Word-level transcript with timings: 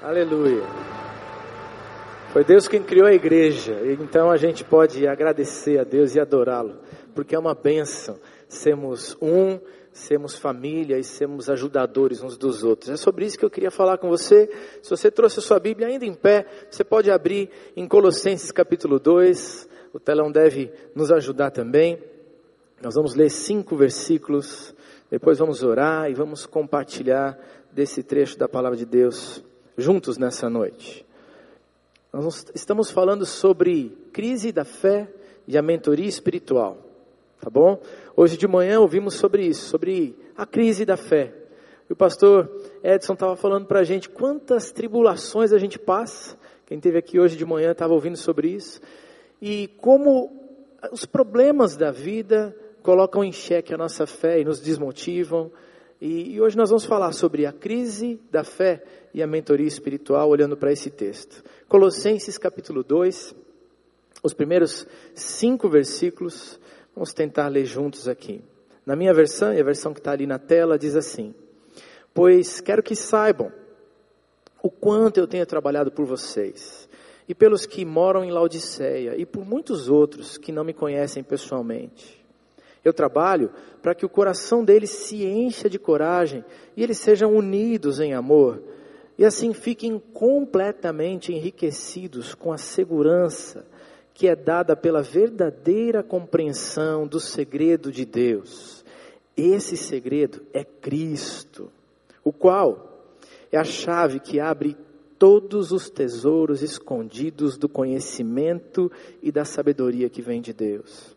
Aleluia. 0.00 0.62
Foi 2.32 2.44
Deus 2.44 2.68
quem 2.68 2.80
criou 2.80 3.08
a 3.08 3.12
igreja, 3.12 3.80
então 4.00 4.30
a 4.30 4.36
gente 4.36 4.62
pode 4.62 5.08
agradecer 5.08 5.76
a 5.80 5.82
Deus 5.82 6.14
e 6.14 6.20
adorá-lo, 6.20 6.78
porque 7.16 7.34
é 7.34 7.38
uma 7.38 7.52
benção 7.52 8.16
sermos 8.48 9.16
um, 9.20 9.58
sermos 9.90 10.36
família 10.36 10.96
e 10.98 11.02
sermos 11.02 11.50
ajudadores 11.50 12.22
uns 12.22 12.38
dos 12.38 12.62
outros. 12.62 12.90
É 12.90 12.96
sobre 12.96 13.26
isso 13.26 13.36
que 13.36 13.44
eu 13.44 13.50
queria 13.50 13.72
falar 13.72 13.98
com 13.98 14.08
você. 14.08 14.48
Se 14.80 14.88
você 14.88 15.10
trouxe 15.10 15.40
a 15.40 15.42
sua 15.42 15.58
Bíblia 15.58 15.88
ainda 15.88 16.06
em 16.06 16.14
pé, 16.14 16.46
você 16.70 16.84
pode 16.84 17.10
abrir 17.10 17.50
em 17.76 17.88
Colossenses 17.88 18.52
capítulo 18.52 19.00
2. 19.00 19.68
O 19.92 19.98
telão 19.98 20.30
deve 20.30 20.72
nos 20.94 21.10
ajudar 21.10 21.50
também. 21.50 21.98
Nós 22.80 22.94
vamos 22.94 23.16
ler 23.16 23.30
cinco 23.30 23.76
versículos, 23.76 24.72
depois 25.10 25.40
vamos 25.40 25.64
orar 25.64 26.08
e 26.08 26.14
vamos 26.14 26.46
compartilhar 26.46 27.36
desse 27.72 28.04
trecho 28.04 28.38
da 28.38 28.48
palavra 28.48 28.78
de 28.78 28.86
Deus 28.86 29.42
juntos 29.78 30.18
nessa 30.18 30.50
noite. 30.50 31.06
Nós 32.12 32.46
estamos 32.54 32.90
falando 32.90 33.24
sobre 33.24 33.96
crise 34.12 34.50
da 34.50 34.64
fé 34.64 35.08
e 35.46 35.56
a 35.56 35.62
mentoria 35.62 36.08
espiritual, 36.08 36.78
tá 37.40 37.48
bom? 37.48 37.80
Hoje 38.16 38.36
de 38.36 38.48
manhã 38.48 38.80
ouvimos 38.80 39.14
sobre 39.14 39.46
isso, 39.46 39.66
sobre 39.66 40.18
a 40.36 40.44
crise 40.44 40.84
da 40.84 40.96
fé. 40.96 41.32
E 41.88 41.92
o 41.92 41.96
pastor 41.96 42.50
Edson 42.82 43.12
estava 43.12 43.36
falando 43.36 43.66
para 43.66 43.80
a 43.80 43.84
gente 43.84 44.08
quantas 44.08 44.72
tribulações 44.72 45.52
a 45.52 45.58
gente 45.58 45.78
passa. 45.78 46.36
Quem 46.66 46.80
teve 46.80 46.98
aqui 46.98 47.20
hoje 47.20 47.36
de 47.36 47.46
manhã 47.46 47.70
estava 47.70 47.94
ouvindo 47.94 48.16
sobre 48.16 48.48
isso. 48.48 48.80
E 49.40 49.68
como 49.80 50.30
os 50.92 51.06
problemas 51.06 51.76
da 51.76 51.90
vida 51.90 52.54
colocam 52.82 53.22
em 53.22 53.32
xeque 53.32 53.72
a 53.72 53.78
nossa 53.78 54.06
fé 54.06 54.40
e 54.40 54.44
nos 54.44 54.60
desmotivam. 54.60 55.50
E, 56.00 56.34
e 56.34 56.40
hoje 56.40 56.56
nós 56.56 56.70
vamos 56.70 56.84
falar 56.84 57.12
sobre 57.12 57.44
a 57.44 57.52
crise 57.52 58.20
da 58.30 58.44
fé 58.44 58.82
e 59.12 59.22
a 59.22 59.26
mentoria 59.26 59.66
espiritual, 59.66 60.28
olhando 60.28 60.56
para 60.56 60.72
esse 60.72 60.90
texto. 60.90 61.42
Colossenses 61.66 62.38
capítulo 62.38 62.84
2, 62.84 63.34
os 64.22 64.32
primeiros 64.32 64.86
cinco 65.14 65.68
versículos, 65.68 66.60
vamos 66.94 67.12
tentar 67.12 67.48
ler 67.48 67.64
juntos 67.64 68.08
aqui. 68.08 68.42
Na 68.86 68.94
minha 68.94 69.12
versão, 69.12 69.52
e 69.52 69.60
a 69.60 69.64
versão 69.64 69.92
que 69.92 69.98
está 69.98 70.12
ali 70.12 70.26
na 70.26 70.38
tela, 70.38 70.78
diz 70.78 70.94
assim: 70.94 71.34
Pois 72.14 72.60
quero 72.60 72.82
que 72.82 72.94
saibam 72.94 73.52
o 74.62 74.70
quanto 74.70 75.18
eu 75.18 75.26
tenho 75.26 75.44
trabalhado 75.46 75.90
por 75.90 76.06
vocês, 76.06 76.88
e 77.28 77.34
pelos 77.34 77.66
que 77.66 77.84
moram 77.84 78.24
em 78.24 78.30
Laodiceia, 78.30 79.16
e 79.16 79.26
por 79.26 79.44
muitos 79.44 79.88
outros 79.88 80.38
que 80.38 80.52
não 80.52 80.62
me 80.62 80.72
conhecem 80.72 81.24
pessoalmente 81.24 82.17
eu 82.84 82.92
trabalho 82.92 83.50
para 83.82 83.94
que 83.94 84.06
o 84.06 84.08
coração 84.08 84.64
deles 84.64 84.90
se 84.90 85.24
encha 85.24 85.68
de 85.68 85.78
coragem 85.78 86.44
e 86.76 86.82
eles 86.82 86.98
sejam 86.98 87.34
unidos 87.34 88.00
em 88.00 88.14
amor 88.14 88.62
e 89.18 89.24
assim 89.24 89.52
fiquem 89.52 89.98
completamente 89.98 91.32
enriquecidos 91.32 92.34
com 92.34 92.52
a 92.52 92.56
segurança 92.56 93.66
que 94.14 94.28
é 94.28 94.36
dada 94.36 94.76
pela 94.76 95.02
verdadeira 95.02 96.02
compreensão 96.02 97.06
do 97.06 97.20
segredo 97.20 97.92
de 97.92 98.04
Deus. 98.04 98.84
Esse 99.36 99.76
segredo 99.76 100.42
é 100.52 100.64
Cristo, 100.64 101.70
o 102.24 102.32
qual 102.32 103.16
é 103.50 103.58
a 103.58 103.64
chave 103.64 104.18
que 104.18 104.40
abre 104.40 104.76
todos 105.18 105.72
os 105.72 105.90
tesouros 105.90 106.62
escondidos 106.62 107.56
do 107.56 107.68
conhecimento 107.68 108.90
e 109.22 109.32
da 109.32 109.44
sabedoria 109.44 110.08
que 110.08 110.22
vem 110.22 110.40
de 110.40 110.52
Deus. 110.52 111.16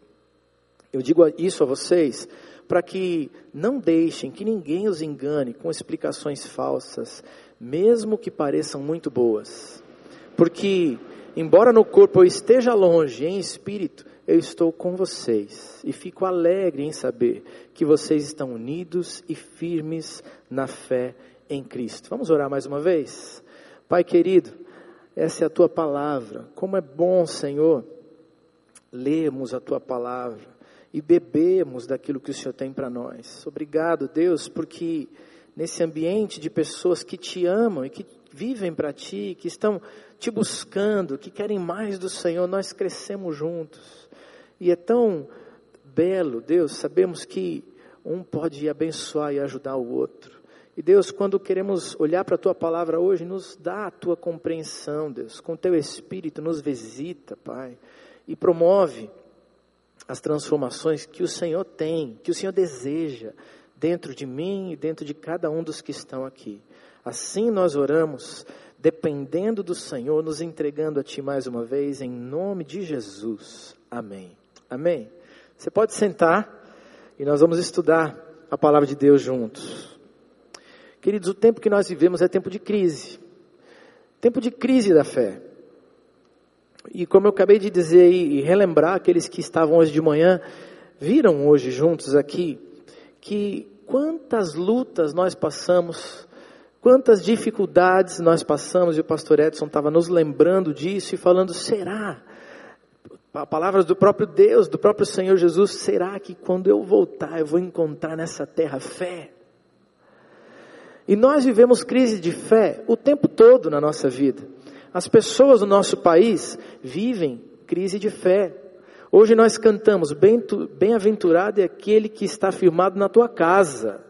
Eu 0.94 1.02
digo 1.02 1.24
isso 1.38 1.64
a 1.64 1.66
vocês 1.66 2.28
para 2.68 2.82
que 2.82 3.30
não 3.54 3.80
deixem 3.80 4.32
que 4.32 4.46
ninguém 4.46 4.88
os 4.88 5.02
engane 5.02 5.54
com 5.54 5.70
explicações 5.70 6.46
falsas, 6.46 7.24
mesmo 7.60 8.18
que 8.18 8.32
pareçam 8.32 8.82
muito 8.82 9.12
boas. 9.12 9.84
Porque, 10.38 10.98
embora 11.36 11.74
no 11.74 11.84
corpo 11.84 12.22
eu 12.22 12.24
esteja 12.26 12.74
longe, 12.74 13.26
em 13.26 13.38
espírito, 13.38 14.06
eu 14.28 14.38
estou 14.38 14.72
com 14.72 14.96
vocês 14.96 15.82
e 15.84 15.92
fico 15.92 16.26
alegre 16.26 16.84
em 16.84 16.94
saber 16.94 17.44
que 17.74 17.84
vocês 17.84 18.24
estão 18.24 18.54
unidos 18.54 19.24
e 19.28 19.36
firmes 19.36 20.24
na 20.50 20.68
fé 20.68 21.14
em 21.50 21.64
Cristo. 21.64 22.10
Vamos 22.10 22.30
orar 22.30 22.50
mais 22.50 22.66
uma 22.66 22.80
vez? 22.80 23.44
Pai 23.88 24.04
querido, 24.04 24.52
essa 25.14 25.44
é 25.44 25.48
a 25.48 25.50
tua 25.50 25.68
palavra. 25.68 26.48
Como 26.56 26.78
é 26.78 26.82
bom, 26.82 27.26
Senhor, 27.26 27.84
lermos 28.92 29.54
a 29.54 29.60
tua 29.60 29.80
palavra 29.82 30.61
e 30.94 31.02
bebemos 31.02 31.88
daquilo 31.88 32.20
que 32.20 32.32
o 32.32 32.34
Senhor 32.34 32.54
tem 32.54 32.74
para 32.74 32.90
nós. 32.90 33.46
Obrigado, 33.48 34.08
Deus, 34.08 34.50
porque 34.50 35.08
nesse 35.56 35.84
ambiente 35.84 36.40
de 36.40 36.50
pessoas 36.50 37.04
que 37.04 37.18
te 37.18 37.46
amam 37.46 37.86
e 37.86 37.90
que 37.90 38.06
vivem 38.32 38.74
para 38.74 38.94
ti, 38.94 39.36
que 39.40 39.48
estão 39.48 39.82
te 40.18 40.30
buscando, 40.32 41.18
que 41.18 41.30
querem 41.30 41.60
mais 41.60 41.98
do 41.98 42.10
Senhor, 42.10 42.48
nós 42.48 42.72
crescemos 42.74 43.36
juntos. 43.36 44.10
E 44.60 44.72
é 44.72 44.76
tão 44.76 45.28
belo, 45.84 46.42
Deus, 46.42 46.78
sabemos 46.78 47.26
que 47.26 47.64
um 48.04 48.24
pode 48.24 48.70
abençoar 48.70 49.34
e 49.34 49.40
ajudar 49.40 49.76
o 49.76 49.94
outro. 49.94 50.42
E 50.76 50.82
Deus, 50.82 51.12
quando 51.12 51.40
queremos 51.40 52.00
olhar 52.00 52.24
para 52.24 52.36
a 52.36 52.40
tua 52.40 52.56
palavra 52.56 53.00
hoje, 53.00 53.26
nos 53.26 53.58
dá 53.58 53.88
a 53.88 53.92
tua 53.92 54.16
compreensão, 54.16 55.12
Deus, 55.12 55.42
com 55.42 55.56
teu 55.56 55.76
espírito 55.76 56.42
nos 56.42 56.62
visita, 56.62 57.36
Pai, 57.36 57.78
e 58.28 58.36
promove 58.36 59.10
as 60.08 60.20
transformações 60.20 61.06
que 61.06 61.24
o 61.24 61.28
Senhor 61.28 61.64
tem, 61.64 62.20
que 62.24 62.32
o 62.32 62.34
Senhor 62.34 62.52
deseja 62.52 63.34
dentro 63.76 64.14
de 64.14 64.26
mim 64.26 64.72
e 64.72 64.76
dentro 64.76 65.06
de 65.06 65.14
cada 65.14 65.50
um 65.50 65.64
dos 65.64 65.82
que 65.82 65.92
estão 65.92 66.26
aqui. 66.26 66.62
Assim 67.04 67.50
nós 67.50 67.76
oramos, 67.76 68.46
dependendo 68.78 69.64
do 69.64 69.74
Senhor, 69.74 70.24
nos 70.24 70.42
entregando 70.42 71.00
a 71.00 71.04
Ti 71.04 71.22
mais 71.22 71.48
uma 71.48 71.66
vez, 71.66 72.02
em 72.02 72.10
nome 72.10 72.64
de 72.64 72.84
Jesus. 72.84 73.76
Amém. 73.90 74.38
Amém. 74.70 75.10
Você 75.58 75.70
pode 75.70 75.94
sentar 75.94 76.62
e 77.18 77.26
nós 77.26 77.42
vamos 77.42 77.60
estudar 77.60 78.18
a 78.50 78.58
palavra 78.58 78.88
de 78.88 78.96
Deus 78.96 79.22
juntos. 79.22 80.00
Queridos, 81.00 81.30
o 81.30 81.34
tempo 81.34 81.60
que 81.60 81.70
nós 81.70 81.90
vivemos 81.90 82.22
é 82.22 82.28
tempo 82.28 82.50
de 82.50 82.60
crise. 82.60 83.20
Tempo 84.20 84.40
de 84.40 84.52
crise 84.52 84.94
da 84.94 85.04
fé. 85.04 85.42
E 86.90 87.06
como 87.06 87.28
eu 87.28 87.32
acabei 87.32 87.60
de 87.60 87.70
dizer 87.70 88.10
e 88.12 88.42
relembrar, 88.42 88.96
aqueles 88.96 89.28
que 89.28 89.40
estavam 89.40 89.78
hoje 89.78 89.92
de 89.92 90.02
manhã, 90.02 90.42
viram 91.00 91.48
hoje 91.48 91.72
juntos 91.72 92.16
aqui, 92.16 92.60
que 93.20 93.68
quantas 93.86 94.56
lutas 94.56 95.14
nós 95.14 95.36
passamos, 95.36 96.28
quantas 96.80 97.24
dificuldades 97.24 98.20
nós 98.20 98.44
passamos, 98.44 98.98
e 98.98 99.02
o 99.02 99.04
pastor 99.04 99.40
Edson 99.40 99.66
estava 99.66 99.92
nos 99.92 100.08
lembrando 100.08 100.74
disso 100.74 101.16
e 101.16 101.18
falando: 101.18 101.54
será? 101.54 102.22
Palavras 103.50 103.86
do 103.86 103.96
próprio 103.96 104.28
Deus, 104.28 104.68
do 104.68 104.78
próprio 104.78 105.06
Senhor 105.06 105.38
Jesus, 105.38 105.72
será 105.72 106.20
que 106.20 106.36
quando 106.36 106.68
eu 106.68 106.84
voltar 106.84 107.40
eu 107.40 107.46
vou 107.46 107.60
encontrar 107.60 108.18
nessa 108.18 108.46
terra 108.46 108.80
fé? 108.80 109.32
E 111.08 111.16
nós 111.16 111.46
vivemos 111.46 111.84
crise 111.84 112.20
de 112.20 112.32
fé 112.32 112.84
o 112.88 112.98
tempo 112.98 113.28
todo 113.28 113.70
na 113.70 113.80
nossa 113.80 114.10
vida. 114.10 114.44
As 114.94 115.08
pessoas 115.08 115.62
do 115.62 115.66
nosso 115.66 115.98
país 115.98 116.58
vivem 116.84 117.42
crise 117.66 117.98
de 117.98 118.10
fé. 118.10 118.54
Hoje 119.12 119.36
nós 119.36 119.58
cantamos, 119.58 120.12
bem-aventurado 120.12 121.62
é 121.62 121.66
aquele 121.66 122.10
que 122.10 122.26
está 122.26 122.52
firmado 122.52 123.00
na 123.00 123.08
tua 123.08 123.30
casa, 123.30 124.02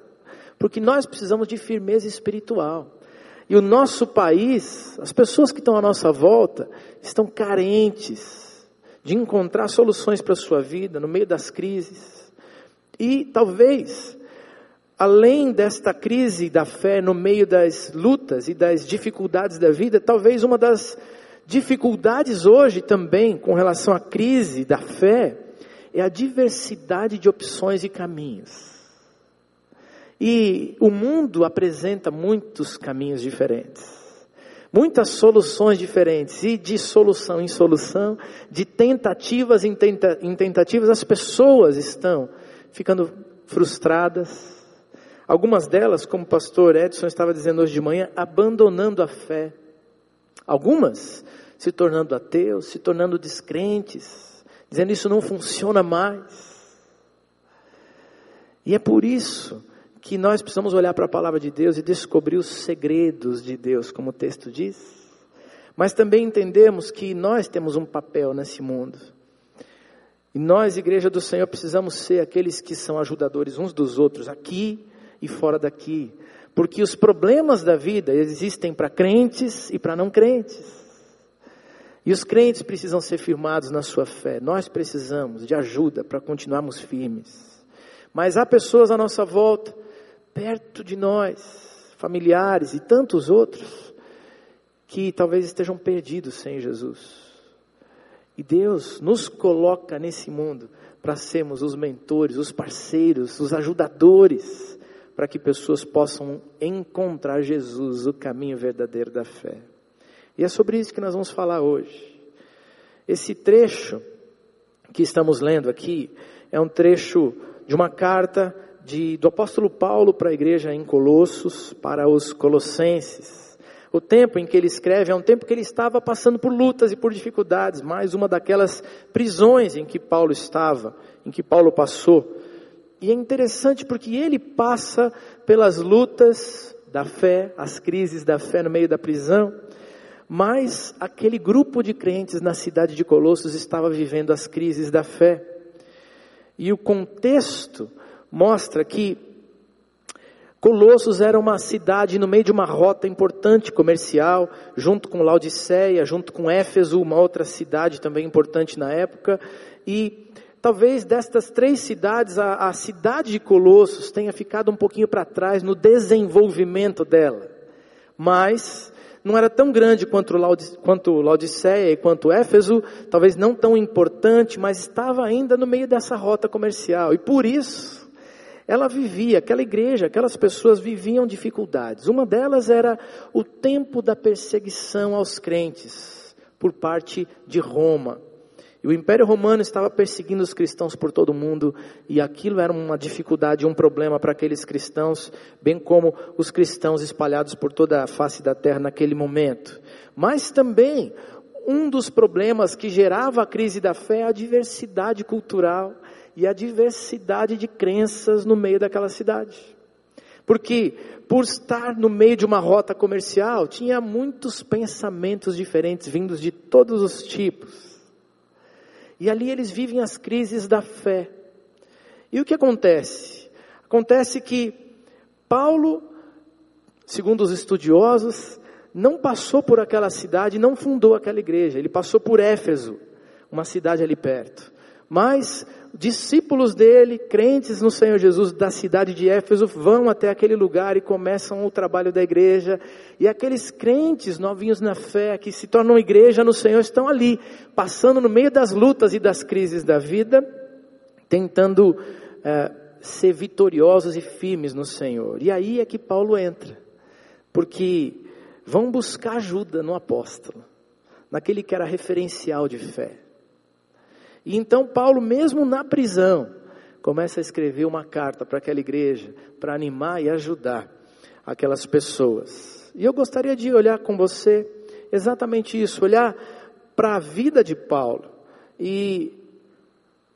porque 0.58 0.80
nós 0.80 1.06
precisamos 1.06 1.48
de 1.48 1.58
firmeza 1.58 2.08
espiritual. 2.08 3.00
E 3.50 3.56
o 3.56 3.62
nosso 3.62 4.08
país, 4.08 4.98
as 5.00 5.12
pessoas 5.12 5.52
que 5.52 5.60
estão 5.60 5.76
à 5.76 5.82
nossa 5.82 6.12
volta, 6.12 6.70
estão 7.02 7.26
carentes 7.28 8.68
de 9.04 9.16
encontrar 9.16 9.68
soluções 9.68 10.22
para 10.22 10.34
a 10.34 10.38
sua 10.38 10.62
vida 10.62 11.00
no 11.00 11.08
meio 11.08 11.28
das 11.28 11.50
crises. 11.50 12.32
E 13.00 13.26
talvez 13.26 14.18
além 15.02 15.52
desta 15.52 15.96
crise 15.96 16.48
da 16.48 16.64
fé, 16.64 17.02
no 17.02 17.12
meio 17.12 17.48
das 17.48 17.92
lutas 17.92 18.48
e 18.48 18.54
das 18.54 18.88
dificuldades 18.88 19.58
da 19.58 19.72
vida, 19.72 20.00
talvez 20.00 20.44
uma 20.44 20.60
das 20.60 20.96
dificuldades 21.44 22.46
hoje 22.46 22.82
também 22.82 23.36
com 23.36 23.56
relação 23.56 23.96
à 23.96 24.00
crise 24.00 24.64
da 24.64 24.78
fé 24.78 25.40
é 25.92 26.04
a 26.04 26.08
diversidade 26.08 27.18
de 27.18 27.28
opções 27.28 27.84
e 27.84 27.90
caminhos. 27.90 28.80
E 30.20 30.78
o 30.80 30.92
mundo 30.92 31.44
apresenta 31.44 32.12
muitos 32.12 32.78
caminhos 32.78 33.24
diferentes, 33.24 33.84
muitas 34.72 35.10
soluções 35.10 35.80
diferentes, 35.80 36.44
e 36.44 36.60
de 36.60 36.78
solução 36.78 37.42
em 37.42 37.48
solução, 37.48 38.20
de 38.52 38.66
tentativas 38.66 39.64
em, 39.64 39.74
tenta, 39.74 40.20
em 40.22 40.36
tentativas, 40.36 40.92
as 40.92 41.04
pessoas 41.04 41.76
estão 41.76 42.30
ficando 42.72 43.12
frustradas, 43.48 44.61
Algumas 45.28 45.68
delas, 45.68 46.06
como 46.06 46.24
o 46.24 46.28
pastor 46.28 46.76
Edson 46.76 47.08
estava 47.08 47.34
dizendo 47.34 47.62
hoje 47.62 47.74
de 47.74 47.82
manhã, 47.82 48.10
abandonando 48.16 49.02
a 49.02 49.08
fé. 49.08 49.54
Algumas 50.46 51.24
se 51.58 51.72
tornando 51.72 52.16
ateus, 52.16 52.68
se 52.68 52.80
tornando 52.80 53.20
descrentes, 53.20 54.44
dizendo 54.70 54.92
isso 54.92 55.08
não 55.08 55.22
funciona 55.22 55.84
mais. 55.84 56.60
E 58.66 58.74
é 58.74 58.80
por 58.80 59.06
isso 59.06 59.64
que 60.02 60.18
nós 60.18 60.42
precisamos 60.42 60.74
olhar 60.74 60.94
para 60.94 61.06
a 61.06 61.10
palavra 61.10 61.40
de 61.40 61.52
Deus 61.52 61.78
e 61.78 61.84
descobrir 61.84 62.38
os 62.38 62.48
segredos 62.48 63.44
de 63.44 63.56
Deus, 63.56 63.92
como 63.92 64.10
o 64.10 64.14
texto 64.14 64.52
diz. 64.52 64.76
Mas 65.76 65.94
também 65.94 66.26
entendemos 66.26 66.90
que 66.90 67.14
nós 67.14 67.48
temos 67.48 67.76
um 67.76 67.86
papel 67.86 68.34
nesse 68.34 68.62
mundo. 68.62 69.00
E 70.34 70.40
nós, 70.40 70.78
Igreja 70.78 71.10
do 71.10 71.22
Senhor, 71.22 71.46
precisamos 71.46 71.94
ser 71.94 72.22
aqueles 72.22 72.60
que 72.60 72.76
são 72.76 72.98
ajudadores 72.98 73.58
uns 73.58 73.74
dos 73.74 74.00
outros, 74.00 74.28
aqui 74.28 74.84
e 75.22 75.28
fora 75.28 75.60
daqui. 75.60 76.14
Porque 76.54 76.82
os 76.82 76.96
problemas 76.96 77.64
da 77.64 77.76
vida 77.76 78.14
existem 78.14 78.74
para 78.74 78.90
crentes 78.90 79.70
e 79.70 79.80
para 79.80 79.96
não 79.96 80.10
crentes. 80.10 80.82
E 82.06 82.12
os 82.12 82.24
crentes 82.24 82.62
precisam 82.62 83.00
ser 83.00 83.18
firmados 83.18 83.70
na 83.70 83.82
sua 83.82 84.06
fé. 84.06 84.40
Nós 84.40 84.68
precisamos 84.68 85.46
de 85.46 85.54
ajuda 85.54 86.04
para 86.04 86.20
continuarmos 86.20 86.80
firmes. 86.80 87.64
Mas 88.14 88.38
há 88.38 88.46
pessoas 88.46 88.92
à 88.92 88.98
nossa 88.98 89.24
volta, 89.24 89.74
perto 90.34 90.84
de 90.84 90.96
nós, 90.96 91.94
familiares 91.98 92.74
e 92.74 92.80
tantos 92.80 93.30
outros, 93.30 93.94
que 94.88 95.12
talvez 95.12 95.46
estejam 95.46 95.78
perdidos 95.78 96.34
sem 96.34 96.60
Jesus. 96.60 97.32
E 98.38 98.44
Deus 98.44 99.00
nos 99.00 99.30
coloca 99.30 100.00
nesse 100.00 100.30
mundo 100.32 100.70
para 101.02 101.16
sermos 101.16 101.62
os 101.62 101.76
mentores, 101.76 102.38
os 102.38 102.52
parceiros, 102.52 103.40
os 103.40 103.54
ajudadores, 103.54 104.71
para 105.22 105.28
que 105.28 105.38
pessoas 105.38 105.86
possam 105.86 106.42
encontrar 106.60 107.44
Jesus, 107.44 108.08
o 108.08 108.12
caminho 108.12 108.58
verdadeiro 108.58 109.12
da 109.12 109.24
fé. 109.24 109.60
E 110.36 110.44
é 110.44 110.48
sobre 110.48 110.80
isso 110.80 110.92
que 110.92 111.00
nós 111.00 111.14
vamos 111.14 111.30
falar 111.30 111.62
hoje. 111.62 112.20
Esse 113.08 113.36
trecho 113.36 114.02
que 114.92 115.04
estamos 115.04 115.40
lendo 115.40 115.70
aqui 115.70 116.10
é 116.52 116.60
um 116.60 116.68
trecho 116.68 117.36
de 117.68 117.76
uma 117.76 117.88
carta 117.88 118.52
de, 118.84 119.16
do 119.18 119.28
apóstolo 119.28 119.70
Paulo 119.70 120.12
para 120.12 120.32
a 120.32 120.34
igreja 120.34 120.74
em 120.74 120.84
Colossos, 120.84 121.72
para 121.72 122.10
os 122.10 122.34
colossenses. 122.34 123.56
O 123.92 124.02
tempo 124.02 124.40
em 124.40 124.46
que 124.48 124.58
ele 124.58 124.66
escreve 124.66 125.12
é 125.12 125.16
um 125.16 125.22
tempo 125.22 125.46
que 125.46 125.54
ele 125.54 125.62
estava 125.62 126.02
passando 126.02 126.40
por 126.40 126.52
lutas 126.52 126.92
e 126.92 126.96
por 126.96 127.14
dificuldades, 127.14 127.84
mais 127.84 128.16
uma 128.16 128.28
daquelas 128.28 128.82
prisões 129.14 129.76
em 129.76 129.86
que 129.86 130.00
Paulo 130.00 130.32
estava, 130.32 130.96
em 131.24 131.30
que 131.30 131.44
Paulo 131.44 131.72
passou. 131.72 132.41
E 133.02 133.10
é 133.10 133.14
interessante 133.16 133.84
porque 133.84 134.16
ele 134.16 134.38
passa 134.38 135.12
pelas 135.44 135.78
lutas 135.78 136.76
da 136.92 137.04
fé, 137.04 137.52
as 137.58 137.80
crises 137.80 138.24
da 138.24 138.38
fé 138.38 138.62
no 138.62 138.70
meio 138.70 138.88
da 138.88 138.98
prisão, 138.98 139.52
mas 140.30 140.94
aquele 141.00 141.40
grupo 141.40 141.82
de 141.82 141.96
crentes 141.96 142.42
na 142.42 142.54
cidade 142.54 142.94
de 142.94 143.04
Colossos 143.04 143.56
estava 143.56 143.90
vivendo 143.90 144.32
as 144.32 144.46
crises 144.46 144.92
da 144.92 145.04
fé. 145.04 145.44
E 146.60 146.72
o 146.72 146.78
contexto 146.78 147.90
mostra 148.32 148.86
que 148.86 149.18
Colossos 150.60 151.22
era 151.22 151.40
uma 151.40 151.58
cidade 151.58 152.20
no 152.20 152.28
meio 152.28 152.44
de 152.44 152.52
uma 152.52 152.66
rota 152.66 153.08
importante 153.08 153.72
comercial, 153.72 154.48
junto 154.78 155.10
com 155.10 155.24
Laodiceia, 155.24 156.06
junto 156.06 156.32
com 156.32 156.52
Éfeso, 156.52 157.02
uma 157.02 157.20
outra 157.20 157.44
cidade 157.44 158.00
também 158.00 158.28
importante 158.28 158.78
na 158.78 158.94
época. 158.94 159.40
E 159.88 160.31
talvez 160.62 161.04
destas 161.04 161.50
três 161.50 161.80
cidades, 161.80 162.38
a, 162.38 162.56
a 162.56 162.74
cidade 162.74 163.32
de 163.32 163.40
Colossos 163.40 164.12
tenha 164.12 164.32
ficado 164.32 164.72
um 164.72 164.76
pouquinho 164.76 165.08
para 165.08 165.26
trás 165.26 165.64
no 165.64 165.74
desenvolvimento 165.74 167.04
dela. 167.04 167.50
Mas 168.18 168.94
não 169.24 169.38
era 169.38 169.50
tão 169.50 169.72
grande 169.72 170.06
quanto, 170.06 170.38
Laodice, 170.38 170.78
quanto 170.78 171.22
Laodiceia 171.22 171.92
e 171.92 171.98
quanto 171.98 172.32
Éfeso, 172.32 172.84
talvez 173.10 173.36
não 173.36 173.56
tão 173.56 173.76
importante, 173.76 174.60
mas 174.60 174.80
estava 174.80 175.26
ainda 175.26 175.58
no 175.58 175.66
meio 175.66 175.88
dessa 175.88 176.16
rota 176.16 176.48
comercial. 176.48 177.14
E 177.14 177.18
por 177.18 177.46
isso, 177.46 178.10
ela 178.68 178.88
vivia, 178.88 179.40
aquela 179.40 179.62
igreja, 179.62 180.06
aquelas 180.06 180.38
pessoas 180.38 180.80
viviam 180.80 181.26
dificuldades. 181.26 182.08
Uma 182.08 182.26
delas 182.26 182.70
era 182.70 182.98
o 183.34 183.44
tempo 183.44 184.02
da 184.02 184.16
perseguição 184.16 185.16
aos 185.16 185.40
crentes 185.40 186.36
por 186.58 186.72
parte 186.72 187.28
de 187.48 187.60
Roma. 187.60 188.22
E 188.84 188.88
o 188.88 188.92
Império 188.92 189.26
Romano 189.26 189.62
estava 189.62 189.92
perseguindo 189.92 190.42
os 190.42 190.56
cristãos 190.56 190.96
por 190.96 191.12
todo 191.12 191.30
o 191.30 191.36
mundo, 191.36 191.76
e 192.10 192.20
aquilo 192.20 192.60
era 192.60 192.74
uma 192.74 192.98
dificuldade, 192.98 193.66
um 193.66 193.76
problema 193.76 194.20
para 194.20 194.32
aqueles 194.32 194.66
cristãos, 194.66 195.32
bem 195.62 195.78
como 195.78 196.16
os 196.36 196.50
cristãos 196.50 197.04
espalhados 197.04 197.54
por 197.54 197.72
toda 197.72 198.04
a 198.04 198.08
face 198.08 198.42
da 198.42 198.56
terra 198.56 198.80
naquele 198.80 199.14
momento. 199.14 199.80
Mas 200.16 200.50
também, 200.50 201.14
um 201.68 201.92
dos 201.92 202.10
problemas 202.10 202.76
que 202.76 202.90
gerava 202.90 203.44
a 203.44 203.46
crise 203.46 203.80
da 203.80 203.94
fé 203.94 204.22
é 204.22 204.24
a 204.24 204.32
diversidade 204.32 205.24
cultural 205.24 205.94
e 206.36 206.48
a 206.48 206.54
diversidade 206.54 207.58
de 207.58 207.68
crenças 207.68 208.46
no 208.46 208.56
meio 208.56 208.80
daquela 208.80 209.10
cidade. 209.10 209.60
Porque, 210.44 210.96
por 211.28 211.44
estar 211.44 211.96
no 211.96 212.10
meio 212.10 212.36
de 212.36 212.46
uma 212.46 212.58
rota 212.58 212.96
comercial, 212.96 213.68
tinha 213.68 214.02
muitos 214.02 214.64
pensamentos 214.64 215.56
diferentes 215.56 216.08
vindos 216.08 216.42
de 216.42 216.52
todos 216.52 217.04
os 217.04 217.22
tipos. 217.22 217.91
E 219.22 219.30
ali 219.30 219.52
eles 219.52 219.70
vivem 219.70 220.00
as 220.00 220.18
crises 220.18 220.68
da 220.68 220.82
fé. 220.82 221.30
E 222.32 222.42
o 222.42 222.44
que 222.44 222.56
acontece? 222.56 223.52
Acontece 223.86 224.42
que 224.42 224.74
Paulo, 225.48 226.02
segundo 227.06 227.42
os 227.42 227.52
estudiosos, 227.52 228.60
não 228.92 229.20
passou 229.20 229.62
por 229.62 229.80
aquela 229.80 230.10
cidade, 230.10 230.58
não 230.58 230.76
fundou 230.76 231.14
aquela 231.14 231.40
igreja, 231.40 231.78
ele 231.78 231.88
passou 231.88 232.20
por 232.20 232.40
Éfeso, 232.40 233.00
uma 233.52 233.64
cidade 233.64 234.02
ali 234.02 234.16
perto. 234.16 234.71
Mas 235.14 235.66
discípulos 235.94 236.74
dele, 236.74 237.18
crentes 237.18 237.82
no 237.82 237.92
Senhor 237.92 238.18
Jesus 238.18 238.54
da 238.54 238.72
cidade 238.72 239.14
de 239.14 239.28
Éfeso, 239.28 239.68
vão 239.68 240.10
até 240.10 240.30
aquele 240.30 240.56
lugar 240.56 240.96
e 240.96 241.02
começam 241.02 241.66
o 241.66 241.70
trabalho 241.70 242.14
da 242.14 242.24
igreja. 242.24 242.80
E 243.20 243.28
aqueles 243.28 243.70
crentes 243.70 244.40
novinhos 244.40 244.80
na 244.80 244.96
fé, 244.96 245.38
que 245.38 245.52
se 245.52 245.68
tornam 245.68 246.00
igreja 246.00 246.46
no 246.46 246.54
Senhor, 246.54 246.80
estão 246.80 247.10
ali, 247.10 247.38
passando 247.76 248.22
no 248.22 248.30
meio 248.30 248.50
das 248.50 248.72
lutas 248.72 249.14
e 249.14 249.20
das 249.20 249.44
crises 249.44 249.84
da 249.84 250.00
vida, 250.00 250.42
tentando 251.28 251.94
é, 252.42 252.72
ser 253.02 253.34
vitoriosos 253.34 254.16
e 254.16 254.22
firmes 254.22 254.74
no 254.74 254.86
Senhor. 254.86 255.44
E 255.44 255.52
aí 255.52 255.82
é 255.82 255.86
que 255.86 256.00
Paulo 256.00 256.38
entra, 256.38 256.78
porque 257.52 258.14
vão 258.66 258.90
buscar 258.90 259.34
ajuda 259.36 259.84
no 259.84 259.94
apóstolo, 259.94 260.64
naquele 261.30 261.62
que 261.62 261.76
era 261.76 261.84
referencial 261.84 262.66
de 262.66 262.78
fé. 262.78 263.20
E 264.46 264.58
então 264.58 264.88
Paulo, 264.88 265.22
mesmo 265.22 265.66
na 265.66 265.84
prisão, 265.84 266.50
começa 267.02 267.40
a 267.40 267.42
escrever 267.42 267.86
uma 267.86 268.04
carta 268.04 268.46
para 268.46 268.58
aquela 268.58 268.80
igreja, 268.80 269.34
para 269.60 269.74
animar 269.74 270.22
e 270.22 270.30
ajudar 270.30 270.90
aquelas 271.46 271.86
pessoas. 271.86 272.92
E 272.96 273.06
eu 273.06 273.14
gostaria 273.14 273.56
de 273.56 273.74
olhar 273.74 274.00
com 274.00 274.18
você 274.18 274.68
exatamente 275.12 275.82
isso, 275.82 276.04
olhar 276.04 276.36
para 276.96 277.16
a 277.16 277.20
vida 277.20 277.64
de 277.64 277.76
Paulo 277.76 278.30
e 278.80 279.34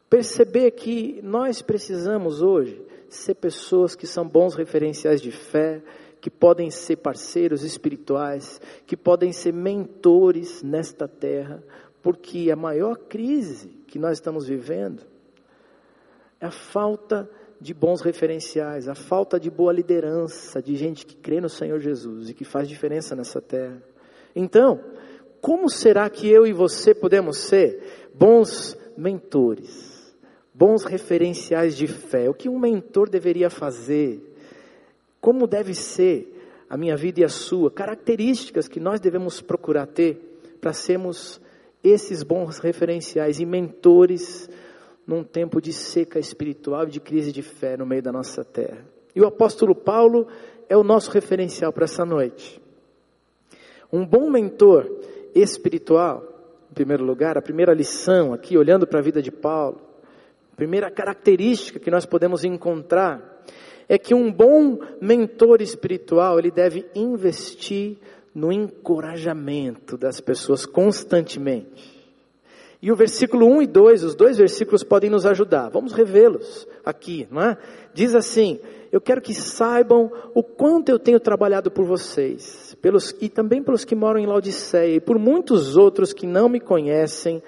perceber 0.09 0.71
que 0.71 1.19
nós 1.23 1.61
precisamos 1.61 2.41
hoje 2.41 2.81
ser 3.09 3.35
pessoas 3.35 3.95
que 3.95 4.07
são 4.07 4.27
bons 4.27 4.55
referenciais 4.55 5.21
de 5.21 5.31
fé, 5.31 5.81
que 6.19 6.29
podem 6.29 6.71
ser 6.71 6.97
parceiros 6.97 7.63
espirituais, 7.63 8.59
que 8.85 8.97
podem 8.97 9.31
ser 9.31 9.53
mentores 9.53 10.63
nesta 10.63 11.07
terra, 11.07 11.63
porque 12.05 12.51
a 12.51 12.55
maior 12.55 12.97
crise 12.97 13.67
que 13.87 13.97
nós 13.97 14.19
estamos 14.19 14.47
vivendo 14.47 15.01
é 16.39 16.45
a 16.45 16.51
falta 16.51 17.27
de 17.59 17.73
bons 17.73 17.99
referenciais, 18.01 18.87
a 18.87 18.93
falta 18.93 19.39
de 19.39 19.49
boa 19.49 19.73
liderança, 19.73 20.61
de 20.61 20.75
gente 20.75 21.03
que 21.03 21.15
crê 21.15 21.41
no 21.41 21.49
Senhor 21.49 21.79
Jesus 21.79 22.29
e 22.29 22.35
que 22.35 22.45
faz 22.45 22.69
diferença 22.69 23.15
nessa 23.15 23.41
terra. 23.41 23.81
Então, 24.35 24.79
como 25.41 25.67
será 25.67 26.07
que 26.07 26.29
eu 26.29 26.45
e 26.45 26.53
você 26.53 26.93
podemos 26.93 27.37
ser 27.37 28.11
bons 28.13 28.77
mentores, 28.95 30.15
bons 30.53 30.83
referenciais 30.83 31.75
de 31.75 31.87
fé? 31.87 32.29
O 32.29 32.35
que 32.35 32.47
um 32.47 32.59
mentor 32.59 33.09
deveria 33.09 33.49
fazer? 33.49 34.21
Como 35.19 35.47
deve 35.47 35.73
ser 35.73 36.31
a 36.69 36.77
minha 36.77 36.95
vida 36.95 37.21
e 37.21 37.23
a 37.23 37.29
sua? 37.29 37.71
Características 37.71 38.67
que 38.67 38.79
nós 38.79 38.99
devemos 38.99 39.41
procurar 39.41 39.87
ter 39.87 40.21
para 40.61 40.71
sermos 40.71 41.43
esses 41.87 42.23
bons 42.23 42.57
referenciais 42.57 43.39
e 43.39 43.45
mentores 43.45 44.49
num 45.05 45.23
tempo 45.23 45.61
de 45.61 45.71
seca 45.71 46.17
espiritual 46.17 46.87
e 46.87 46.91
de 46.91 46.99
crise 46.99 47.31
de 47.31 47.43
fé 47.43 47.77
no 47.77 47.85
meio 47.85 48.01
da 48.01 48.11
nossa 48.11 48.43
terra. 48.43 48.83
E 49.15 49.21
o 49.21 49.27
apóstolo 49.27 49.75
Paulo 49.75 50.27
é 50.67 50.75
o 50.75 50.83
nosso 50.83 51.11
referencial 51.11 51.71
para 51.71 51.85
essa 51.85 52.03
noite. 52.03 52.59
Um 53.93 54.05
bom 54.05 54.31
mentor 54.31 54.89
espiritual, 55.33 56.23
em 56.71 56.73
primeiro 56.73 57.03
lugar, 57.03 57.37
a 57.37 57.41
primeira 57.41 57.73
lição 57.73 58.33
aqui, 58.33 58.57
olhando 58.57 58.87
para 58.87 58.99
a 58.99 59.03
vida 59.03 59.21
de 59.21 59.31
Paulo, 59.31 59.79
a 60.51 60.55
primeira 60.55 60.89
característica 60.89 61.79
que 61.79 61.91
nós 61.91 62.05
podemos 62.05 62.43
encontrar 62.43 63.43
é 63.87 63.99
que 63.99 64.15
um 64.15 64.31
bom 64.31 64.79
mentor 64.99 65.61
espiritual, 65.61 66.39
ele 66.39 66.49
deve 66.49 66.89
investir 66.95 67.97
no 68.35 68.51
encorajamento 68.51 69.97
das 69.97 70.19
pessoas 70.19 70.65
constantemente. 70.65 71.95
E 72.81 72.91
o 72.91 72.95
versículo 72.95 73.47
1 73.47 73.61
e 73.61 73.67
2, 73.67 74.03
os 74.03 74.15
dois 74.15 74.37
versículos 74.37 74.83
podem 74.83 75.09
nos 75.09 75.25
ajudar. 75.25 75.69
Vamos 75.69 75.93
revê-los 75.93 76.67
aqui, 76.85 77.27
não 77.31 77.41
é? 77.41 77.57
Diz 77.93 78.13
assim: 78.13 78.59
Eu 78.91 78.99
quero 78.99 79.21
que 79.21 79.33
saibam 79.33 80.11
o 80.35 80.43
quanto 80.43 80.89
eu 80.89 80.99
tenho 80.99 81.19
trabalhado 81.19 81.71
por 81.71 81.85
vocês, 81.85 82.77
pelos 82.81 83.15
e 83.21 83.29
também 83.29 83.63
pelos 83.63 83.85
que 83.85 83.95
moram 83.95 84.19
em 84.19 84.27
Laodiceia 84.27 84.97
e 84.97 84.99
por 84.99 85.17
muitos 85.17 85.77
outros 85.77 86.13
que 86.13 86.27
não 86.27 86.49
me 86.49 86.59
conhecem 86.59 87.41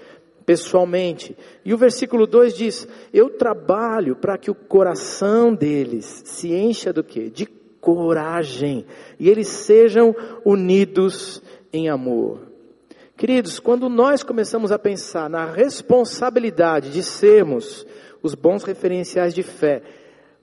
pessoalmente. 0.46 1.38
E 1.66 1.74
o 1.74 1.78
versículo 1.78 2.26
2 2.26 2.56
diz: 2.56 2.88
Eu 3.14 3.30
trabalho 3.30 4.16
para 4.16 4.38
que 4.38 4.50
o 4.50 4.56
coração 4.56 5.54
deles 5.54 6.24
se 6.26 6.54
encha 6.54 6.94
do 6.94 7.04
quê? 7.04 7.30
De 7.30 7.46
coragem 7.80 8.86
e 9.20 9.30
eles 9.30 9.48
sejam 9.48 10.16
unidos 10.46 11.42
em 11.72 11.90
amor. 11.90 12.48
Queridos, 13.16 13.60
quando 13.60 13.90
nós 13.90 14.22
começamos 14.22 14.72
a 14.72 14.78
pensar 14.78 15.30
na 15.30 15.46
responsabilidade 15.46 16.92
de 16.92 17.02
sermos 17.02 17.86
os 18.22 18.36
bons 18.36 18.64
referenciais 18.64 19.34
de 19.34 19.42
fé, 19.42 19.82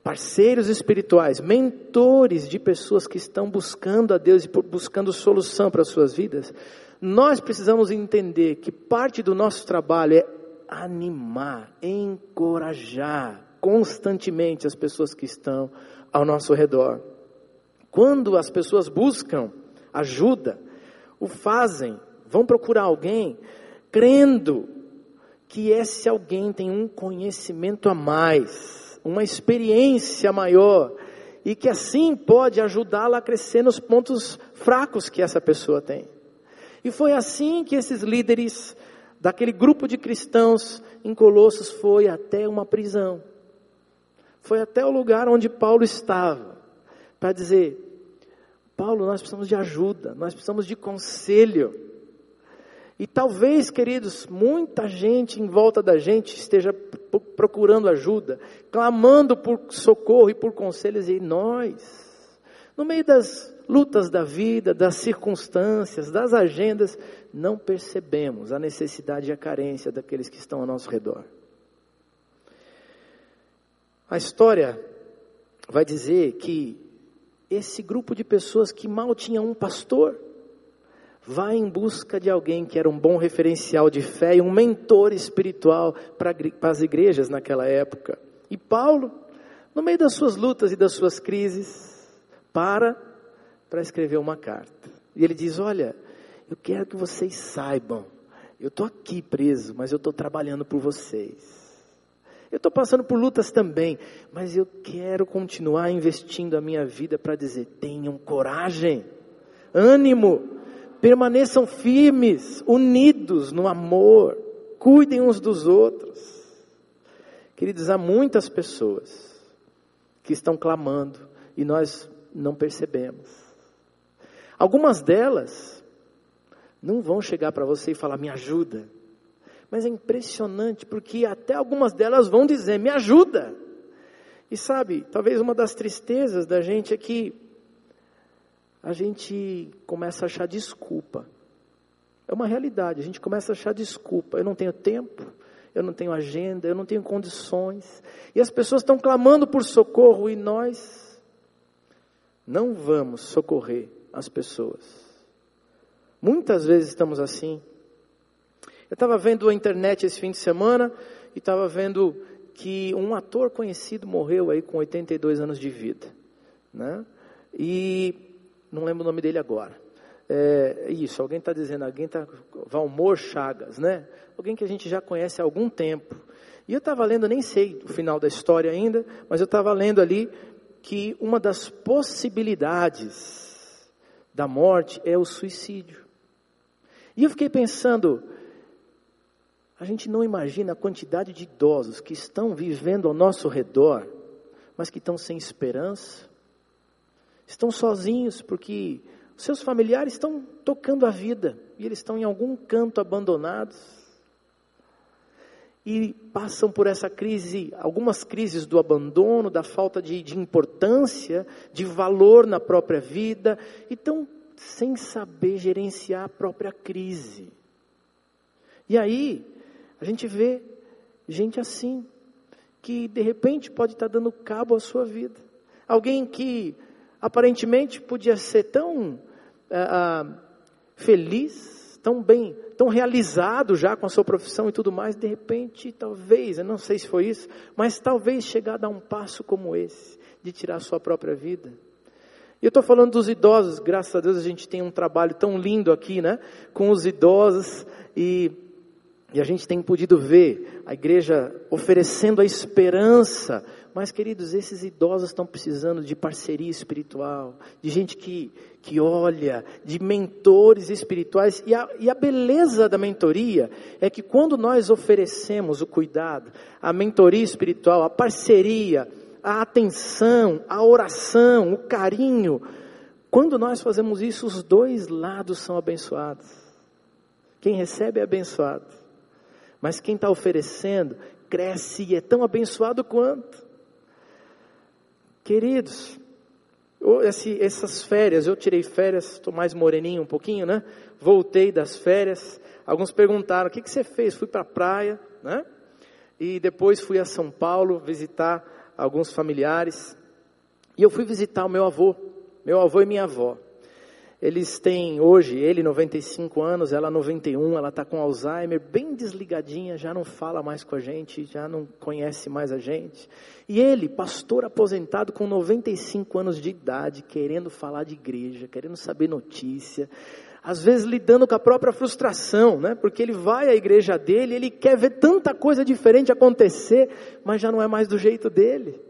parceiros 0.02 0.68
espirituais, 0.68 1.40
mentores 1.40 2.48
de 2.48 2.58
pessoas 2.58 3.06
que 3.06 3.16
estão 3.16 3.48
buscando 3.48 4.12
a 4.12 4.18
Deus 4.18 4.44
e 4.44 4.48
buscando 4.48 5.12
solução 5.12 5.70
para 5.70 5.82
as 5.82 5.88
suas 5.88 6.14
vidas, 6.14 6.52
nós 7.00 7.40
precisamos 7.40 7.90
entender 7.90 8.56
que 8.56 8.72
parte 8.72 9.22
do 9.22 9.34
nosso 9.34 9.66
trabalho 9.66 10.16
é 10.16 10.26
animar, 10.68 11.76
encorajar 11.80 13.40
constantemente 13.60 14.66
as 14.66 14.74
pessoas 14.74 15.14
que 15.14 15.24
estão 15.24 15.70
ao 16.12 16.24
nosso 16.24 16.52
redor. 16.54 17.00
Quando 17.94 18.36
as 18.36 18.50
pessoas 18.50 18.88
buscam 18.88 19.52
ajuda, 19.92 20.58
o 21.20 21.28
fazem 21.28 21.96
vão 22.26 22.44
procurar 22.44 22.82
alguém 22.82 23.38
crendo 23.92 24.68
que 25.46 25.70
esse 25.70 26.08
alguém 26.08 26.52
tem 26.52 26.68
um 26.68 26.88
conhecimento 26.88 27.88
a 27.88 27.94
mais, 27.94 28.98
uma 29.04 29.22
experiência 29.22 30.32
maior 30.32 30.92
e 31.44 31.54
que 31.54 31.68
assim 31.68 32.16
pode 32.16 32.60
ajudá-la 32.60 33.18
a 33.18 33.22
crescer 33.22 33.62
nos 33.62 33.78
pontos 33.78 34.40
fracos 34.54 35.08
que 35.08 35.22
essa 35.22 35.40
pessoa 35.40 35.80
tem. 35.80 36.08
E 36.82 36.90
foi 36.90 37.12
assim 37.12 37.62
que 37.62 37.76
esses 37.76 38.02
líderes 38.02 38.76
daquele 39.20 39.52
grupo 39.52 39.86
de 39.86 39.96
cristãos 39.96 40.82
em 41.04 41.14
Colossos 41.14 41.70
foi 41.70 42.08
até 42.08 42.48
uma 42.48 42.66
prisão. 42.66 43.22
Foi 44.40 44.60
até 44.60 44.84
o 44.84 44.90
lugar 44.90 45.28
onde 45.28 45.48
Paulo 45.48 45.84
estava 45.84 46.53
para 47.24 47.32
dizer: 47.32 47.78
Paulo, 48.76 49.06
nós 49.06 49.22
precisamos 49.22 49.48
de 49.48 49.54
ajuda, 49.54 50.14
nós 50.14 50.34
precisamos 50.34 50.66
de 50.66 50.76
conselho. 50.76 51.74
E 52.98 53.06
talvez, 53.06 53.70
queridos, 53.70 54.26
muita 54.26 54.86
gente 54.86 55.40
em 55.40 55.46
volta 55.46 55.82
da 55.82 55.96
gente 55.96 56.36
esteja 56.36 56.70
procurando 57.34 57.88
ajuda, 57.88 58.38
clamando 58.70 59.34
por 59.34 59.58
socorro 59.70 60.28
e 60.28 60.34
por 60.34 60.52
conselhos, 60.52 61.08
e 61.08 61.18
nós, 61.18 62.38
no 62.76 62.84
meio 62.84 63.02
das 63.02 63.56
lutas 63.66 64.10
da 64.10 64.22
vida, 64.22 64.74
das 64.74 64.96
circunstâncias, 64.96 66.10
das 66.10 66.34
agendas, 66.34 66.98
não 67.32 67.56
percebemos 67.56 68.52
a 68.52 68.58
necessidade 68.58 69.30
e 69.30 69.32
a 69.32 69.36
carência 69.36 69.90
daqueles 69.90 70.28
que 70.28 70.36
estão 70.36 70.60
ao 70.60 70.66
nosso 70.66 70.90
redor. 70.90 71.24
A 74.10 74.18
história 74.18 74.78
vai 75.70 75.86
dizer 75.86 76.32
que 76.32 76.83
esse 77.54 77.82
grupo 77.82 78.14
de 78.14 78.24
pessoas 78.24 78.72
que 78.72 78.88
mal 78.88 79.14
tinha 79.14 79.40
um 79.40 79.54
pastor, 79.54 80.18
Vá 81.26 81.54
em 81.54 81.68
busca 81.68 82.20
de 82.20 82.28
alguém 82.28 82.66
que 82.66 82.78
era 82.78 82.88
um 82.88 82.98
bom 82.98 83.16
referencial 83.16 83.88
de 83.88 84.02
fé 84.02 84.36
e 84.36 84.42
um 84.42 84.50
mentor 84.50 85.12
espiritual 85.12 85.94
para 86.18 86.34
as 86.70 86.82
igrejas 86.82 87.30
naquela 87.30 87.66
época. 87.66 88.18
E 88.50 88.58
Paulo, 88.58 89.10
no 89.74 89.82
meio 89.82 89.96
das 89.96 90.12
suas 90.12 90.36
lutas 90.36 90.70
e 90.70 90.76
das 90.76 90.92
suas 90.92 91.18
crises, 91.18 92.06
para 92.52 92.94
para 93.70 93.80
escrever 93.80 94.18
uma 94.18 94.36
carta. 94.36 94.90
E 95.16 95.24
ele 95.24 95.34
diz: 95.34 95.58
Olha, 95.58 95.96
eu 96.48 96.56
quero 96.56 96.84
que 96.84 96.94
vocês 96.94 97.34
saibam, 97.34 98.04
eu 98.60 98.68
estou 98.68 98.84
aqui 98.84 99.22
preso, 99.22 99.74
mas 99.74 99.92
eu 99.92 99.96
estou 99.96 100.12
trabalhando 100.12 100.64
por 100.64 100.78
vocês. 100.78 101.63
Eu 102.54 102.58
estou 102.58 102.70
passando 102.70 103.02
por 103.02 103.18
lutas 103.18 103.50
também, 103.50 103.98
mas 104.32 104.56
eu 104.56 104.64
quero 104.64 105.26
continuar 105.26 105.90
investindo 105.90 106.56
a 106.56 106.60
minha 106.60 106.86
vida 106.86 107.18
para 107.18 107.34
dizer: 107.34 107.64
tenham 107.80 108.16
coragem, 108.16 109.04
ânimo, 109.74 110.60
permaneçam 111.00 111.66
firmes, 111.66 112.62
unidos 112.64 113.50
no 113.50 113.66
amor, 113.66 114.38
cuidem 114.78 115.20
uns 115.20 115.40
dos 115.40 115.66
outros. 115.66 116.44
Queridos, 117.56 117.90
há 117.90 117.98
muitas 117.98 118.48
pessoas 118.48 119.36
que 120.22 120.32
estão 120.32 120.56
clamando 120.56 121.28
e 121.56 121.64
nós 121.64 122.08
não 122.32 122.54
percebemos. 122.54 123.28
Algumas 124.56 125.02
delas 125.02 125.82
não 126.80 127.02
vão 127.02 127.20
chegar 127.20 127.50
para 127.50 127.64
você 127.64 127.90
e 127.90 127.96
falar, 127.96 128.16
me 128.16 128.30
ajuda. 128.30 128.88
Mas 129.70 129.84
é 129.84 129.88
impressionante 129.88 130.86
porque 130.86 131.24
até 131.26 131.54
algumas 131.54 131.92
delas 131.92 132.28
vão 132.28 132.46
dizer, 132.46 132.78
me 132.78 132.90
ajuda. 132.90 133.54
E 134.50 134.56
sabe, 134.56 135.04
talvez 135.10 135.40
uma 135.40 135.54
das 135.54 135.74
tristezas 135.74 136.46
da 136.46 136.60
gente 136.60 136.94
é 136.94 136.96
que 136.96 137.34
a 138.82 138.92
gente 138.92 139.70
começa 139.86 140.24
a 140.24 140.26
achar 140.26 140.46
desculpa. 140.46 141.26
É 142.28 142.34
uma 142.34 142.46
realidade, 142.46 143.00
a 143.00 143.04
gente 143.04 143.20
começa 143.20 143.52
a 143.52 143.54
achar 143.54 143.72
desculpa. 143.72 144.38
Eu 144.38 144.44
não 144.44 144.54
tenho 144.54 144.72
tempo, 144.72 145.32
eu 145.74 145.82
não 145.82 145.92
tenho 145.92 146.12
agenda, 146.12 146.68
eu 146.68 146.74
não 146.74 146.84
tenho 146.84 147.02
condições. 147.02 148.02
E 148.34 148.40
as 148.40 148.50
pessoas 148.50 148.82
estão 148.82 148.98
clamando 148.98 149.46
por 149.46 149.64
socorro 149.64 150.28
e 150.28 150.36
nós 150.36 151.20
não 152.46 152.74
vamos 152.74 153.22
socorrer 153.22 153.88
as 154.12 154.28
pessoas. 154.28 155.04
Muitas 156.20 156.64
vezes 156.64 156.90
estamos 156.90 157.18
assim. 157.18 157.60
Eu 158.94 158.96
estava 158.96 159.18
vendo 159.18 159.48
a 159.48 159.52
internet 159.52 160.06
esse 160.06 160.20
fim 160.20 160.30
de 160.30 160.36
semana 160.36 160.92
e 161.34 161.40
estava 161.40 161.66
vendo 161.66 162.14
que 162.54 162.94
um 162.94 163.12
ator 163.12 163.50
conhecido 163.50 164.06
morreu 164.06 164.52
aí 164.52 164.62
com 164.62 164.78
82 164.78 165.40
anos 165.40 165.58
de 165.58 165.68
vida, 165.68 166.06
né? 166.72 167.04
E 167.52 168.14
não 168.70 168.84
lembro 168.84 169.02
o 169.02 169.04
nome 169.04 169.20
dele 169.20 169.36
agora. 169.36 169.76
É, 170.28 170.86
isso, 170.90 171.20
alguém 171.20 171.40
está 171.40 171.52
dizendo, 171.52 171.84
alguém 171.84 172.06
está. 172.06 172.24
Valmor 172.68 173.16
Chagas, 173.16 173.80
né? 173.80 174.06
Alguém 174.38 174.54
que 174.54 174.62
a 174.62 174.68
gente 174.68 174.88
já 174.88 175.00
conhece 175.00 175.40
há 175.40 175.44
algum 175.44 175.68
tempo. 175.68 176.14
E 176.68 176.72
eu 176.72 176.78
estava 176.78 177.04
lendo, 177.04 177.28
nem 177.28 177.42
sei 177.42 177.82
o 177.84 177.88
final 177.88 178.20
da 178.20 178.28
história 178.28 178.70
ainda, 178.70 179.04
mas 179.28 179.40
eu 179.40 179.46
estava 179.46 179.72
lendo 179.72 180.00
ali 180.00 180.30
que 180.80 181.16
uma 181.18 181.40
das 181.40 181.68
possibilidades 181.68 183.90
da 184.32 184.46
morte 184.46 185.00
é 185.04 185.18
o 185.18 185.24
suicídio. 185.24 186.04
E 187.16 187.24
eu 187.24 187.30
fiquei 187.30 187.48
pensando, 187.48 188.22
a 189.78 189.84
gente 189.84 190.08
não 190.08 190.22
imagina 190.22 190.72
a 190.72 190.76
quantidade 190.76 191.32
de 191.32 191.44
idosos 191.44 192.00
que 192.00 192.12
estão 192.12 192.54
vivendo 192.54 193.08
ao 193.08 193.14
nosso 193.14 193.48
redor, 193.48 194.06
mas 194.76 194.90
que 194.90 194.98
estão 194.98 195.18
sem 195.18 195.36
esperança, 195.36 196.28
estão 197.46 197.70
sozinhos 197.70 198.40
porque 198.40 199.00
seus 199.36 199.60
familiares 199.60 200.12
estão 200.12 200.42
tocando 200.64 201.06
a 201.06 201.10
vida 201.10 201.58
e 201.78 201.84
eles 201.84 201.98
estão 201.98 202.16
em 202.16 202.24
algum 202.24 202.56
canto 202.56 203.00
abandonados 203.00 204.04
e 205.84 206.14
passam 206.32 206.70
por 206.70 206.86
essa 206.86 207.10
crise, 207.10 207.72
algumas 207.76 208.24
crises 208.24 208.64
do 208.64 208.78
abandono, 208.78 209.50
da 209.50 209.62
falta 209.62 210.00
de, 210.00 210.22
de 210.22 210.38
importância, 210.38 211.46
de 211.72 211.84
valor 211.84 212.46
na 212.46 212.58
própria 212.58 213.00
vida, 213.00 213.58
e 213.90 213.94
estão 213.94 214.26
sem 214.56 214.96
saber 214.96 215.58
gerenciar 215.58 216.24
a 216.24 216.28
própria 216.28 216.72
crise. 216.72 217.52
E 218.88 218.96
aí, 218.96 219.44
a 220.04 220.06
gente 220.06 220.26
vê 220.26 220.60
gente 221.26 221.58
assim, 221.58 222.06
que 222.82 223.08
de 223.08 223.22
repente 223.22 223.70
pode 223.70 223.94
estar 223.94 224.06
dando 224.06 224.30
cabo 224.30 224.74
à 224.74 224.80
sua 224.80 225.02
vida. 225.02 225.40
Alguém 225.88 226.26
que 226.26 226.76
aparentemente 227.22 228.02
podia 228.02 228.36
ser 228.36 228.64
tão 228.64 229.18
ah, 229.70 230.26
ah, 230.26 230.38
feliz, 230.94 231.98
tão 232.02 232.22
bem, 232.22 232.54
tão 232.76 232.88
realizado 232.88 233.74
já 233.74 233.96
com 233.96 234.04
a 234.04 234.10
sua 234.10 234.22
profissão 234.22 234.68
e 234.68 234.72
tudo 234.72 234.92
mais, 234.92 235.16
de 235.16 235.26
repente, 235.26 235.90
talvez, 235.90 236.58
eu 236.58 236.64
não 236.66 236.76
sei 236.76 236.98
se 236.98 237.08
foi 237.08 237.24
isso, 237.28 237.48
mas 237.74 237.98
talvez 237.98 238.44
chegar 238.44 238.74
a 238.74 238.76
dar 238.76 238.90
um 238.90 239.00
passo 239.00 239.42
como 239.42 239.74
esse, 239.74 240.18
de 240.42 240.52
tirar 240.52 240.76
a 240.76 240.80
sua 240.80 241.00
própria 241.00 241.34
vida. 241.34 241.72
E 242.60 242.66
eu 242.66 242.68
estou 242.68 242.82
falando 242.82 243.12
dos 243.12 243.30
idosos, 243.30 243.78
graças 243.78 244.14
a 244.14 244.20
Deus 244.20 244.36
a 244.36 244.42
gente 244.42 244.68
tem 244.68 244.82
um 244.82 244.90
trabalho 244.90 245.34
tão 245.34 245.56
lindo 245.56 245.90
aqui, 245.90 246.20
né, 246.20 246.38
com 246.74 246.90
os 246.90 247.06
idosos 247.06 247.86
e 248.14 248.52
e 249.34 249.40
a 249.40 249.44
gente 249.44 249.68
tem 249.68 249.82
podido 249.82 250.16
ver 250.16 250.82
a 250.86 250.94
igreja 250.94 251.52
oferecendo 251.68 252.40
a 252.40 252.44
esperança 252.44 253.64
Mas, 253.94 254.10
queridos, 254.10 254.54
esses 254.54 254.82
idosos 254.82 255.30
estão 255.30 255.46
precisando 255.46 256.02
de 256.02 256.16
parceria 256.16 256.68
espiritual, 256.68 257.54
de 257.80 257.88
gente 257.90 258.16
que, 258.16 258.52
que 258.82 259.00
olha, 259.00 259.64
de 259.84 260.02
mentores 260.02 260.90
espirituais. 260.90 261.62
E 261.64 261.72
a, 261.72 261.88
e 262.00 262.10
a 262.10 262.14
beleza 262.14 262.88
da 262.88 262.98
mentoria 262.98 263.70
é 264.00 264.10
que 264.10 264.20
quando 264.20 264.56
nós 264.56 264.90
oferecemos 264.90 265.80
o 265.80 265.86
cuidado, 265.86 266.50
a 266.82 266.92
mentoria 266.92 267.44
espiritual, 267.44 268.02
a 268.02 268.10
parceria, 268.10 269.06
a 269.40 269.62
atenção, 269.62 270.60
a 270.68 270.82
oração, 270.82 271.74
o 271.74 271.78
carinho, 271.78 272.60
quando 273.30 273.56
nós 273.56 273.80
fazemos 273.80 274.20
isso, 274.20 274.44
os 274.44 274.60
dois 274.64 275.06
lados 275.06 275.60
são 275.60 275.76
abençoados. 275.76 276.50
Quem 277.60 277.76
recebe 277.76 278.18
é 278.18 278.24
abençoado, 278.24 278.84
mas 279.84 280.00
quem 280.00 280.14
está 280.14 280.30
oferecendo 280.30 281.14
cresce 281.50 282.04
e 282.04 282.16
é 282.16 282.20
tão 282.22 282.42
abençoado 282.42 283.04
quanto. 283.04 283.62
Queridos, 285.44 286.18
esse, 287.20 287.62
essas 287.62 288.02
férias, 288.02 288.46
eu 288.46 288.56
tirei 288.56 288.82
férias, 288.82 289.32
estou 289.32 289.52
mais 289.52 289.74
moreninho 289.74 290.22
um 290.22 290.26
pouquinho, 290.26 290.64
né? 290.64 290.82
Voltei 291.20 291.70
das 291.70 291.98
férias. 291.98 292.58
Alguns 292.86 293.12
perguntaram: 293.12 293.68
o 293.68 293.70
que, 293.70 293.82
que 293.82 293.90
você 293.90 294.02
fez? 294.02 294.34
Fui 294.34 294.48
para 294.48 294.62
a 294.62 294.64
praia, 294.64 295.20
né? 295.42 295.66
E 296.40 296.58
depois 296.58 296.98
fui 296.98 297.18
a 297.18 297.26
São 297.26 297.50
Paulo 297.50 297.98
visitar 297.98 298.64
alguns 298.96 299.34
familiares. 299.34 300.16
E 300.96 301.02
eu 301.02 301.10
fui 301.10 301.26
visitar 301.26 301.66
o 301.66 301.68
meu 301.68 301.84
avô, 301.84 302.16
meu 302.64 302.80
avô 302.80 303.02
e 303.02 303.06
minha 303.06 303.24
avó. 303.24 303.58
Eles 304.44 304.78
têm 304.78 305.22
hoje, 305.22 305.56
ele 305.56 305.82
95 305.82 306.60
anos, 306.60 306.92
ela 306.92 307.10
91, 307.10 307.78
ela 307.78 307.88
está 307.88 308.04
com 308.04 308.20
Alzheimer, 308.20 308.78
bem 308.78 309.14
desligadinha, 309.14 309.96
já 309.96 310.12
não 310.12 310.22
fala 310.22 310.62
mais 310.62 310.84
com 310.84 310.96
a 310.96 311.00
gente, 311.00 311.46
já 311.46 311.66
não 311.66 311.88
conhece 311.98 312.50
mais 312.50 312.70
a 312.70 312.76
gente. 312.76 313.26
E 313.66 313.80
ele, 313.80 314.06
pastor 314.06 314.66
aposentado 314.66 315.32
com 315.32 315.46
95 315.46 316.38
anos 316.38 316.60
de 316.60 316.68
idade, 316.68 317.22
querendo 317.22 317.70
falar 317.70 318.04
de 318.04 318.16
igreja, 318.16 318.68
querendo 318.68 318.98
saber 318.98 319.30
notícia, 319.30 320.10
às 320.62 320.84
vezes 320.84 321.06
lidando 321.06 321.48
com 321.48 321.54
a 321.54 321.58
própria 321.58 321.90
frustração, 321.90 322.78
né? 322.78 322.94
Porque 322.94 323.22
ele 323.22 323.32
vai 323.32 323.70
à 323.70 323.74
igreja 323.74 324.18
dele, 324.18 324.56
ele 324.56 324.70
quer 324.70 324.94
ver 324.94 325.18
tanta 325.20 325.54
coisa 325.54 325.82
diferente 325.82 326.30
acontecer, 326.30 327.08
mas 327.42 327.62
já 327.62 327.72
não 327.72 327.80
é 327.80 327.88
mais 327.88 328.06
do 328.06 328.18
jeito 328.18 328.50
dele. 328.50 329.00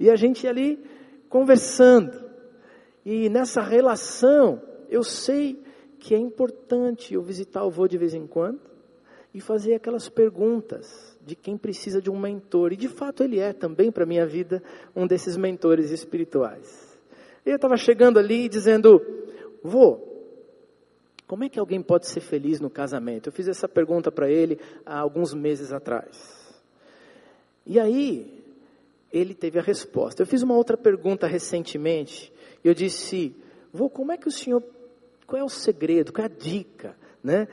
E 0.00 0.10
a 0.10 0.16
gente 0.16 0.44
ali 0.44 0.76
conversando. 1.28 2.25
E 3.06 3.28
nessa 3.28 3.62
relação, 3.62 4.60
eu 4.90 5.04
sei 5.04 5.62
que 6.00 6.12
é 6.12 6.18
importante 6.18 7.14
eu 7.14 7.22
visitar 7.22 7.64
o 7.64 7.70
vô 7.70 7.86
de 7.86 7.96
vez 7.96 8.14
em 8.14 8.26
quando 8.26 8.60
e 9.32 9.40
fazer 9.40 9.74
aquelas 9.74 10.08
perguntas 10.08 11.16
de 11.24 11.36
quem 11.36 11.56
precisa 11.56 12.02
de 12.02 12.10
um 12.10 12.18
mentor. 12.18 12.72
E 12.72 12.76
de 12.76 12.88
fato 12.88 13.22
ele 13.22 13.38
é 13.38 13.52
também 13.52 13.92
para 13.92 14.04
minha 14.04 14.26
vida 14.26 14.60
um 14.94 15.06
desses 15.06 15.36
mentores 15.36 15.92
espirituais. 15.92 16.98
Eu 17.44 17.54
estava 17.54 17.76
chegando 17.76 18.18
ali 18.18 18.48
dizendo, 18.48 19.00
vô, 19.62 20.00
como 21.28 21.44
é 21.44 21.48
que 21.48 21.60
alguém 21.60 21.80
pode 21.80 22.08
ser 22.08 22.20
feliz 22.20 22.58
no 22.58 22.68
casamento? 22.68 23.28
Eu 23.28 23.32
fiz 23.32 23.46
essa 23.46 23.68
pergunta 23.68 24.10
para 24.10 24.28
ele 24.28 24.58
há 24.84 24.98
alguns 24.98 25.32
meses 25.32 25.72
atrás. 25.72 26.52
E 27.64 27.78
aí, 27.78 28.42
ele 29.12 29.32
teve 29.32 29.60
a 29.60 29.62
resposta. 29.62 30.22
Eu 30.22 30.26
fiz 30.26 30.42
uma 30.42 30.56
outra 30.56 30.76
pergunta 30.76 31.28
recentemente 31.28 32.34
eu 32.68 32.74
disse, 32.74 33.34
vô, 33.72 33.88
como 33.88 34.12
é 34.12 34.16
que 34.16 34.28
o 34.28 34.32
senhor, 34.32 34.62
qual 35.26 35.40
é 35.40 35.44
o 35.44 35.48
segredo, 35.48 36.12
qual 36.12 36.26
é 36.26 36.30
a 36.30 36.34
dica, 36.34 36.96
né? 37.22 37.48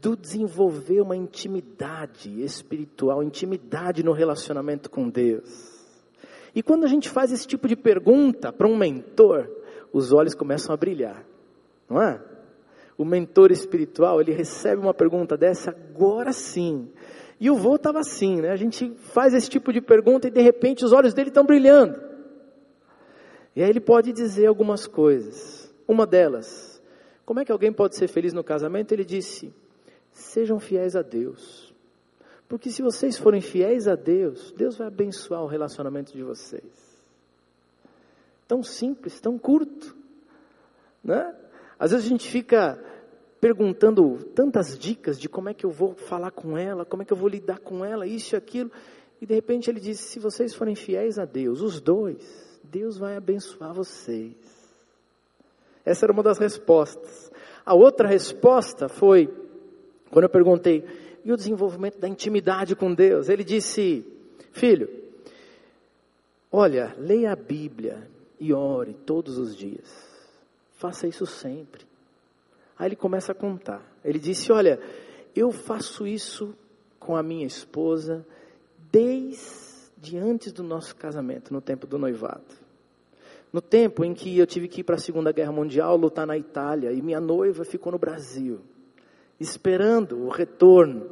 Do 0.00 0.16
desenvolver 0.16 1.00
uma 1.00 1.16
intimidade 1.16 2.42
espiritual, 2.42 3.22
intimidade 3.22 4.02
no 4.02 4.12
relacionamento 4.12 4.90
com 4.90 5.08
Deus. 5.08 5.74
E 6.54 6.62
quando 6.62 6.84
a 6.84 6.88
gente 6.88 7.08
faz 7.08 7.32
esse 7.32 7.46
tipo 7.46 7.68
de 7.68 7.76
pergunta 7.76 8.52
para 8.52 8.66
um 8.66 8.76
mentor, 8.76 9.50
os 9.92 10.12
olhos 10.12 10.34
começam 10.34 10.72
a 10.74 10.76
brilhar, 10.76 11.24
não 11.88 12.00
é? 12.00 12.20
O 12.96 13.04
mentor 13.04 13.52
espiritual, 13.52 14.20
ele 14.20 14.32
recebe 14.32 14.80
uma 14.80 14.94
pergunta 14.94 15.36
dessa, 15.36 15.70
agora 15.70 16.32
sim. 16.32 16.88
E 17.38 17.50
o 17.50 17.56
vô 17.56 17.76
estava 17.76 17.98
assim, 18.00 18.40
né? 18.40 18.50
A 18.50 18.56
gente 18.56 18.94
faz 19.12 19.34
esse 19.34 19.50
tipo 19.50 19.72
de 19.72 19.82
pergunta 19.82 20.28
e 20.28 20.30
de 20.30 20.40
repente 20.40 20.84
os 20.84 20.92
olhos 20.92 21.12
dele 21.12 21.28
estão 21.28 21.44
brilhando. 21.44 22.05
E 23.56 23.62
aí 23.62 23.70
ele 23.70 23.80
pode 23.80 24.12
dizer 24.12 24.46
algumas 24.46 24.86
coisas. 24.86 25.74
Uma 25.88 26.06
delas, 26.06 26.82
como 27.24 27.40
é 27.40 27.44
que 27.44 27.50
alguém 27.50 27.72
pode 27.72 27.96
ser 27.96 28.06
feliz 28.06 28.34
no 28.34 28.44
casamento? 28.44 28.92
Ele 28.92 29.04
disse: 29.04 29.52
sejam 30.12 30.60
fiéis 30.60 30.94
a 30.94 31.00
Deus. 31.00 31.74
Porque 32.46 32.70
se 32.70 32.82
vocês 32.82 33.16
forem 33.16 33.40
fiéis 33.40 33.88
a 33.88 33.96
Deus, 33.96 34.52
Deus 34.52 34.76
vai 34.76 34.86
abençoar 34.86 35.42
o 35.42 35.46
relacionamento 35.46 36.12
de 36.12 36.22
vocês. 36.22 36.62
Tão 38.46 38.62
simples, 38.62 39.18
tão 39.20 39.38
curto. 39.38 39.96
Né? 41.02 41.34
Às 41.78 41.90
vezes 41.90 42.06
a 42.06 42.08
gente 42.08 42.30
fica 42.30 42.78
perguntando 43.40 44.18
tantas 44.34 44.78
dicas 44.78 45.18
de 45.18 45.28
como 45.28 45.48
é 45.48 45.54
que 45.54 45.66
eu 45.66 45.70
vou 45.70 45.94
falar 45.94 46.30
com 46.30 46.56
ela, 46.56 46.84
como 46.84 47.02
é 47.02 47.06
que 47.06 47.12
eu 47.12 47.16
vou 47.16 47.28
lidar 47.28 47.58
com 47.58 47.84
ela, 47.84 48.06
isso 48.06 48.34
e 48.34 48.36
aquilo. 48.36 48.70
E 49.20 49.26
de 49.26 49.34
repente 49.34 49.68
ele 49.68 49.80
diz: 49.80 49.98
se 49.98 50.20
vocês 50.20 50.54
forem 50.54 50.76
fiéis 50.76 51.18
a 51.18 51.24
Deus, 51.24 51.60
os 51.60 51.80
dois, 51.80 52.45
Deus 52.70 52.98
vai 52.98 53.16
abençoar 53.16 53.72
vocês. 53.72 54.34
Essa 55.84 56.06
era 56.06 56.12
uma 56.12 56.22
das 56.22 56.38
respostas. 56.38 57.30
A 57.64 57.74
outra 57.74 58.08
resposta 58.08 58.88
foi, 58.88 59.32
quando 60.10 60.24
eu 60.24 60.30
perguntei, 60.30 60.84
e 61.24 61.32
o 61.32 61.36
desenvolvimento 61.36 61.98
da 61.98 62.08
intimidade 62.08 62.76
com 62.76 62.94
Deus? 62.94 63.28
Ele 63.28 63.42
disse, 63.42 64.06
filho, 64.52 64.88
olha, 66.50 66.94
leia 66.98 67.32
a 67.32 67.36
Bíblia 67.36 68.08
e 68.38 68.52
ore 68.52 68.94
todos 68.94 69.38
os 69.38 69.56
dias. 69.56 70.06
Faça 70.74 71.06
isso 71.06 71.26
sempre. 71.26 71.84
Aí 72.78 72.88
ele 72.88 72.96
começa 72.96 73.32
a 73.32 73.34
contar. 73.34 73.82
Ele 74.04 74.18
disse: 74.18 74.52
Olha, 74.52 74.78
eu 75.34 75.50
faço 75.50 76.06
isso 76.06 76.54
com 77.00 77.16
a 77.16 77.22
minha 77.22 77.46
esposa 77.46 78.26
desde 78.92 79.65
de 79.96 80.18
antes 80.18 80.52
do 80.52 80.62
nosso 80.62 80.94
casamento, 80.94 81.52
no 81.52 81.60
tempo 81.60 81.86
do 81.86 81.98
noivado. 81.98 82.66
No 83.52 83.60
tempo 83.60 84.04
em 84.04 84.12
que 84.12 84.36
eu 84.38 84.46
tive 84.46 84.68
que 84.68 84.80
ir 84.80 84.84
para 84.84 84.96
a 84.96 84.98
Segunda 84.98 85.32
Guerra 85.32 85.52
Mundial, 85.52 85.96
lutar 85.96 86.26
na 86.26 86.36
Itália, 86.36 86.92
e 86.92 87.00
minha 87.00 87.20
noiva 87.20 87.64
ficou 87.64 87.90
no 87.92 87.98
Brasil, 87.98 88.60
esperando 89.40 90.18
o 90.18 90.28
retorno. 90.28 91.08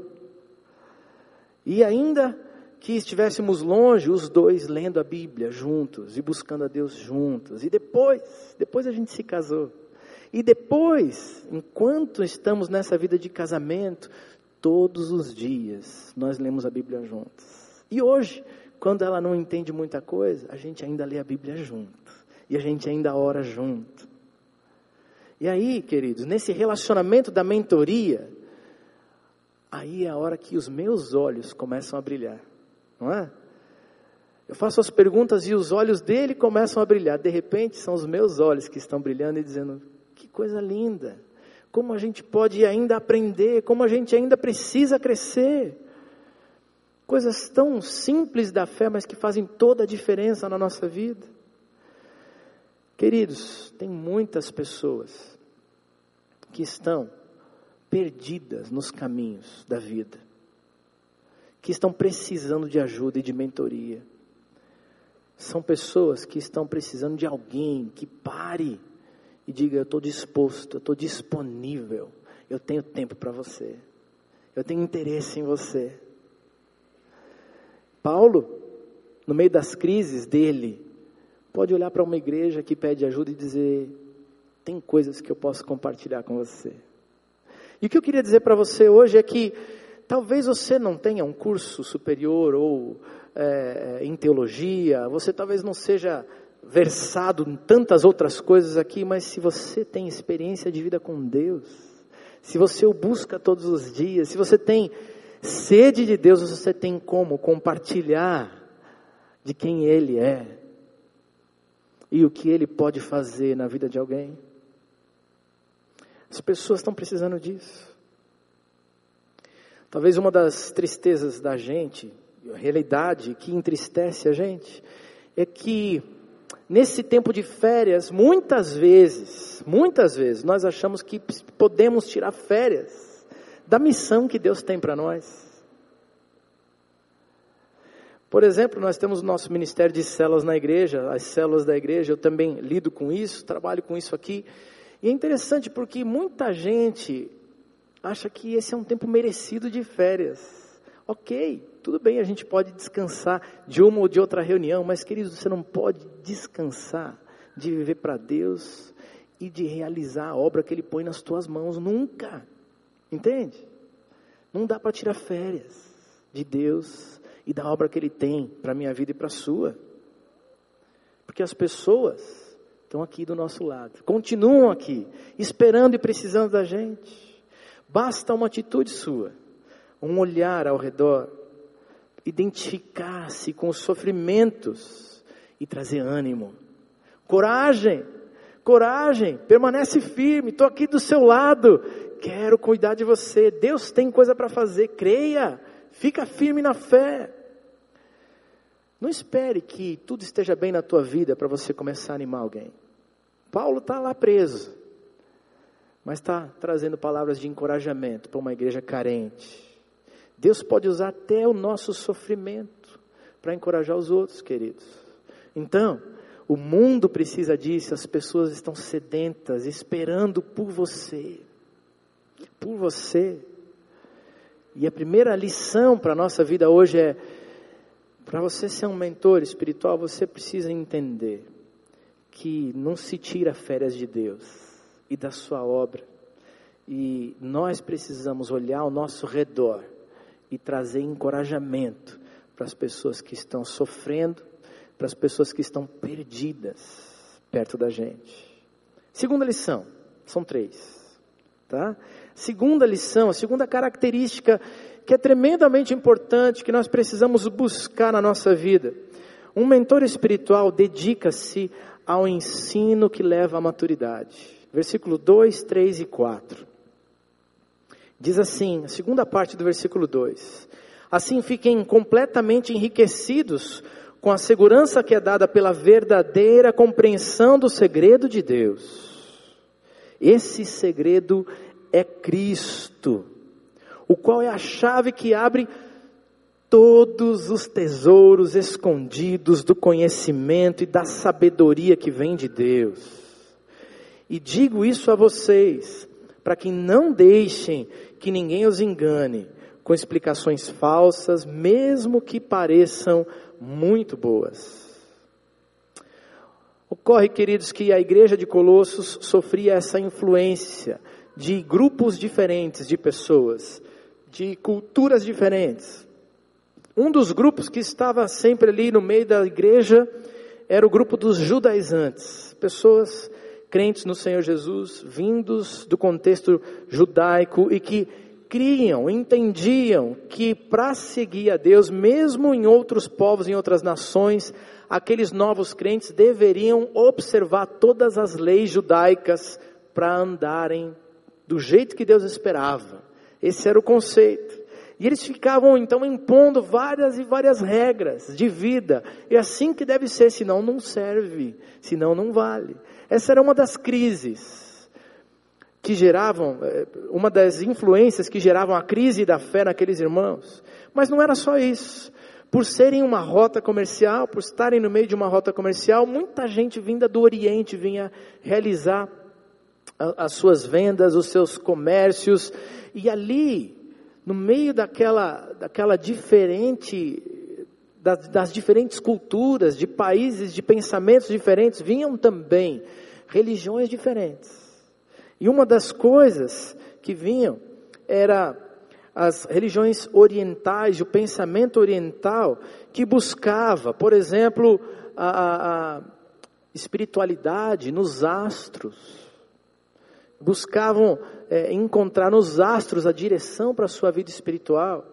E 1.64 1.82
ainda 1.82 2.38
que 2.80 2.92
estivéssemos 2.92 3.62
longe, 3.62 4.10
os 4.10 4.28
dois 4.28 4.68
lendo 4.68 5.00
a 5.00 5.02
Bíblia 5.04 5.50
juntos 5.50 6.18
e 6.18 6.22
buscando 6.22 6.64
a 6.64 6.68
Deus 6.68 6.94
juntos. 6.94 7.64
E 7.64 7.70
depois, 7.70 8.54
depois 8.58 8.86
a 8.86 8.92
gente 8.92 9.10
se 9.10 9.22
casou. 9.22 9.72
E 10.30 10.42
depois, 10.42 11.48
enquanto 11.50 12.22
estamos 12.22 12.68
nessa 12.68 12.98
vida 12.98 13.18
de 13.18 13.30
casamento, 13.30 14.10
todos 14.60 15.10
os 15.10 15.34
dias 15.34 16.12
nós 16.14 16.38
lemos 16.38 16.66
a 16.66 16.70
Bíblia 16.70 17.02
juntos. 17.04 17.64
E 17.90 18.02
hoje, 18.02 18.44
quando 18.84 19.00
ela 19.00 19.18
não 19.18 19.34
entende 19.34 19.72
muita 19.72 20.02
coisa, 20.02 20.46
a 20.50 20.56
gente 20.56 20.84
ainda 20.84 21.06
lê 21.06 21.18
a 21.18 21.24
Bíblia 21.24 21.56
junto. 21.56 22.12
E 22.50 22.54
a 22.54 22.60
gente 22.60 22.86
ainda 22.86 23.16
ora 23.16 23.42
junto. 23.42 24.06
E 25.40 25.48
aí, 25.48 25.80
queridos, 25.80 26.26
nesse 26.26 26.52
relacionamento 26.52 27.30
da 27.30 27.42
mentoria, 27.42 28.30
aí 29.72 30.04
é 30.04 30.10
a 30.10 30.18
hora 30.18 30.36
que 30.36 30.54
os 30.54 30.68
meus 30.68 31.14
olhos 31.14 31.54
começam 31.54 31.98
a 31.98 32.02
brilhar, 32.02 32.38
não 33.00 33.10
é? 33.10 33.30
Eu 34.46 34.54
faço 34.54 34.82
as 34.82 34.90
perguntas 34.90 35.48
e 35.48 35.54
os 35.54 35.72
olhos 35.72 36.02
dele 36.02 36.34
começam 36.34 36.82
a 36.82 36.84
brilhar. 36.84 37.18
De 37.18 37.30
repente, 37.30 37.78
são 37.78 37.94
os 37.94 38.04
meus 38.04 38.38
olhos 38.38 38.68
que 38.68 38.76
estão 38.76 39.00
brilhando 39.00 39.38
e 39.38 39.42
dizendo: 39.42 39.80
que 40.14 40.28
coisa 40.28 40.60
linda! 40.60 41.18
Como 41.72 41.94
a 41.94 41.98
gente 41.98 42.22
pode 42.22 42.66
ainda 42.66 42.98
aprender, 42.98 43.62
como 43.62 43.82
a 43.82 43.88
gente 43.88 44.14
ainda 44.14 44.36
precisa 44.36 44.98
crescer. 44.98 45.74
Coisas 47.06 47.48
tão 47.48 47.80
simples 47.80 48.50
da 48.50 48.66
fé, 48.66 48.88
mas 48.88 49.04
que 49.04 49.14
fazem 49.14 49.46
toda 49.46 49.82
a 49.84 49.86
diferença 49.86 50.48
na 50.48 50.58
nossa 50.58 50.88
vida. 50.88 51.26
Queridos, 52.96 53.72
tem 53.76 53.88
muitas 53.88 54.50
pessoas 54.50 55.38
que 56.52 56.62
estão 56.62 57.10
perdidas 57.90 58.70
nos 58.70 58.90
caminhos 58.90 59.64
da 59.68 59.78
vida, 59.78 60.18
que 61.60 61.72
estão 61.72 61.92
precisando 61.92 62.68
de 62.68 62.80
ajuda 62.80 63.18
e 63.18 63.22
de 63.22 63.32
mentoria. 63.32 64.02
São 65.36 65.60
pessoas 65.60 66.24
que 66.24 66.38
estão 66.38 66.66
precisando 66.66 67.16
de 67.16 67.26
alguém 67.26 67.90
que 67.94 68.06
pare 68.06 68.80
e 69.46 69.52
diga: 69.52 69.76
Eu 69.76 69.82
estou 69.82 70.00
disposto, 70.00 70.76
eu 70.76 70.78
estou 70.78 70.94
disponível, 70.94 72.10
eu 72.48 72.58
tenho 72.58 72.82
tempo 72.82 73.14
para 73.14 73.32
você, 73.32 73.76
eu 74.54 74.62
tenho 74.62 74.82
interesse 74.82 75.40
em 75.40 75.42
você. 75.42 76.00
Paulo, 78.04 78.60
no 79.26 79.34
meio 79.34 79.48
das 79.48 79.74
crises 79.74 80.26
dele, 80.26 80.78
pode 81.50 81.72
olhar 81.72 81.90
para 81.90 82.02
uma 82.02 82.18
igreja 82.18 82.62
que 82.62 82.76
pede 82.76 83.06
ajuda 83.06 83.30
e 83.30 83.34
dizer: 83.34 83.88
tem 84.62 84.78
coisas 84.78 85.22
que 85.22 85.32
eu 85.32 85.34
posso 85.34 85.64
compartilhar 85.64 86.22
com 86.22 86.36
você. 86.36 86.74
E 87.80 87.86
o 87.86 87.88
que 87.88 87.96
eu 87.96 88.02
queria 88.02 88.22
dizer 88.22 88.40
para 88.40 88.54
você 88.54 88.90
hoje 88.90 89.16
é 89.16 89.22
que 89.22 89.54
talvez 90.06 90.44
você 90.44 90.78
não 90.78 90.98
tenha 90.98 91.24
um 91.24 91.32
curso 91.32 91.82
superior 91.82 92.54
ou 92.54 93.00
é, 93.34 94.00
em 94.02 94.14
teologia, 94.14 95.08
você 95.08 95.32
talvez 95.32 95.62
não 95.62 95.72
seja 95.72 96.26
versado 96.62 97.48
em 97.48 97.56
tantas 97.56 98.04
outras 98.04 98.38
coisas 98.38 98.76
aqui, 98.76 99.02
mas 99.02 99.24
se 99.24 99.40
você 99.40 99.82
tem 99.82 100.06
experiência 100.06 100.70
de 100.70 100.82
vida 100.82 101.00
com 101.00 101.26
Deus, 101.26 101.66
se 102.42 102.58
você 102.58 102.84
o 102.84 102.92
busca 102.92 103.38
todos 103.38 103.64
os 103.64 103.90
dias, 103.90 104.28
se 104.28 104.36
você 104.36 104.58
tem 104.58 104.90
sede 105.44 106.06
de 106.06 106.16
Deus, 106.16 106.40
você 106.40 106.72
tem 106.72 106.98
como 106.98 107.38
compartilhar 107.38 108.62
de 109.44 109.52
quem 109.52 109.84
Ele 109.84 110.18
é 110.18 110.58
e 112.10 112.24
o 112.24 112.30
que 112.30 112.48
Ele 112.48 112.66
pode 112.66 113.00
fazer 113.00 113.56
na 113.56 113.66
vida 113.66 113.88
de 113.88 113.98
alguém. 113.98 114.38
As 116.30 116.40
pessoas 116.40 116.80
estão 116.80 116.94
precisando 116.94 117.38
disso. 117.38 117.92
Talvez 119.90 120.16
uma 120.16 120.30
das 120.30 120.72
tristezas 120.72 121.40
da 121.40 121.56
gente, 121.56 122.12
a 122.52 122.56
realidade 122.56 123.34
que 123.34 123.54
entristece 123.54 124.28
a 124.28 124.32
gente, 124.32 124.82
é 125.36 125.46
que 125.46 126.02
nesse 126.68 127.02
tempo 127.02 127.32
de 127.32 127.42
férias, 127.42 128.10
muitas 128.10 128.74
vezes, 128.74 129.62
muitas 129.64 130.16
vezes, 130.16 130.42
nós 130.42 130.64
achamos 130.64 131.02
que 131.02 131.20
podemos 131.56 132.08
tirar 132.08 132.32
férias 132.32 133.13
da 133.66 133.78
missão 133.78 134.28
que 134.28 134.38
Deus 134.38 134.62
tem 134.62 134.78
para 134.78 134.94
nós. 134.94 135.52
Por 138.28 138.42
exemplo, 138.42 138.80
nós 138.80 138.98
temos 138.98 139.20
o 139.20 139.24
nosso 139.24 139.52
ministério 139.52 139.94
de 139.94 140.02
células 140.02 140.42
na 140.42 140.56
igreja, 140.56 141.08
as 141.12 141.22
células 141.22 141.64
da 141.64 141.76
igreja, 141.76 142.12
eu 142.12 142.16
também 142.16 142.54
lido 142.54 142.90
com 142.90 143.12
isso, 143.12 143.44
trabalho 143.44 143.82
com 143.82 143.96
isso 143.96 144.12
aqui. 144.14 144.44
E 145.00 145.08
é 145.08 145.10
interessante 145.12 145.70
porque 145.70 146.04
muita 146.04 146.52
gente 146.52 147.30
acha 148.02 148.28
que 148.28 148.54
esse 148.54 148.74
é 148.74 148.76
um 148.76 148.82
tempo 148.82 149.06
merecido 149.06 149.70
de 149.70 149.84
férias. 149.84 150.64
Ok, 151.06 151.62
tudo 151.82 152.00
bem, 152.00 152.18
a 152.18 152.24
gente 152.24 152.44
pode 152.44 152.72
descansar 152.72 153.40
de 153.68 153.82
uma 153.82 154.00
ou 154.00 154.08
de 154.08 154.18
outra 154.18 154.42
reunião, 154.42 154.82
mas 154.82 155.04
queridos, 155.04 155.38
você 155.38 155.48
não 155.48 155.62
pode 155.62 156.00
descansar 156.22 157.16
de 157.56 157.70
viver 157.70 157.96
para 157.96 158.16
Deus 158.16 158.92
e 159.38 159.48
de 159.48 159.64
realizar 159.64 160.30
a 160.30 160.36
obra 160.36 160.62
que 160.62 160.74
Ele 160.74 160.82
põe 160.82 161.04
nas 161.04 161.22
tuas 161.22 161.46
mãos, 161.46 161.78
nunca. 161.78 162.44
Entende? 163.14 163.66
Não 164.52 164.66
dá 164.66 164.78
para 164.78 164.92
tirar 164.92 165.14
férias 165.14 165.94
de 166.32 166.44
Deus 166.44 167.20
e 167.46 167.52
da 167.52 167.70
obra 167.70 167.88
que 167.88 167.98
Ele 167.98 168.10
tem 168.10 168.48
para 168.60 168.72
a 168.72 168.74
minha 168.74 168.92
vida 168.92 169.12
e 169.12 169.14
para 169.14 169.26
a 169.26 169.30
sua. 169.30 169.76
Porque 171.26 171.42
as 171.42 171.54
pessoas 171.54 172.20
estão 172.82 173.02
aqui 173.02 173.24
do 173.24 173.34
nosso 173.34 173.64
lado, 173.64 174.02
continuam 174.04 174.70
aqui, 174.70 175.06
esperando 175.38 175.94
e 175.94 175.98
precisando 175.98 176.50
da 176.50 176.64
gente. 176.64 177.42
Basta 177.88 178.34
uma 178.34 178.46
atitude 178.46 178.90
sua, 178.90 179.32
um 180.00 180.18
olhar 180.18 180.66
ao 180.66 180.76
redor, 180.76 181.28
identificar-se 182.24 183.52
com 183.52 183.68
os 183.68 183.78
sofrimentos 183.78 185.24
e 185.60 185.66
trazer 185.66 186.00
ânimo, 186.00 186.54
coragem, 187.26 188.04
coragem, 188.64 189.36
permanece 189.36 190.00
firme, 190.00 190.50
estou 190.50 190.66
aqui 190.66 190.86
do 190.86 190.98
seu 190.98 191.20
lado, 191.20 191.82
quero 192.24 192.58
cuidar 192.58 192.94
de 192.94 193.04
você, 193.04 193.50
Deus 193.50 193.92
tem 193.92 194.10
coisa 194.10 194.34
para 194.34 194.48
fazer, 194.48 194.88
creia, 194.88 195.60
Fica 195.94 196.26
firme 196.26 196.60
na 196.60 196.74
fé. 196.74 197.30
Não 199.00 199.08
espere 199.08 199.60
que 199.60 199.96
tudo 200.04 200.22
esteja 200.22 200.56
bem 200.56 200.72
na 200.72 200.82
tua 200.82 201.04
vida 201.04 201.36
para 201.36 201.46
você 201.46 201.72
começar 201.72 202.14
a 202.14 202.16
animar 202.16 202.40
alguém. 202.40 202.72
Paulo 203.50 203.78
está 203.78 204.00
lá 204.00 204.12
preso, 204.12 204.74
mas 206.04 206.18
está 206.18 206.50
trazendo 206.58 206.98
palavras 206.98 207.38
de 207.38 207.46
encorajamento 207.46 208.28
para 208.28 208.40
uma 208.40 208.52
igreja 208.52 208.82
carente. 208.82 209.62
Deus 210.36 210.64
pode 210.64 210.88
usar 210.88 211.10
até 211.10 211.46
o 211.46 211.54
nosso 211.54 211.94
sofrimento 211.94 212.98
para 213.40 213.54
encorajar 213.54 213.96
os 213.96 214.10
outros, 214.10 214.42
queridos. 214.42 214.84
Então, 215.54 216.02
o 216.48 216.56
mundo 216.56 217.08
precisa 217.08 217.56
disso, 217.56 217.94
as 217.94 218.04
pessoas 218.04 218.50
estão 218.50 218.74
sedentas, 218.74 219.64
esperando 219.64 220.42
por 220.42 220.72
você. 220.72 221.38
Por 222.58 222.76
você. 222.76 223.38
E 224.74 224.86
a 224.86 224.90
primeira 224.90 225.36
lição 225.36 225.98
para 225.98 226.12
a 226.12 226.16
nossa 226.16 226.42
vida 226.42 226.68
hoje 226.68 226.98
é: 226.98 227.16
para 228.24 228.40
você 228.40 228.68
ser 228.68 228.86
um 228.86 228.96
mentor 228.96 229.42
espiritual, 229.42 229.98
você 229.98 230.26
precisa 230.26 230.72
entender 230.72 231.44
que 232.30 232.72
não 232.74 232.96
se 232.96 233.16
tira 233.16 233.54
férias 233.54 233.94
de 233.94 234.06
Deus 234.06 234.42
e 235.08 235.16
da 235.16 235.30
sua 235.30 235.64
obra. 235.64 236.02
E 236.86 237.36
nós 237.40 237.80
precisamos 237.80 238.50
olhar 238.50 238.80
ao 238.80 238.90
nosso 238.90 239.26
redor 239.26 239.84
e 240.50 240.58
trazer 240.58 241.00
encorajamento 241.00 242.20
para 242.56 242.66
as 242.66 242.74
pessoas 242.74 243.20
que 243.20 243.34
estão 243.34 243.64
sofrendo, 243.64 244.42
para 244.98 245.06
as 245.06 245.14
pessoas 245.14 245.52
que 245.52 245.60
estão 245.60 245.86
perdidas 245.86 247.22
perto 247.50 247.78
da 247.78 247.88
gente. 247.88 248.62
Segunda 249.12 249.44
lição, 249.44 249.86
são 250.26 250.42
três. 250.42 251.03
Tá? 251.68 251.96
Segunda 252.34 252.86
lição, 252.86 253.28
a 253.28 253.32
segunda 253.32 253.66
característica 253.66 254.60
que 255.06 255.14
é 255.14 255.18
tremendamente 255.18 255.92
importante, 255.92 256.64
que 256.64 256.72
nós 256.72 256.88
precisamos 256.88 257.46
buscar 257.46 258.12
na 258.12 258.22
nossa 258.22 258.54
vida. 258.54 258.94
Um 259.54 259.66
mentor 259.66 260.02
espiritual 260.02 260.72
dedica-se 260.72 261.70
ao 262.06 262.26
ensino 262.26 263.10
que 263.10 263.22
leva 263.22 263.58
à 263.58 263.60
maturidade. 263.60 264.58
Versículo 264.72 265.18
2, 265.18 265.62
3 265.62 266.00
e 266.00 266.04
4. 266.04 266.66
Diz 268.18 268.38
assim, 268.38 268.84
a 268.84 268.88
segunda 268.88 269.26
parte 269.26 269.56
do 269.56 269.64
versículo 269.64 270.06
2: 270.06 270.68
Assim 271.10 271.42
fiquem 271.42 271.84
completamente 271.84 272.72
enriquecidos 272.72 273.82
com 274.20 274.32
a 274.32 274.38
segurança 274.38 275.02
que 275.02 275.14
é 275.14 275.20
dada 275.20 275.46
pela 275.46 275.72
verdadeira 275.72 276.72
compreensão 276.72 277.58
do 277.58 277.68
segredo 277.68 278.28
de 278.28 278.42
Deus. 278.42 279.03
Esse 280.24 280.64
segredo 280.64 281.46
é 281.92 282.02
Cristo, 282.02 283.26
o 284.08 284.16
qual 284.16 284.40
é 284.40 284.48
a 284.48 284.56
chave 284.56 285.12
que 285.12 285.34
abre 285.34 285.68
todos 286.70 287.50
os 287.50 287.68
tesouros 287.68 288.54
escondidos 288.54 289.62
do 289.62 289.74
conhecimento 289.74 290.82
e 290.82 290.86
da 290.86 291.04
sabedoria 291.04 291.94
que 291.94 292.10
vem 292.10 292.34
de 292.36 292.48
Deus. 292.48 292.98
E 294.28 294.40
digo 294.40 294.82
isso 294.82 295.10
a 295.10 295.14
vocês, 295.14 296.08
para 296.42 296.56
que 296.56 296.72
não 296.72 297.12
deixem 297.12 297.86
que 298.18 298.30
ninguém 298.30 298.66
os 298.66 298.80
engane 298.80 299.46
com 299.82 299.92
explicações 299.92 300.70
falsas, 300.70 301.44
mesmo 301.44 302.18
que 302.18 302.40
pareçam 302.40 303.26
muito 303.60 304.16
boas. 304.16 304.83
Ocorre, 306.88 307.28
queridos, 307.28 307.72
que 307.72 307.92
a 307.92 307.98
igreja 307.98 308.36
de 308.36 308.46
Colossos 308.46 309.18
sofria 309.22 309.74
essa 309.74 309.98
influência 309.98 311.00
de 311.36 311.60
grupos 311.62 312.18
diferentes 312.18 312.86
de 312.86 312.96
pessoas, 312.96 313.82
de 314.30 314.54
culturas 314.56 315.24
diferentes. 315.24 316.06
Um 316.96 317.10
dos 317.10 317.32
grupos 317.32 317.68
que 317.68 317.80
estava 317.80 318.28
sempre 318.28 318.70
ali 318.70 318.92
no 318.92 319.00
meio 319.00 319.26
da 319.26 319.44
igreja 319.44 320.08
era 320.68 320.86
o 320.86 320.90
grupo 320.90 321.16
dos 321.16 321.38
judaizantes, 321.38 322.54
pessoas 322.60 323.30
crentes 323.70 324.04
no 324.04 324.14
Senhor 324.14 324.40
Jesus, 324.40 325.02
vindos 325.04 325.84
do 325.86 325.98
contexto 325.98 326.62
judaico 326.88 327.72
e 327.72 327.80
que 327.80 328.06
criam, 328.48 329.10
entendiam 329.10 330.16
que 330.28 330.54
para 330.54 330.94
seguir 330.94 331.50
a 331.50 331.56
Deus, 331.56 331.90
mesmo 331.90 332.54
em 332.54 332.66
outros 332.66 333.08
povos, 333.08 333.48
em 333.48 333.54
outras 333.56 333.82
nações, 333.82 334.54
aqueles 334.88 335.32
novos 335.32 335.74
crentes 335.74 336.10
deveriam 336.10 336.88
observar 336.94 337.66
todas 337.66 338.18
as 338.18 338.34
leis 338.34 338.70
judaicas 338.70 339.58
para 339.92 340.16
andarem 340.16 340.94
do 341.46 341.58
jeito 341.58 341.96
que 341.96 342.04
Deus 342.04 342.22
esperava. 342.22 343.02
Esse 343.42 343.68
era 343.68 343.78
o 343.78 343.82
conceito. 343.82 344.64
E 344.98 345.06
eles 345.06 345.22
ficavam 345.22 345.76
então 345.76 346.04
impondo 346.04 346.62
várias 346.62 347.18
e 347.18 347.24
várias 347.24 347.60
regras 347.60 348.34
de 348.36 348.48
vida. 348.48 349.02
E 349.28 349.36
assim 349.36 349.74
que 349.74 349.84
deve 349.84 350.08
ser, 350.08 350.30
senão 350.30 350.62
não 350.62 350.78
serve, 350.78 351.56
senão 351.80 352.14
não 352.14 352.32
vale. 352.32 352.76
Essa 353.10 353.32
era 353.32 353.42
uma 353.42 353.54
das 353.54 353.76
crises 353.76 354.88
que 355.82 355.94
geravam, 355.94 356.58
eh, 356.62 356.86
uma 357.10 357.28
das 357.28 357.60
influências 357.60 358.28
que 358.28 358.40
geravam 358.40 358.74
a 358.74 358.82
crise 358.82 359.26
da 359.26 359.38
fé 359.38 359.64
naqueles 359.64 360.00
irmãos. 360.00 360.62
Mas 360.94 361.10
não 361.10 361.20
era 361.20 361.34
só 361.34 361.58
isso. 361.58 362.10
Por 362.54 362.64
serem 362.64 363.02
uma 363.02 363.18
rota 363.18 363.60
comercial, 363.60 364.28
por 364.28 364.38
estarem 364.38 364.78
no 364.78 364.88
meio 364.88 365.08
de 365.08 365.14
uma 365.16 365.26
rota 365.26 365.52
comercial, 365.52 366.06
muita 366.06 366.46
gente 366.46 366.78
vinda 366.78 367.08
do 367.08 367.20
Oriente 367.20 367.76
vinha 367.76 368.12
realizar 368.42 369.08
as 369.98 370.34
suas 370.34 370.64
vendas, 370.64 371.16
os 371.16 371.26
seus 371.26 371.58
comércios, 371.58 372.52
e 372.94 373.10
ali, 373.10 373.76
no 374.24 374.34
meio 374.34 374.72
daquela, 374.72 375.52
daquela 375.58 375.96
diferente, 375.96 377.20
das, 378.00 378.28
das 378.28 378.52
diferentes 378.52 379.00
culturas, 379.00 379.76
de 379.76 379.88
países, 379.88 380.54
de 380.54 380.62
pensamentos 380.62 381.26
diferentes, 381.26 381.82
vinham 381.82 382.16
também 382.16 382.84
religiões 383.26 383.88
diferentes. 383.88 384.48
E 385.40 385.48
uma 385.48 385.66
das 385.66 385.90
coisas 385.90 386.76
que 387.02 387.14
vinham 387.14 387.58
era 388.06 388.56
as 389.14 389.44
religiões 389.44 390.08
orientais, 390.12 391.00
o 391.00 391.06
pensamento 391.06 391.78
oriental, 391.78 392.58
que 392.92 393.06
buscava, 393.06 393.94
por 393.94 394.12
exemplo, 394.12 394.80
a, 395.16 395.98
a 395.98 396.02
espiritualidade 396.74 397.92
nos 397.92 398.24
astros. 398.24 399.22
Buscavam 400.40 401.18
é, 401.48 401.72
encontrar 401.72 402.30
nos 402.30 402.58
astros 402.58 403.06
a 403.06 403.12
direção 403.12 403.74
para 403.74 403.84
a 403.84 403.88
sua 403.88 404.10
vida 404.10 404.30
espiritual. 404.30 405.06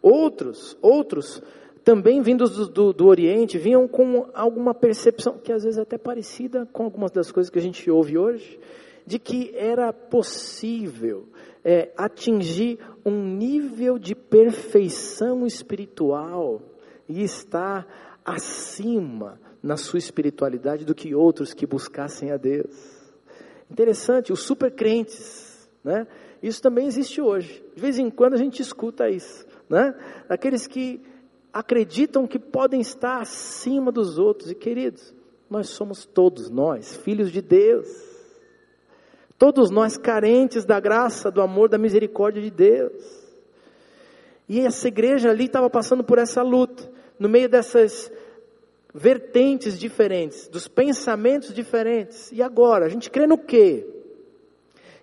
Outros, 0.00 0.78
outros, 0.80 1.42
também 1.82 2.22
vindos 2.22 2.52
do, 2.52 2.68
do, 2.68 2.92
do, 2.92 3.06
Oriente, 3.06 3.58
vinham 3.58 3.88
com 3.88 4.28
alguma 4.32 4.72
percepção, 4.72 5.36
que 5.36 5.52
às 5.52 5.64
vezes 5.64 5.78
é 5.78 5.82
até 5.82 5.98
parecida 5.98 6.64
com 6.72 6.84
algumas 6.84 7.10
das 7.10 7.32
coisas 7.32 7.50
que 7.50 7.58
a 7.58 7.62
gente 7.62 7.90
ouve 7.90 8.16
hoje, 8.16 8.60
de 9.04 9.18
que 9.18 9.52
era 9.56 9.92
possível 9.92 11.26
é, 11.64 11.92
atingir 11.96 12.78
um 13.04 13.22
nível 13.24 13.98
de 13.98 14.14
perfeição 14.14 15.46
espiritual 15.46 16.62
e 17.08 17.22
estar 17.22 17.86
acima 18.24 19.40
na 19.62 19.76
sua 19.76 19.98
espiritualidade 19.98 20.84
do 20.84 20.94
que 20.94 21.14
outros 21.14 21.52
que 21.52 21.66
buscassem 21.66 22.30
a 22.30 22.36
Deus. 22.36 22.98
Interessante, 23.70 24.32
os 24.32 24.40
super 24.40 24.70
crentes, 24.70 25.68
né? 25.82 26.06
Isso 26.42 26.62
também 26.62 26.86
existe 26.86 27.20
hoje. 27.20 27.64
De 27.74 27.80
vez 27.80 27.98
em 27.98 28.10
quando 28.10 28.34
a 28.34 28.38
gente 28.38 28.62
escuta 28.62 29.08
isso, 29.08 29.46
né? 29.68 29.94
Aqueles 30.28 30.66
que 30.66 31.00
acreditam 31.52 32.26
que 32.26 32.38
podem 32.38 32.80
estar 32.80 33.20
acima 33.20 33.90
dos 33.90 34.18
outros. 34.18 34.50
E 34.50 34.54
queridos, 34.54 35.14
nós 35.50 35.70
somos 35.70 36.06
todos 36.06 36.48
nós, 36.50 36.96
filhos 36.96 37.32
de 37.32 37.42
Deus. 37.42 38.07
Todos 39.38 39.70
nós 39.70 39.96
carentes 39.96 40.64
da 40.64 40.80
graça, 40.80 41.30
do 41.30 41.40
amor, 41.40 41.68
da 41.68 41.78
misericórdia 41.78 42.42
de 42.42 42.50
Deus. 42.50 43.28
E 44.48 44.60
essa 44.60 44.88
igreja 44.88 45.30
ali 45.30 45.44
estava 45.44 45.70
passando 45.70 46.02
por 46.02 46.18
essa 46.18 46.42
luta, 46.42 46.90
no 47.18 47.28
meio 47.28 47.48
dessas 47.48 48.10
vertentes 48.92 49.78
diferentes, 49.78 50.48
dos 50.48 50.66
pensamentos 50.66 51.54
diferentes. 51.54 52.32
E 52.32 52.42
agora, 52.42 52.86
a 52.86 52.88
gente 52.88 53.10
crê 53.10 53.26
no 53.26 53.38
quê? 53.38 53.86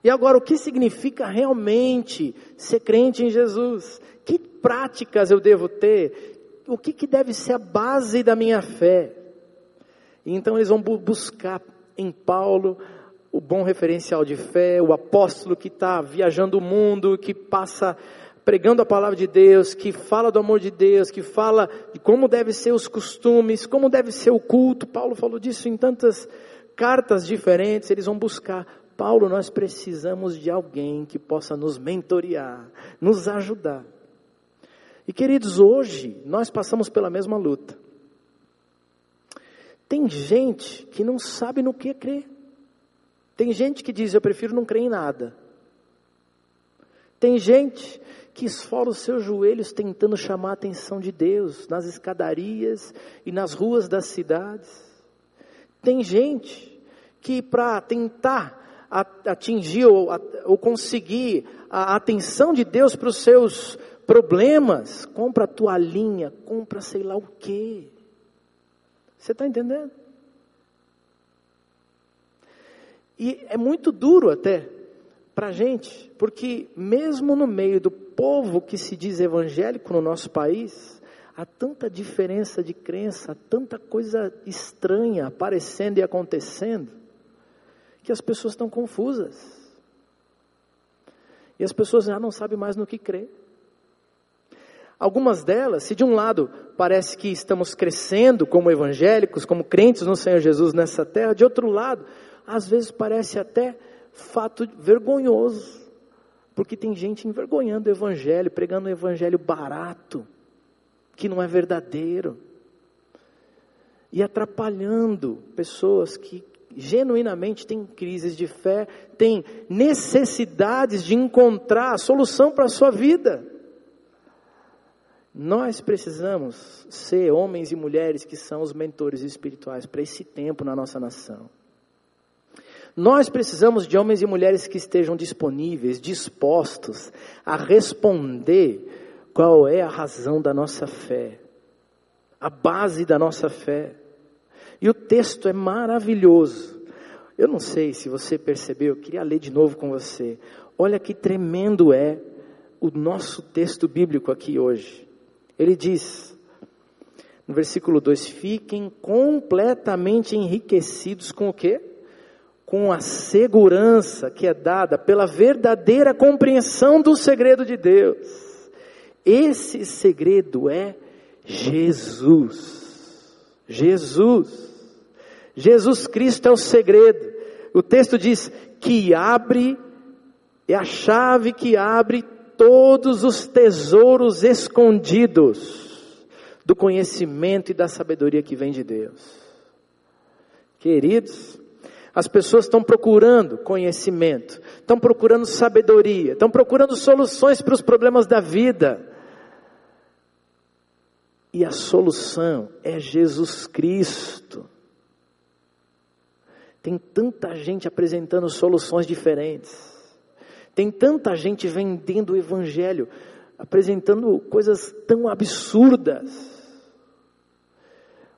E 0.03 0.09
agora, 0.09 0.37
o 0.37 0.41
que 0.41 0.57
significa 0.57 1.27
realmente 1.27 2.35
ser 2.57 2.81
crente 2.81 3.23
em 3.23 3.29
Jesus? 3.29 4.01
Que 4.25 4.37
práticas 4.37 5.31
eu 5.31 5.39
devo 5.39 5.69
ter? 5.69 6.61
O 6.67 6.77
que, 6.77 6.91
que 6.91 7.07
deve 7.07 7.33
ser 7.33 7.53
a 7.53 7.59
base 7.59 8.21
da 8.21 8.35
minha 8.35 8.61
fé? 8.61 9.13
E 10.25 10.35
então 10.35 10.57
eles 10.57 10.69
vão 10.69 10.81
buscar 10.81 11.61
em 11.97 12.11
Paulo 12.11 12.77
o 13.35 13.41
bom 13.41 13.63
referencial 13.63 14.23
de 14.23 14.37
fé, 14.37 14.81
o 14.81 14.93
apóstolo 14.93 15.57
que 15.57 15.67
está 15.67 15.99
viajando 15.99 16.57
o 16.57 16.61
mundo, 16.61 17.17
que 17.17 17.33
passa 17.33 17.97
pregando 18.45 18.81
a 18.81 18.85
palavra 18.85 19.13
de 19.13 19.27
Deus, 19.27 19.73
que 19.73 19.91
fala 19.91 20.31
do 20.31 20.39
amor 20.39 20.57
de 20.57 20.71
Deus, 20.71 21.11
que 21.11 21.21
fala 21.21 21.69
de 21.91 21.99
como 21.99 22.29
devem 22.29 22.53
ser 22.53 22.71
os 22.71 22.87
costumes, 22.87 23.65
como 23.65 23.89
deve 23.89 24.13
ser 24.13 24.31
o 24.31 24.39
culto. 24.39 24.87
Paulo 24.87 25.15
falou 25.15 25.37
disso 25.37 25.67
em 25.67 25.75
tantas 25.75 26.29
cartas 26.77 27.27
diferentes, 27.27 27.91
eles 27.91 28.05
vão 28.05 28.17
buscar. 28.17 28.65
Paulo, 28.95 29.27
nós 29.27 29.49
precisamos 29.49 30.39
de 30.39 30.49
alguém 30.49 31.03
que 31.03 31.19
possa 31.19 31.57
nos 31.57 31.77
mentorear, 31.77 32.71
nos 33.01 33.27
ajudar. 33.27 33.83
E 35.05 35.11
queridos, 35.11 35.59
hoje 35.59 36.15
nós 36.25 36.49
passamos 36.49 36.87
pela 36.87 37.09
mesma 37.09 37.35
luta. 37.35 37.77
Tem 39.89 40.07
gente 40.07 40.85
que 40.85 41.03
não 41.03 41.19
sabe 41.19 41.61
no 41.61 41.73
que 41.73 41.93
crer. 41.93 42.33
Tem 43.35 43.51
gente 43.51 43.83
que 43.83 43.91
diz: 43.91 44.13
Eu 44.13 44.21
prefiro 44.21 44.55
não 44.55 44.65
crer 44.65 44.83
em 44.83 44.89
nada. 44.89 45.35
Tem 47.19 47.37
gente 47.37 48.01
que 48.33 48.45
esfola 48.45 48.89
os 48.89 48.99
seus 48.99 49.23
joelhos 49.23 49.71
tentando 49.71 50.17
chamar 50.17 50.49
a 50.49 50.53
atenção 50.53 50.99
de 50.99 51.11
Deus 51.11 51.67
nas 51.67 51.85
escadarias 51.85 52.93
e 53.25 53.31
nas 53.31 53.53
ruas 53.53 53.87
das 53.87 54.07
cidades. 54.07 54.69
Tem 55.81 56.03
gente 56.03 56.81
que, 57.21 57.41
para 57.41 57.79
tentar 57.79 58.87
atingir 59.25 59.85
ou, 59.85 60.09
ou, 60.45 60.57
conseguir 60.57 61.45
a 61.69 61.95
atenção 61.95 62.53
de 62.53 62.63
Deus 62.63 62.95
para 62.95 63.09
os 63.09 63.17
seus 63.17 63.77
problemas, 64.05 65.05
compra 65.05 65.47
toalhinha, 65.47 66.31
compra 66.45 66.81
sei 66.81 67.03
lá 67.03 67.15
o 67.15 67.21
quê. 67.21 67.87
Você 69.17 69.31
está 69.31 69.47
entendendo? 69.47 69.91
E 73.17 73.45
é 73.49 73.57
muito 73.57 73.91
duro 73.91 74.29
até 74.29 74.69
para 75.33 75.47
a 75.47 75.51
gente, 75.51 76.11
porque 76.17 76.67
mesmo 76.75 77.35
no 77.35 77.47
meio 77.47 77.79
do 77.79 77.91
povo 77.91 78.61
que 78.61 78.77
se 78.77 78.95
diz 78.95 79.19
evangélico 79.19 79.93
no 79.93 80.01
nosso 80.01 80.29
país, 80.29 81.01
há 81.35 81.45
tanta 81.45 81.89
diferença 81.89 82.63
de 82.63 82.73
crença, 82.73 83.37
tanta 83.49 83.77
coisa 83.77 84.33
estranha 84.45 85.27
aparecendo 85.27 85.97
e 85.97 86.03
acontecendo, 86.03 86.89
que 88.03 88.11
as 88.11 88.21
pessoas 88.21 88.53
estão 88.53 88.69
confusas. 88.69 89.65
E 91.59 91.63
as 91.63 91.73
pessoas 91.73 92.05
já 92.05 92.19
não 92.19 92.31
sabem 92.31 92.57
mais 92.57 92.75
no 92.75 92.85
que 92.85 92.97
crer. 92.97 93.29
Algumas 94.97 95.43
delas, 95.43 95.83
se 95.83 95.95
de 95.95 96.03
um 96.03 96.13
lado 96.13 96.49
parece 96.77 97.17
que 97.17 97.29
estamos 97.29 97.75
crescendo 97.75 98.45
como 98.45 98.71
evangélicos, 98.71 99.45
como 99.45 99.63
crentes 99.63 100.03
no 100.03 100.15
Senhor 100.15 100.39
Jesus 100.39 100.73
nessa 100.73 101.05
terra, 101.05 101.33
de 101.33 101.43
outro 101.43 101.69
lado, 101.69 102.05
às 102.45 102.67
vezes 102.67 102.91
parece 102.91 103.39
até 103.39 103.77
fato 104.11 104.67
vergonhoso, 104.77 105.85
porque 106.53 106.77
tem 106.77 106.95
gente 106.95 107.27
envergonhando 107.27 107.89
o 107.89 107.91
evangelho, 107.91 108.49
pregando 108.49 108.87
um 108.87 108.91
evangelho 108.91 109.37
barato, 109.37 110.25
que 111.15 111.27
não 111.27 111.41
é 111.41 111.47
verdadeiro, 111.47 112.37
e 114.11 114.23
atrapalhando 114.23 115.43
pessoas 115.55 116.15
que 116.15 116.43
genuinamente 116.75 117.65
têm 117.65 117.85
crises 117.85 118.35
de 118.35 118.47
fé, 118.47 118.85
têm 119.17 119.43
necessidades 119.69 121.03
de 121.03 121.15
encontrar 121.15 121.93
a 121.93 121.97
solução 121.97 122.51
para 122.51 122.65
a 122.65 122.69
sua 122.69 122.91
vida. 122.91 123.45
Nós 125.33 125.81
precisamos 125.81 126.87
ser 126.89 127.31
homens 127.31 127.71
e 127.71 127.75
mulheres 127.75 128.23
que 128.23 128.37
são 128.37 128.61
os 128.61 128.73
mentores 128.73 129.21
espirituais 129.21 129.85
para 129.85 130.01
esse 130.01 130.23
tempo 130.23 130.63
na 130.63 130.73
nossa 130.75 130.97
nação. 130.97 131.49
Nós 132.95 133.27
precisamos 133.27 133.85
de 133.85 133.97
homens 133.97 134.21
e 134.21 134.25
mulheres 134.25 134.67
que 134.67 134.77
estejam 134.77 135.17
disponíveis, 135.17 135.99
dispostos 135.99 137.11
a 137.45 137.57
responder 137.57 139.27
qual 139.33 139.67
é 139.67 139.81
a 139.81 139.89
razão 139.89 140.41
da 140.41 140.53
nossa 140.53 140.87
fé, 140.87 141.37
a 142.39 142.49
base 142.49 143.05
da 143.05 143.19
nossa 143.19 143.49
fé. 143.49 143.95
E 144.79 144.89
o 144.89 144.93
texto 144.93 145.49
é 145.49 145.53
maravilhoso. 145.53 146.81
Eu 147.37 147.49
não 147.49 147.59
sei 147.59 147.93
se 147.93 148.07
você 148.07 148.37
percebeu, 148.37 148.95
eu 148.95 149.01
queria 149.01 149.23
ler 149.23 149.39
de 149.39 149.51
novo 149.51 149.75
com 149.75 149.89
você. 149.89 150.39
Olha 150.77 150.97
que 150.97 151.13
tremendo 151.13 151.91
é 151.91 152.17
o 152.79 152.89
nosso 152.89 153.41
texto 153.41 153.89
bíblico 153.89 154.31
aqui 154.31 154.57
hoje. 154.57 155.05
Ele 155.59 155.75
diz, 155.75 156.37
no 157.45 157.53
versículo 157.53 157.99
2: 157.99 158.25
Fiquem 158.27 158.89
completamente 159.01 160.37
enriquecidos 160.37 161.33
com 161.33 161.49
o 161.49 161.53
quê? 161.53 161.81
Com 162.65 162.91
a 162.91 162.99
segurança 162.99 164.29
que 164.31 164.47
é 164.47 164.53
dada 164.53 164.97
pela 164.97 165.27
verdadeira 165.27 166.13
compreensão 166.13 167.01
do 167.01 167.15
segredo 167.15 167.63
de 167.63 167.77
Deus. 167.77 168.45
Esse 169.23 169.85
segredo 169.85 170.69
é 170.69 170.95
Jesus. 171.45 173.33
Jesus. 173.67 174.73
Jesus 175.55 176.07
Cristo 176.07 176.47
é 176.47 176.51
o 176.51 176.57
segredo. 176.57 177.33
O 177.73 177.83
texto 177.83 178.17
diz 178.17 178.51
que 178.79 179.13
abre, 179.13 179.77
é 180.67 180.75
a 180.75 180.83
chave 180.83 181.53
que 181.53 181.77
abre 181.77 182.23
todos 182.57 183.23
os 183.23 183.47
tesouros 183.47 184.43
escondidos 184.43 185.85
do 186.65 186.75
conhecimento 186.75 187.71
e 187.71 187.75
da 187.75 187.87
sabedoria 187.87 188.41
que 188.41 188.55
vem 188.55 188.71
de 188.71 188.83
Deus. 188.83 189.39
Queridos, 190.79 191.59
as 192.15 192.29
pessoas 192.29 192.63
estão 192.63 192.81
procurando 192.81 193.57
conhecimento, 193.57 194.61
estão 194.77 194.97
procurando 194.97 195.45
sabedoria, 195.45 196.31
estão 196.31 196.49
procurando 196.49 196.95
soluções 196.95 197.61
para 197.61 197.73
os 197.73 197.81
problemas 197.81 198.25
da 198.25 198.39
vida. 198.39 199.13
E 201.51 201.65
a 201.65 201.71
solução 201.71 202.69
é 202.81 202.99
Jesus 202.99 203.67
Cristo. 203.67 204.65
Tem 206.81 206.97
tanta 206.97 207.53
gente 207.53 207.85
apresentando 207.85 208.47
soluções 208.47 209.05
diferentes. 209.05 209.93
Tem 210.73 210.89
tanta 210.89 211.35
gente 211.35 211.67
vendendo 211.67 212.31
o 212.31 212.37
Evangelho, 212.37 213.09
apresentando 213.57 214.39
coisas 214.39 214.93
tão 215.05 215.27
absurdas. 215.27 216.31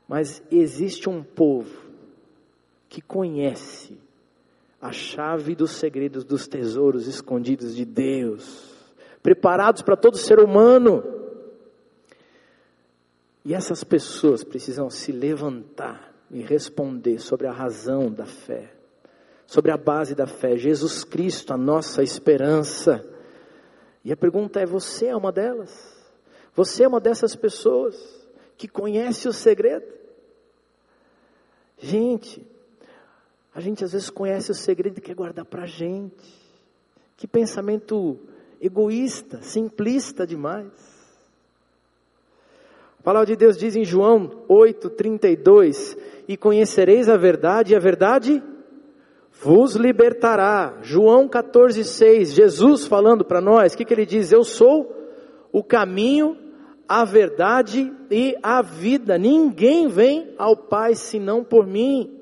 Mas 0.07 0.41
existe 0.49 1.09
um 1.09 1.21
povo 1.21 1.86
que 2.97 3.01
conhece 3.03 3.95
a 4.81 4.91
chave 4.91 5.53
dos 5.53 5.73
segredos 5.73 6.23
dos 6.23 6.47
tesouros 6.47 7.05
escondidos 7.05 7.75
de 7.75 7.85
Deus, 7.85 8.73
preparados 9.21 9.83
para 9.83 9.95
todo 9.95 10.17
ser 10.17 10.39
humano. 10.39 11.03
E 13.45 13.53
essas 13.53 13.83
pessoas 13.83 14.43
precisam 14.43 14.89
se 14.89 15.11
levantar 15.11 16.11
e 16.31 16.41
responder 16.41 17.19
sobre 17.19 17.45
a 17.45 17.51
razão 17.51 18.11
da 18.11 18.25
fé, 18.25 18.73
sobre 19.45 19.69
a 19.71 19.77
base 19.77 20.15
da 20.15 20.25
fé, 20.25 20.57
Jesus 20.57 21.03
Cristo, 21.03 21.53
a 21.53 21.57
nossa 21.57 22.01
esperança. 22.01 23.07
E 24.03 24.11
a 24.11 24.17
pergunta 24.17 24.59
é: 24.59 24.65
você 24.65 25.05
é 25.05 25.15
uma 25.15 25.31
delas? 25.31 25.95
Você 26.55 26.83
é 26.83 26.87
uma 26.87 26.99
dessas 26.99 27.35
pessoas 27.35 27.95
que 28.57 28.67
conhece 28.67 29.27
o 29.27 29.33
segredo? 29.33 29.85
Gente, 31.77 32.56
a 33.57 33.59
gente 33.59 33.83
às 33.83 33.91
vezes 33.91 34.11
conhece 34.11 34.51
o 34.51 34.53
segredo 34.53 34.99
e 34.99 35.01
quer 35.01 35.15
guardar 35.15 35.43
para 35.43 35.63
a 35.63 35.65
gente. 35.65 36.31
Que 37.17 37.25
pensamento 37.25 38.15
egoísta, 38.61 39.41
simplista 39.41 40.27
demais. 40.27 40.67
A 42.99 43.01
palavra 43.01 43.25
de 43.25 43.35
Deus 43.35 43.57
diz 43.57 43.75
em 43.75 43.83
João 43.83 44.43
8:32: 44.47 45.97
"E 46.27 46.37
conhecereis 46.37 47.09
a 47.09 47.17
verdade, 47.17 47.73
e 47.73 47.75
a 47.75 47.79
verdade 47.79 48.43
vos 49.41 49.75
libertará". 49.75 50.77
João 50.83 51.27
14:6, 51.27 52.33
Jesus 52.33 52.85
falando 52.85 53.25
para 53.25 53.41
nós, 53.41 53.73
o 53.73 53.77
que, 53.77 53.85
que 53.85 53.93
ele 53.95 54.05
diz? 54.05 54.31
Eu 54.31 54.43
sou 54.43 54.95
o 55.51 55.63
caminho, 55.63 56.37
a 56.87 57.03
verdade 57.03 57.91
e 58.11 58.37
a 58.43 58.61
vida. 58.61 59.17
Ninguém 59.17 59.87
vem 59.87 60.35
ao 60.37 60.55
Pai 60.55 60.93
senão 60.93 61.43
por 61.43 61.65
mim. 61.65 62.16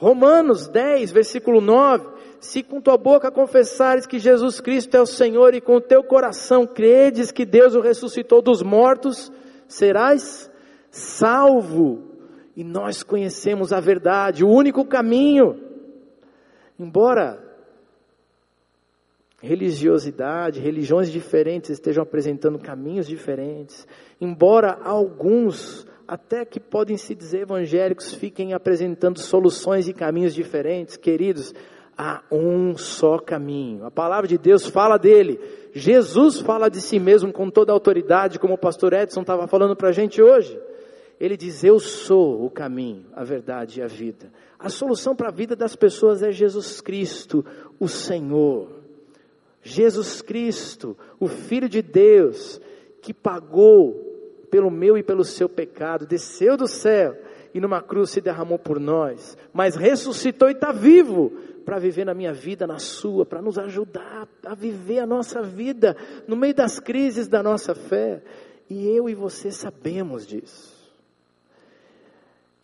Romanos 0.00 0.66
10, 0.66 1.12
versículo 1.12 1.60
9: 1.60 2.08
Se 2.40 2.62
com 2.62 2.80
tua 2.80 2.96
boca 2.96 3.30
confessares 3.30 4.06
que 4.06 4.18
Jesus 4.18 4.58
Cristo 4.58 4.96
é 4.96 5.00
o 5.00 5.04
Senhor 5.04 5.54
e 5.54 5.60
com 5.60 5.76
o 5.76 5.80
teu 5.80 6.02
coração 6.02 6.66
credes 6.66 7.30
que 7.30 7.44
Deus 7.44 7.74
o 7.74 7.82
ressuscitou 7.82 8.40
dos 8.40 8.62
mortos, 8.62 9.30
serás 9.68 10.50
salvo. 10.90 12.08
E 12.56 12.64
nós 12.64 13.02
conhecemos 13.02 13.74
a 13.74 13.78
verdade, 13.78 14.42
o 14.42 14.48
único 14.48 14.86
caminho. 14.86 15.60
Embora 16.78 17.38
religiosidade, 19.42 20.60
religiões 20.60 21.12
diferentes 21.12 21.70
estejam 21.70 22.02
apresentando 22.02 22.58
caminhos 22.58 23.06
diferentes, 23.06 23.86
embora 24.18 24.78
alguns, 24.82 25.86
até 26.10 26.44
que 26.44 26.58
podem 26.58 26.96
se 26.96 27.14
dizer 27.14 27.42
evangélicos, 27.42 28.12
fiquem 28.12 28.52
apresentando 28.52 29.20
soluções 29.20 29.86
e 29.86 29.92
caminhos 29.94 30.34
diferentes, 30.34 30.96
queridos, 30.96 31.54
há 31.96 32.24
um 32.32 32.76
só 32.76 33.16
caminho. 33.16 33.86
A 33.86 33.92
palavra 33.92 34.26
de 34.26 34.36
Deus 34.36 34.66
fala 34.66 34.98
dele. 34.98 35.38
Jesus 35.72 36.40
fala 36.40 36.68
de 36.68 36.80
si 36.80 36.98
mesmo 36.98 37.32
com 37.32 37.48
toda 37.48 37.70
a 37.70 37.74
autoridade, 37.74 38.40
como 38.40 38.54
o 38.54 38.58
pastor 38.58 38.92
Edson 38.92 39.20
estava 39.20 39.46
falando 39.46 39.76
para 39.76 39.90
a 39.90 39.92
gente 39.92 40.20
hoje. 40.20 40.60
Ele 41.20 41.36
diz: 41.36 41.62
Eu 41.62 41.78
sou 41.78 42.44
o 42.44 42.50
caminho, 42.50 43.06
a 43.12 43.22
verdade 43.22 43.78
e 43.78 43.82
a 43.84 43.86
vida. 43.86 44.32
A 44.58 44.68
solução 44.68 45.14
para 45.14 45.28
a 45.28 45.32
vida 45.32 45.54
das 45.54 45.76
pessoas 45.76 46.24
é 46.24 46.32
Jesus 46.32 46.80
Cristo, 46.80 47.44
o 47.78 47.86
Senhor. 47.86 48.68
Jesus 49.62 50.20
Cristo, 50.20 50.98
o 51.20 51.28
Filho 51.28 51.68
de 51.68 51.82
Deus, 51.82 52.60
que 53.00 53.14
pagou 53.14 54.09
pelo 54.50 54.70
meu 54.70 54.98
e 54.98 55.02
pelo 55.02 55.24
seu 55.24 55.48
pecado, 55.48 56.06
desceu 56.06 56.56
do 56.56 56.66
céu 56.66 57.16
e 57.54 57.60
numa 57.60 57.82
cruz 57.82 58.10
se 58.10 58.20
derramou 58.20 58.58
por 58.58 58.78
nós, 58.78 59.36
mas 59.52 59.76
ressuscitou 59.76 60.48
e 60.48 60.52
está 60.52 60.72
vivo 60.72 61.30
para 61.64 61.78
viver 61.78 62.04
na 62.04 62.14
minha 62.14 62.32
vida, 62.32 62.66
na 62.66 62.78
sua, 62.78 63.24
para 63.24 63.42
nos 63.42 63.58
ajudar 63.58 64.28
a 64.44 64.54
viver 64.54 65.00
a 65.00 65.06
nossa 65.06 65.42
vida 65.42 65.96
no 66.26 66.36
meio 66.36 66.54
das 66.54 66.80
crises 66.80 67.28
da 67.28 67.42
nossa 67.42 67.74
fé. 67.74 68.22
E 68.68 68.86
eu 68.88 69.08
e 69.08 69.14
você 69.14 69.50
sabemos 69.50 70.26
disso. 70.26 70.78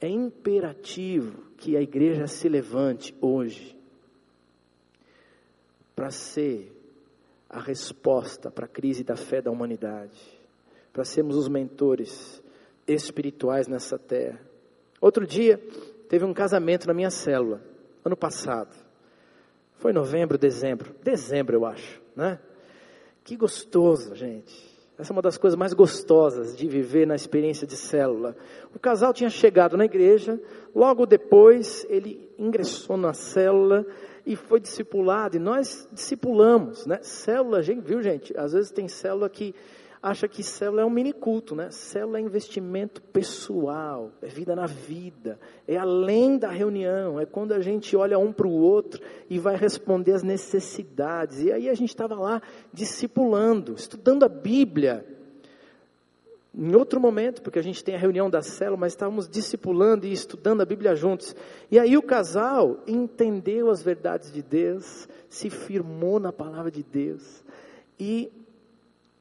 É 0.01 0.09
imperativo 0.09 1.43
que 1.57 1.77
a 1.77 1.81
igreja 1.81 2.27
se 2.27 2.49
levante 2.49 3.15
hoje 3.21 3.77
para 5.95 6.11
ser 6.11 6.73
a 7.49 7.61
resposta 7.61 8.51
para 8.51 8.67
a 8.67 8.69
crise 8.69 9.03
da 9.03 9.17
fé 9.17 9.41
da 9.41 9.51
humanidade, 9.51 10.36
para 10.97 11.05
sermos 11.05 11.37
os 11.37 11.47
mentores 11.47 12.43
espirituais 12.87 13.69
nessa 13.69 13.99
terra. 13.99 14.41
Outro 14.99 15.27
dia, 15.27 15.61
teve 16.09 16.25
um 16.25 16.33
casamento 16.33 16.87
na 16.87 16.95
minha 16.95 17.11
célula, 17.11 17.61
ano 18.03 18.17
passado. 18.17 18.75
Foi 19.75 19.93
novembro, 19.93 20.39
dezembro, 20.39 20.95
dezembro 21.05 21.55
eu 21.55 21.67
acho, 21.67 22.01
né? 22.17 22.39
Que 23.23 23.37
gostoso, 23.37 24.15
gente. 24.15 24.75
Essa 24.99 25.13
é 25.13 25.15
uma 25.15 25.21
das 25.21 25.37
coisas 25.37 25.55
mais 25.55 25.75
gostosas 25.75 26.57
de 26.57 26.67
viver 26.67 27.07
na 27.07 27.15
experiência 27.15 27.67
de 27.67 27.77
célula. 27.77 28.35
O 28.75 28.79
casal 28.79 29.13
tinha 29.13 29.29
chegado 29.29 29.77
na 29.77 29.85
igreja, 29.85 30.41
logo 30.75 31.05
depois 31.05 31.87
ele 31.91 32.33
ingressou 32.39 32.97
na 32.97 33.13
célula 33.13 33.85
e 34.25 34.35
foi 34.35 34.61
discipulado, 34.61 35.37
e 35.37 35.39
nós 35.39 35.87
discipulamos, 35.93 36.87
né? 36.87 37.01
Célula, 37.03 37.63
gente, 37.63 37.85
viu 37.85 38.03
gente? 38.03 38.35
Às 38.35 38.55
vezes 38.55 38.71
tem 38.71 38.89
célula 38.89 39.29
que 39.29 39.55
acha 40.07 40.29
que 40.29 40.41
célula 40.41 40.83
é 40.83 40.85
um 40.85 40.91
mini 40.91 41.13
culto, 41.13 41.57
né? 41.57 41.69
Célula 41.71 42.19
é 42.19 42.21
investimento 42.21 43.03
pessoal, 43.03 44.13
é 44.23 44.29
vida 44.29 44.55
na 44.55 44.67
vida, 44.67 45.37
é 45.67 45.77
além 45.77 46.39
da 46.39 46.49
reunião, 46.49 47.19
é 47.19 47.27
quando 47.27 47.53
a 47.53 47.61
gente 47.61 47.97
olha 47.97 48.17
um 48.17 48.33
para 48.33 48.47
o 48.47 48.53
outro 48.53 49.03
e 49.29 49.37
vai 49.37 49.57
responder 49.57 50.13
às 50.13 50.23
necessidades. 50.23 51.43
E 51.43 51.51
aí 51.51 51.69
a 51.69 51.75
gente 51.75 51.89
estava 51.89 52.15
lá 52.15 52.41
discipulando, 52.73 53.75
estudando 53.75 54.23
a 54.23 54.29
Bíblia, 54.29 55.05
em 56.55 56.75
outro 56.77 57.01
momento, 57.01 57.43
porque 57.43 57.59
a 57.59 57.63
gente 57.63 57.83
tem 57.83 57.97
a 57.97 57.99
reunião 57.99 58.31
da 58.31 58.43
célula, 58.43 58.79
mas 58.79 58.93
estávamos 58.93 59.29
discipulando 59.29 60.07
e 60.07 60.13
estudando 60.13 60.61
a 60.61 60.65
Bíblia 60.65 60.95
juntos. 60.95 61.35
E 61.69 61.81
aí 61.81 61.97
o 61.97 62.03
casal 62.03 62.79
entendeu 62.87 63.71
as 63.71 63.83
verdades 63.83 64.33
de 64.33 64.41
Deus, 64.41 65.09
se 65.29 65.51
firmou 65.51 66.21
na 66.21 66.33
palavra 66.33 66.71
de 66.71 66.85
Deus. 66.85 67.45
E 67.99 68.31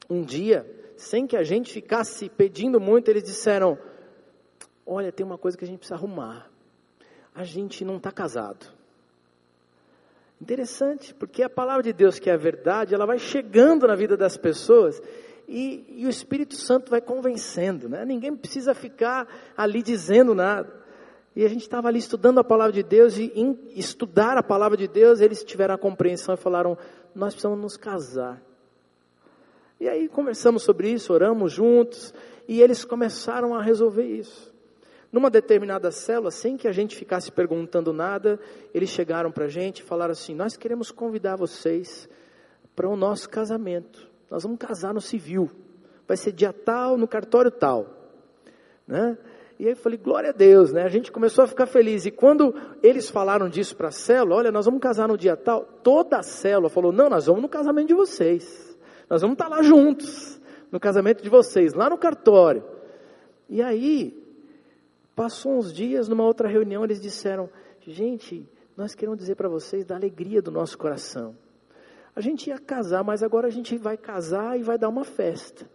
um 0.09 0.21
dia, 0.23 0.65
sem 0.95 1.27
que 1.27 1.35
a 1.35 1.43
gente 1.43 1.73
ficasse 1.73 2.29
pedindo 2.29 2.79
muito, 2.79 3.09
eles 3.09 3.23
disseram: 3.23 3.77
Olha, 4.85 5.11
tem 5.11 5.25
uma 5.25 5.37
coisa 5.37 5.57
que 5.57 5.63
a 5.63 5.67
gente 5.67 5.79
precisa 5.79 5.95
arrumar. 5.95 6.49
A 7.33 7.43
gente 7.43 7.83
não 7.83 7.97
está 7.97 8.11
casado. 8.11 8.73
Interessante, 10.39 11.13
porque 11.13 11.43
a 11.43 11.49
palavra 11.49 11.83
de 11.83 11.93
Deus, 11.93 12.19
que 12.19 12.29
é 12.29 12.33
a 12.33 12.37
verdade, 12.37 12.93
ela 12.93 13.05
vai 13.05 13.17
chegando 13.17 13.87
na 13.87 13.95
vida 13.95 14.17
das 14.17 14.37
pessoas 14.37 15.01
e, 15.47 15.85
e, 15.89 16.05
o 16.05 16.09
Espírito 16.09 16.55
Santo 16.55 16.89
vai 16.89 16.99
convencendo, 16.99 17.87
né? 17.87 18.03
Ninguém 18.03 18.35
precisa 18.35 18.73
ficar 18.73 19.27
ali 19.55 19.81
dizendo 19.81 20.33
nada. 20.33 20.83
E 21.35 21.45
a 21.45 21.47
gente 21.49 21.61
estava 21.61 21.87
ali 21.87 21.99
estudando 21.99 22.39
a 22.39 22.43
palavra 22.43 22.73
de 22.73 22.81
Deus 22.81 23.17
e 23.17 23.31
em 23.35 23.57
estudar 23.75 24.37
a 24.37 24.43
palavra 24.43 24.77
de 24.77 24.87
Deus, 24.87 25.19
eles 25.19 25.43
tiveram 25.43 25.75
a 25.75 25.77
compreensão 25.77 26.33
e 26.33 26.37
falaram: 26.37 26.77
nós 27.13 27.33
precisamos 27.33 27.59
nos 27.59 27.77
casar. 27.77 28.41
E 29.79 29.88
aí 29.88 30.07
conversamos 30.07 30.63
sobre 30.63 30.89
isso, 30.89 31.13
oramos 31.13 31.51
juntos 31.51 32.13
e 32.47 32.61
eles 32.61 32.85
começaram 32.85 33.53
a 33.53 33.61
resolver 33.61 34.05
isso. 34.05 34.53
Numa 35.11 35.29
determinada 35.29 35.91
célula, 35.91 36.31
sem 36.31 36.57
que 36.57 36.67
a 36.67 36.71
gente 36.71 36.95
ficasse 36.95 37.31
perguntando 37.31 37.93
nada, 37.93 38.39
eles 38.73 38.89
chegaram 38.89 39.31
para 39.31 39.45
a 39.45 39.49
gente 39.49 39.79
e 39.79 39.83
falaram 39.83 40.11
assim: 40.11 40.35
Nós 40.35 40.57
queremos 40.57 40.91
convidar 40.91 41.38
vocês 41.38 42.09
para 42.75 42.89
o 42.89 42.97
nosso 42.97 43.29
casamento. 43.29 44.09
Nós 44.29 44.43
vamos 44.43 44.57
casar 44.57 44.93
no 44.93 44.99
civil. 44.99 45.49
Vai 46.07 46.17
ser 46.17 46.31
dia 46.31 46.51
tal, 46.51 46.97
no 46.97 47.07
cartório 47.07 47.49
tal. 47.49 47.88
Né? 48.88 49.17
E 49.57 49.65
aí 49.65 49.71
eu 49.71 49.77
falei, 49.77 49.97
glória 49.97 50.31
a 50.31 50.33
Deus, 50.33 50.73
né? 50.73 50.83
A 50.83 50.89
gente 50.89 51.11
começou 51.11 51.43
a 51.43 51.47
ficar 51.47 51.65
feliz. 51.65 52.05
E 52.05 52.11
quando 52.11 52.53
eles 52.83 53.09
falaram 53.09 53.47
disso 53.47 53.75
para 53.75 53.88
a 53.88 53.91
célula, 53.91 54.35
olha, 54.35 54.51
nós 54.51 54.65
vamos 54.65 54.81
casar 54.81 55.07
no 55.07 55.17
dia 55.17 55.38
tal, 55.38 55.63
toda 55.63 56.17
a 56.17 56.23
célula 56.23 56.69
falou, 56.69 56.91
não, 56.91 57.09
nós 57.09 57.25
vamos 57.25 57.41
no 57.41 57.49
casamento 57.49 57.88
de 57.88 57.93
vocês. 57.93 58.74
Nós 59.09 59.21
vamos 59.21 59.35
estar 59.35 59.47
lá 59.47 59.61
juntos, 59.61 60.39
no 60.71 60.79
casamento 60.79 61.21
de 61.21 61.29
vocês, 61.29 61.73
lá 61.73 61.89
no 61.89 61.97
cartório. 61.97 62.63
E 63.47 63.61
aí, 63.61 64.21
passou 65.15 65.57
uns 65.57 65.71
dias, 65.71 66.07
numa 66.07 66.23
outra 66.23 66.47
reunião, 66.47 66.83
eles 66.83 66.99
disseram, 66.99 67.49
gente, 67.85 68.47
nós 68.75 68.93
queremos 68.95 69.19
dizer 69.19 69.35
para 69.35 69.47
vocês 69.47 69.85
da 69.85 69.95
alegria 69.95 70.41
do 70.41 70.51
nosso 70.51 70.77
coração. 70.77 71.35
A 72.15 72.21
gente 72.21 72.49
ia 72.49 72.57
casar, 72.57 73.03
mas 73.03 73.21
agora 73.21 73.47
a 73.47 73.51
gente 73.51 73.77
vai 73.77 73.97
casar 73.97 74.59
e 74.59 74.63
vai 74.63 74.77
dar 74.77 74.89
uma 74.89 75.03
festa. 75.03 75.69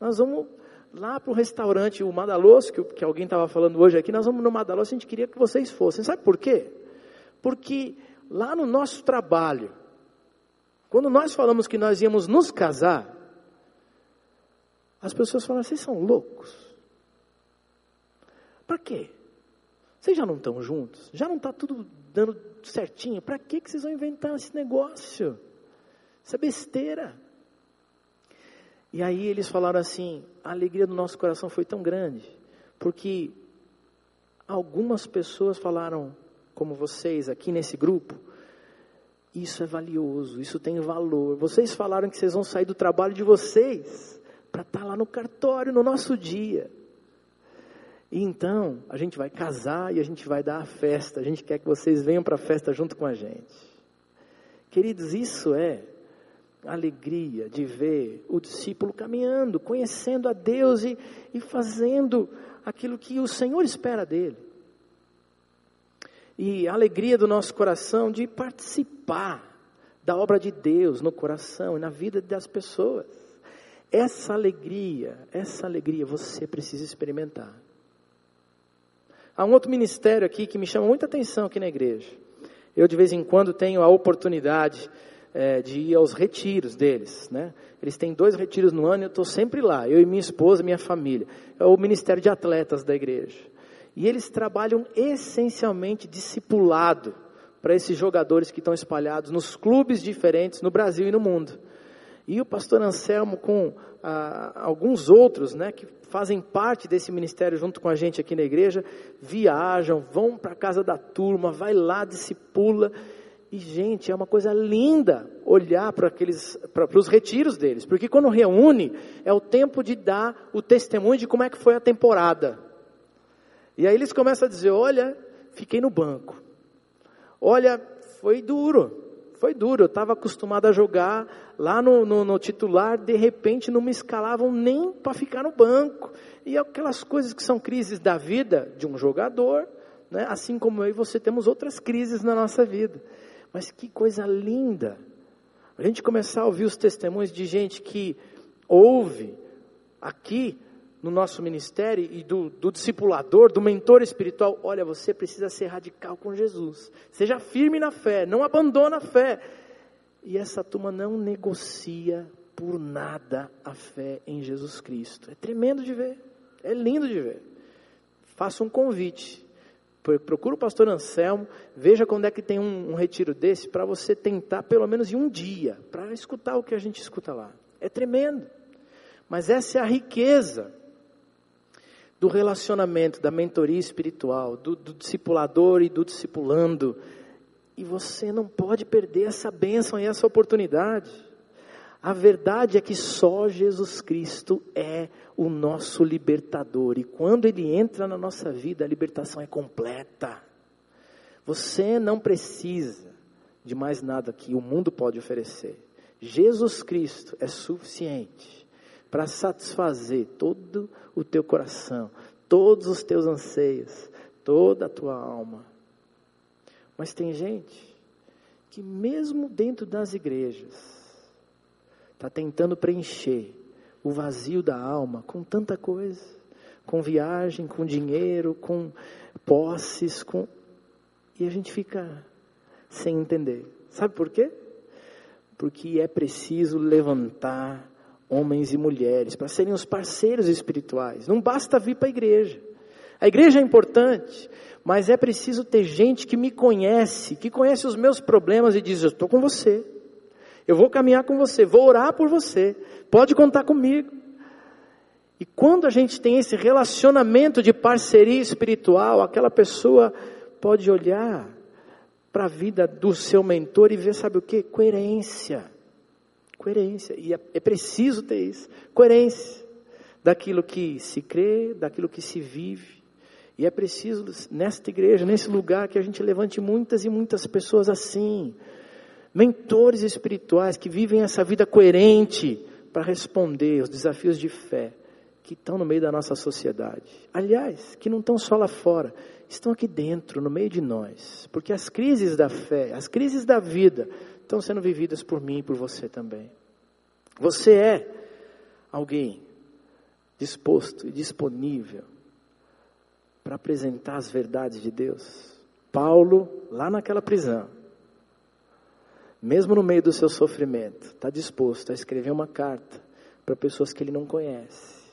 Nós 0.00 0.18
vamos 0.18 0.46
lá 0.92 1.18
para 1.18 1.30
o 1.30 1.34
restaurante, 1.34 2.02
o 2.02 2.12
Madaloso, 2.12 2.72
que, 2.72 2.82
que 2.84 3.04
alguém 3.04 3.24
estava 3.24 3.48
falando 3.48 3.78
hoje 3.78 3.98
aqui, 3.98 4.12
nós 4.12 4.26
vamos 4.26 4.42
no 4.42 4.50
Madaloso, 4.50 4.90
a 4.90 4.94
gente 4.94 5.06
queria 5.06 5.26
que 5.26 5.38
vocês 5.38 5.70
fossem. 5.70 6.04
Sabe 6.04 6.22
por 6.22 6.36
quê? 6.36 6.70
Porque 7.40 7.96
lá 8.30 8.54
no 8.56 8.66
nosso 8.66 9.04
trabalho, 9.04 9.72
quando 10.88 11.10
nós 11.10 11.34
falamos 11.34 11.66
que 11.66 11.78
nós 11.78 12.00
íamos 12.00 12.26
nos 12.26 12.50
casar, 12.50 13.14
as 15.00 15.12
pessoas 15.12 15.44
falam, 15.44 15.62
vocês 15.62 15.80
são 15.80 16.00
loucos. 16.00 16.74
Para 18.66 18.78
quê? 18.78 19.10
Vocês 20.00 20.16
já 20.16 20.24
não 20.24 20.36
estão 20.36 20.60
juntos? 20.62 21.10
Já 21.12 21.28
não 21.28 21.36
está 21.36 21.52
tudo 21.52 21.86
dando 22.12 22.40
certinho? 22.62 23.20
Para 23.20 23.38
que, 23.38 23.60
vocês 23.64 23.82
vão 23.82 23.92
inventar 23.92 24.34
esse 24.34 24.54
negócio? 24.54 25.38
É 26.32 26.38
besteira. 26.38 27.14
E 28.92 29.02
aí 29.02 29.26
eles 29.26 29.48
falaram 29.48 29.78
assim: 29.78 30.24
a 30.42 30.50
alegria 30.50 30.86
do 30.86 30.94
nosso 30.94 31.18
coração 31.18 31.48
foi 31.48 31.64
tão 31.64 31.82
grande, 31.82 32.28
porque 32.78 33.30
algumas 34.46 35.06
pessoas 35.06 35.58
falaram, 35.58 36.16
como 36.54 36.74
vocês 36.74 37.28
aqui 37.28 37.52
nesse 37.52 37.76
grupo, 37.76 38.18
isso 39.42 39.62
é 39.62 39.66
valioso, 39.66 40.40
isso 40.40 40.58
tem 40.58 40.80
valor. 40.80 41.36
Vocês 41.36 41.74
falaram 41.74 42.08
que 42.08 42.16
vocês 42.16 42.32
vão 42.32 42.42
sair 42.42 42.64
do 42.64 42.74
trabalho 42.74 43.12
de 43.12 43.22
vocês 43.22 44.18
para 44.50 44.62
estar 44.62 44.80
tá 44.80 44.84
lá 44.86 44.96
no 44.96 45.04
cartório 45.04 45.72
no 45.72 45.82
nosso 45.82 46.16
dia. 46.16 46.70
E 48.10 48.22
então, 48.22 48.82
a 48.88 48.96
gente 48.96 49.18
vai 49.18 49.28
casar 49.28 49.94
e 49.94 50.00
a 50.00 50.02
gente 50.02 50.26
vai 50.26 50.42
dar 50.42 50.62
a 50.62 50.64
festa. 50.64 51.20
A 51.20 51.22
gente 51.22 51.44
quer 51.44 51.58
que 51.58 51.66
vocês 51.66 52.02
venham 52.02 52.22
para 52.22 52.36
a 52.36 52.38
festa 52.38 52.72
junto 52.72 52.96
com 52.96 53.04
a 53.04 53.12
gente. 53.12 53.54
Queridos, 54.70 55.12
isso 55.12 55.54
é 55.54 55.82
alegria 56.64 57.48
de 57.48 57.64
ver 57.66 58.24
o 58.28 58.40
discípulo 58.40 58.92
caminhando, 58.92 59.60
conhecendo 59.60 60.28
a 60.28 60.32
Deus 60.32 60.82
e, 60.82 60.96
e 61.34 61.40
fazendo 61.40 62.28
aquilo 62.64 62.96
que 62.96 63.20
o 63.20 63.28
Senhor 63.28 63.62
espera 63.62 64.06
dele. 64.06 64.38
E 66.38 66.66
a 66.66 66.72
alegria 66.72 67.18
do 67.18 67.26
nosso 67.26 67.54
coração 67.54 68.10
de 68.10 68.26
participar 68.26 68.95
da 70.04 70.16
obra 70.16 70.38
de 70.38 70.50
Deus 70.50 71.00
no 71.00 71.12
coração 71.12 71.76
e 71.76 71.80
na 71.80 71.90
vida 71.90 72.20
das 72.20 72.46
pessoas. 72.46 73.06
Essa 73.90 74.34
alegria, 74.34 75.16
essa 75.32 75.66
alegria 75.66 76.04
você 76.04 76.46
precisa 76.46 76.84
experimentar. 76.84 77.52
Há 79.36 79.44
um 79.44 79.52
outro 79.52 79.70
ministério 79.70 80.26
aqui 80.26 80.46
que 80.46 80.58
me 80.58 80.66
chama 80.66 80.86
muita 80.86 81.06
atenção 81.06 81.46
aqui 81.46 81.60
na 81.60 81.68
igreja. 81.68 82.10
Eu 82.76 82.88
de 82.88 82.96
vez 82.96 83.12
em 83.12 83.22
quando 83.22 83.52
tenho 83.52 83.82
a 83.82 83.88
oportunidade 83.88 84.90
é, 85.34 85.60
de 85.60 85.80
ir 85.80 85.94
aos 85.94 86.12
retiros 86.12 86.74
deles, 86.74 87.28
né? 87.30 87.52
Eles 87.82 87.96
têm 87.96 88.14
dois 88.14 88.34
retiros 88.34 88.72
no 88.72 88.86
ano 88.86 89.02
e 89.02 89.06
eu 89.06 89.08
estou 89.08 89.24
sempre 89.24 89.60
lá, 89.60 89.88
eu 89.88 90.00
e 90.00 90.06
minha 90.06 90.20
esposa, 90.20 90.62
minha 90.62 90.78
família. 90.78 91.26
É 91.58 91.64
o 91.64 91.76
Ministério 91.76 92.22
de 92.22 92.28
Atletas 92.28 92.82
da 92.82 92.94
igreja. 92.94 93.38
E 93.94 94.08
eles 94.08 94.30
trabalham 94.30 94.86
essencialmente 94.94 96.08
discipulado 96.08 97.14
para 97.66 97.74
esses 97.74 97.98
jogadores 97.98 98.52
que 98.52 98.60
estão 98.60 98.72
espalhados 98.72 99.32
nos 99.32 99.56
clubes 99.56 100.00
diferentes 100.00 100.62
no 100.62 100.70
Brasil 100.70 101.08
e 101.08 101.10
no 101.10 101.18
mundo. 101.18 101.58
E 102.24 102.40
o 102.40 102.46
pastor 102.46 102.80
Anselmo, 102.80 103.36
com 103.36 103.74
ah, 104.00 104.52
alguns 104.54 105.10
outros, 105.10 105.52
né, 105.52 105.72
que 105.72 105.84
fazem 106.02 106.40
parte 106.40 106.86
desse 106.86 107.10
ministério 107.10 107.58
junto 107.58 107.80
com 107.80 107.88
a 107.88 107.96
gente 107.96 108.20
aqui 108.20 108.36
na 108.36 108.44
igreja, 108.44 108.84
viajam, 109.20 110.04
vão 110.12 110.38
para 110.38 110.52
a 110.52 110.54
casa 110.54 110.84
da 110.84 110.96
turma, 110.96 111.50
vai 111.50 111.74
lá, 111.74 112.04
discipula. 112.04 112.92
E, 113.50 113.58
gente, 113.58 114.12
é 114.12 114.14
uma 114.14 114.28
coisa 114.28 114.52
linda 114.52 115.28
olhar 115.44 115.92
para 115.92 116.06
aqueles, 116.06 116.56
para 116.72 116.96
os 116.96 117.08
retiros 117.08 117.58
deles, 117.58 117.84
porque 117.84 118.08
quando 118.08 118.28
reúne, 118.28 118.92
é 119.24 119.32
o 119.32 119.40
tempo 119.40 119.82
de 119.82 119.96
dar 119.96 120.50
o 120.52 120.62
testemunho 120.62 121.18
de 121.18 121.26
como 121.26 121.42
é 121.42 121.50
que 121.50 121.58
foi 121.58 121.74
a 121.74 121.80
temporada. 121.80 122.60
E 123.76 123.88
aí 123.88 123.94
eles 123.96 124.12
começam 124.12 124.46
a 124.46 124.48
dizer: 124.48 124.70
olha, 124.70 125.18
fiquei 125.50 125.80
no 125.80 125.90
banco. 125.90 126.45
Olha, 127.40 127.80
foi 128.20 128.40
duro. 128.42 129.04
Foi 129.34 129.52
duro. 129.54 129.84
Eu 129.84 129.86
estava 129.86 130.14
acostumado 130.14 130.66
a 130.66 130.72
jogar 130.72 131.26
lá 131.58 131.80
no, 131.80 132.04
no, 132.04 132.24
no, 132.24 132.38
titular, 132.38 132.98
de 132.98 133.16
repente 133.16 133.70
não 133.70 133.80
me 133.80 133.90
escalavam 133.90 134.52
nem 134.52 134.92
para 134.92 135.14
ficar 135.14 135.42
no 135.42 135.52
banco. 135.52 136.12
E 136.44 136.56
aquelas 136.56 137.02
coisas 137.02 137.32
que 137.32 137.42
são 137.42 137.58
crises 137.58 137.98
da 137.98 138.16
vida 138.16 138.72
de 138.76 138.86
um 138.86 138.96
jogador, 138.96 139.68
né? 140.10 140.26
assim 140.28 140.58
como 140.58 140.82
eu 140.82 140.88
e 140.88 140.92
você 140.92 141.18
temos 141.18 141.46
outras 141.46 141.78
crises 141.78 142.22
na 142.22 142.34
nossa 142.34 142.64
vida. 142.64 143.02
Mas 143.52 143.70
que 143.70 143.88
coisa 143.88 144.26
linda! 144.26 144.98
A 145.78 145.82
gente 145.82 146.02
começar 146.02 146.42
a 146.42 146.46
ouvir 146.46 146.64
os 146.64 146.76
testemunhos 146.76 147.30
de 147.30 147.44
gente 147.44 147.82
que 147.82 148.16
ouve 148.66 149.34
aqui 150.00 150.58
no 151.06 151.12
nosso 151.12 151.40
ministério 151.40 152.04
e 152.04 152.24
do, 152.24 152.50
do 152.50 152.72
discipulador, 152.72 153.52
do 153.52 153.60
mentor 153.60 154.02
espiritual, 154.02 154.58
olha, 154.62 154.84
você 154.84 155.14
precisa 155.14 155.48
ser 155.48 155.66
radical 155.66 156.16
com 156.16 156.34
Jesus. 156.34 156.90
Seja 157.12 157.38
firme 157.38 157.78
na 157.78 157.92
fé, 157.92 158.26
não 158.26 158.42
abandona 158.42 158.96
a 158.96 159.00
fé. 159.00 159.40
E 160.24 160.36
essa 160.36 160.64
turma 160.64 160.90
não 160.90 161.16
negocia 161.16 162.26
por 162.56 162.78
nada 162.78 163.48
a 163.64 163.72
fé 163.72 164.20
em 164.26 164.42
Jesus 164.42 164.80
Cristo. 164.80 165.30
É 165.30 165.34
tremendo 165.36 165.84
de 165.84 165.94
ver, 165.94 166.18
é 166.64 166.74
lindo 166.74 167.06
de 167.06 167.20
ver. 167.20 167.42
Faça 168.34 168.64
um 168.64 168.68
convite. 168.68 169.46
Procura 170.24 170.54
o 170.54 170.58
pastor 170.58 170.88
Anselmo, 170.88 171.48
veja 171.76 172.06
quando 172.06 172.26
é 172.26 172.30
que 172.30 172.42
tem 172.42 172.60
um, 172.60 172.92
um 172.92 172.94
retiro 172.94 173.34
desse, 173.34 173.68
para 173.68 173.84
você 173.84 174.14
tentar 174.14 174.62
pelo 174.62 174.86
menos 174.86 175.12
em 175.12 175.16
um 175.16 175.28
dia, 175.28 175.78
para 175.90 176.12
escutar 176.12 176.56
o 176.56 176.62
que 176.62 176.74
a 176.74 176.78
gente 176.78 177.00
escuta 177.00 177.32
lá. 177.32 177.52
É 177.80 177.88
tremendo. 177.88 178.46
Mas 179.28 179.50
essa 179.50 179.78
é 179.78 179.80
a 179.80 179.84
riqueza 179.84 180.72
do 182.18 182.28
relacionamento, 182.28 183.20
da 183.20 183.30
mentoria 183.30 183.78
espiritual, 183.78 184.56
do, 184.56 184.74
do 184.74 184.94
discipulador 184.94 185.82
e 185.82 185.88
do 185.88 186.04
discipulando. 186.04 186.96
E 187.76 187.84
você 187.84 188.32
não 188.32 188.46
pode 188.46 188.84
perder 188.84 189.24
essa 189.24 189.50
bênção 189.50 189.98
e 189.98 190.06
essa 190.06 190.26
oportunidade. 190.26 191.10
A 192.02 192.12
verdade 192.12 192.78
é 192.78 192.80
que 192.80 192.94
só 192.94 193.48
Jesus 193.48 194.00
Cristo 194.00 194.62
é 194.74 195.08
o 195.36 195.48
nosso 195.48 196.04
libertador. 196.04 196.98
E 196.98 197.04
quando 197.04 197.46
Ele 197.46 197.74
entra 197.74 198.06
na 198.06 198.16
nossa 198.16 198.50
vida, 198.50 198.84
a 198.84 198.88
libertação 198.88 199.42
é 199.42 199.46
completa. 199.46 200.40
Você 201.44 201.98
não 201.98 202.18
precisa 202.18 203.10
de 203.64 203.74
mais 203.74 204.00
nada 204.00 204.32
que 204.32 204.54
o 204.54 204.60
mundo 204.60 204.90
pode 204.90 205.18
oferecer. 205.18 205.78
Jesus 206.20 206.82
Cristo 206.82 207.36
é 207.40 207.46
suficiente 207.46 208.66
para 209.10 209.26
satisfazer 209.26 210.26
todo 210.38 210.88
o 211.05 211.05
teu 211.24 211.42
coração, 211.42 212.10
todos 212.48 212.86
os 212.86 213.02
teus 213.02 213.26
anseios, 213.26 214.10
toda 214.44 214.86
a 214.86 214.88
tua 214.88 215.14
alma. 215.14 215.64
Mas 216.96 217.12
tem 217.12 217.32
gente 217.32 217.96
que, 218.70 218.82
mesmo 218.82 219.48
dentro 219.48 219.86
das 219.86 220.14
igrejas, 220.14 220.74
está 222.12 222.30
tentando 222.30 222.76
preencher 222.76 223.54
o 224.02 224.10
vazio 224.10 224.62
da 224.62 224.78
alma 224.78 225.22
com 225.26 225.42
tanta 225.42 225.76
coisa 225.76 226.36
com 226.86 227.02
viagem, 227.02 227.66
com 227.66 227.84
dinheiro, 227.84 228.54
com 228.54 228.92
posses, 229.44 230.22
com. 230.22 230.46
E 231.38 231.44
a 231.44 231.50
gente 231.50 231.72
fica 231.72 232.24
sem 232.88 233.18
entender. 233.18 233.66
Sabe 233.90 234.14
por 234.14 234.30
quê? 234.30 234.50
Porque 235.58 236.00
é 236.00 236.06
preciso 236.06 236.78
levantar 236.78 237.90
homens 238.28 238.72
e 238.72 238.76
mulheres, 238.76 239.36
para 239.36 239.48
serem 239.48 239.72
os 239.72 239.84
parceiros 239.84 240.48
espirituais. 240.48 241.28
Não 241.28 241.40
basta 241.40 241.78
vir 241.78 241.96
para 241.96 242.08
a 242.08 242.10
igreja. 242.10 242.60
A 243.20 243.26
igreja 243.28 243.58
é 243.58 243.62
importante, 243.62 244.50
mas 244.84 245.08
é 245.08 245.16
preciso 245.16 245.64
ter 245.64 245.84
gente 245.84 246.26
que 246.26 246.36
me 246.36 246.50
conhece, 246.50 247.36
que 247.36 247.50
conhece 247.50 247.86
os 247.86 247.96
meus 247.96 248.20
problemas 248.20 248.74
e 248.74 248.82
diz: 248.82 249.02
Eu 249.02 249.08
estou 249.08 249.28
com 249.28 249.40
você, 249.40 249.84
eu 250.66 250.76
vou 250.76 250.90
caminhar 250.90 251.24
com 251.24 251.38
você, 251.38 251.64
vou 251.64 251.86
orar 251.86 252.12
por 252.12 252.28
você, 252.28 252.76
pode 253.10 253.34
contar 253.34 253.64
comigo. 253.64 254.12
E 255.38 255.44
quando 255.44 255.86
a 255.86 255.90
gente 255.90 256.20
tem 256.20 256.38
esse 256.38 256.56
relacionamento 256.56 257.62
de 257.62 257.72
parceria 257.72 258.40
espiritual, 258.40 259.20
aquela 259.20 259.50
pessoa 259.50 260.12
pode 260.60 260.90
olhar 260.90 261.48
para 262.32 262.46
a 262.46 262.48
vida 262.48 262.86
do 262.86 263.14
seu 263.14 263.42
mentor 263.42 263.92
e 263.92 263.96
ver, 263.96 264.14
sabe 264.14 264.38
o 264.38 264.42
que? 264.42 264.62
Coerência 264.62 265.75
Coerência. 266.66 267.14
E 267.16 267.32
é, 267.32 267.38
é 267.54 267.60
preciso 267.60 268.24
ter 268.24 268.40
isso. 268.40 268.68
Coerência. 268.92 269.64
Daquilo 270.24 270.64
que 270.64 270.98
se 270.98 271.22
crê, 271.22 271.72
daquilo 271.72 272.08
que 272.08 272.20
se 272.20 272.40
vive. 272.40 273.00
E 273.56 273.64
é 273.64 273.70
preciso, 273.70 274.24
nesta 274.50 274.90
igreja, 274.90 275.24
nesse 275.24 275.48
lugar, 275.48 275.86
que 275.86 275.96
a 275.96 276.02
gente 276.02 276.20
levante 276.24 276.60
muitas 276.60 277.04
e 277.04 277.08
muitas 277.08 277.46
pessoas 277.46 277.88
assim. 277.88 278.52
Mentores 279.32 280.02
espirituais 280.02 280.76
que 280.76 280.88
vivem 280.88 281.22
essa 281.22 281.44
vida 281.44 281.64
coerente 281.64 282.58
para 282.92 283.04
responder 283.04 283.78
aos 283.78 283.88
desafios 283.88 284.36
de 284.36 284.48
fé 284.48 284.92
que 285.44 285.54
estão 285.54 285.78
no 285.78 285.84
meio 285.84 286.00
da 286.00 286.10
nossa 286.10 286.34
sociedade. 286.34 287.04
Aliás, 287.32 287.94
que 287.94 288.10
não 288.10 288.18
estão 288.18 288.36
só 288.36 288.56
lá 288.56 288.66
fora, 288.66 289.14
estão 289.48 289.70
aqui 289.70 289.86
dentro, 289.86 290.42
no 290.42 290.50
meio 290.50 290.68
de 290.68 290.80
nós. 290.80 291.48
Porque 291.52 291.72
as 291.72 291.88
crises 291.88 292.36
da 292.36 292.48
fé, 292.48 292.92
as 292.92 293.06
crises 293.06 293.44
da 293.44 293.60
vida, 293.60 294.08
estão 294.46 294.60
sendo 294.60 294.80
vividas 294.80 295.22
por 295.22 295.40
mim 295.40 295.58
e 295.58 295.62
por 295.62 295.76
você 295.76 296.08
também. 296.08 296.50
Você 297.38 297.74
é 297.74 298.28
alguém 298.90 299.42
disposto 300.38 301.06
e 301.06 301.10
disponível 301.10 302.04
para 303.42 303.56
apresentar 303.56 304.16
as 304.16 304.30
verdades 304.30 304.80
de 304.80 304.90
Deus. 304.90 305.60
Paulo, 305.92 306.48
lá 306.70 306.90
naquela 306.90 307.20
prisão, 307.20 307.68
mesmo 309.42 309.74
no 309.74 309.82
meio 309.82 310.02
do 310.02 310.12
seu 310.12 310.28
sofrimento, 310.28 311.06
está 311.08 311.28
disposto 311.28 311.90
a 311.90 311.94
escrever 311.94 312.30
uma 312.30 312.46
carta 312.46 313.02
para 313.44 313.54
pessoas 313.56 313.92
que 313.92 314.02
ele 314.02 314.10
não 314.10 314.26
conhece, 314.26 315.04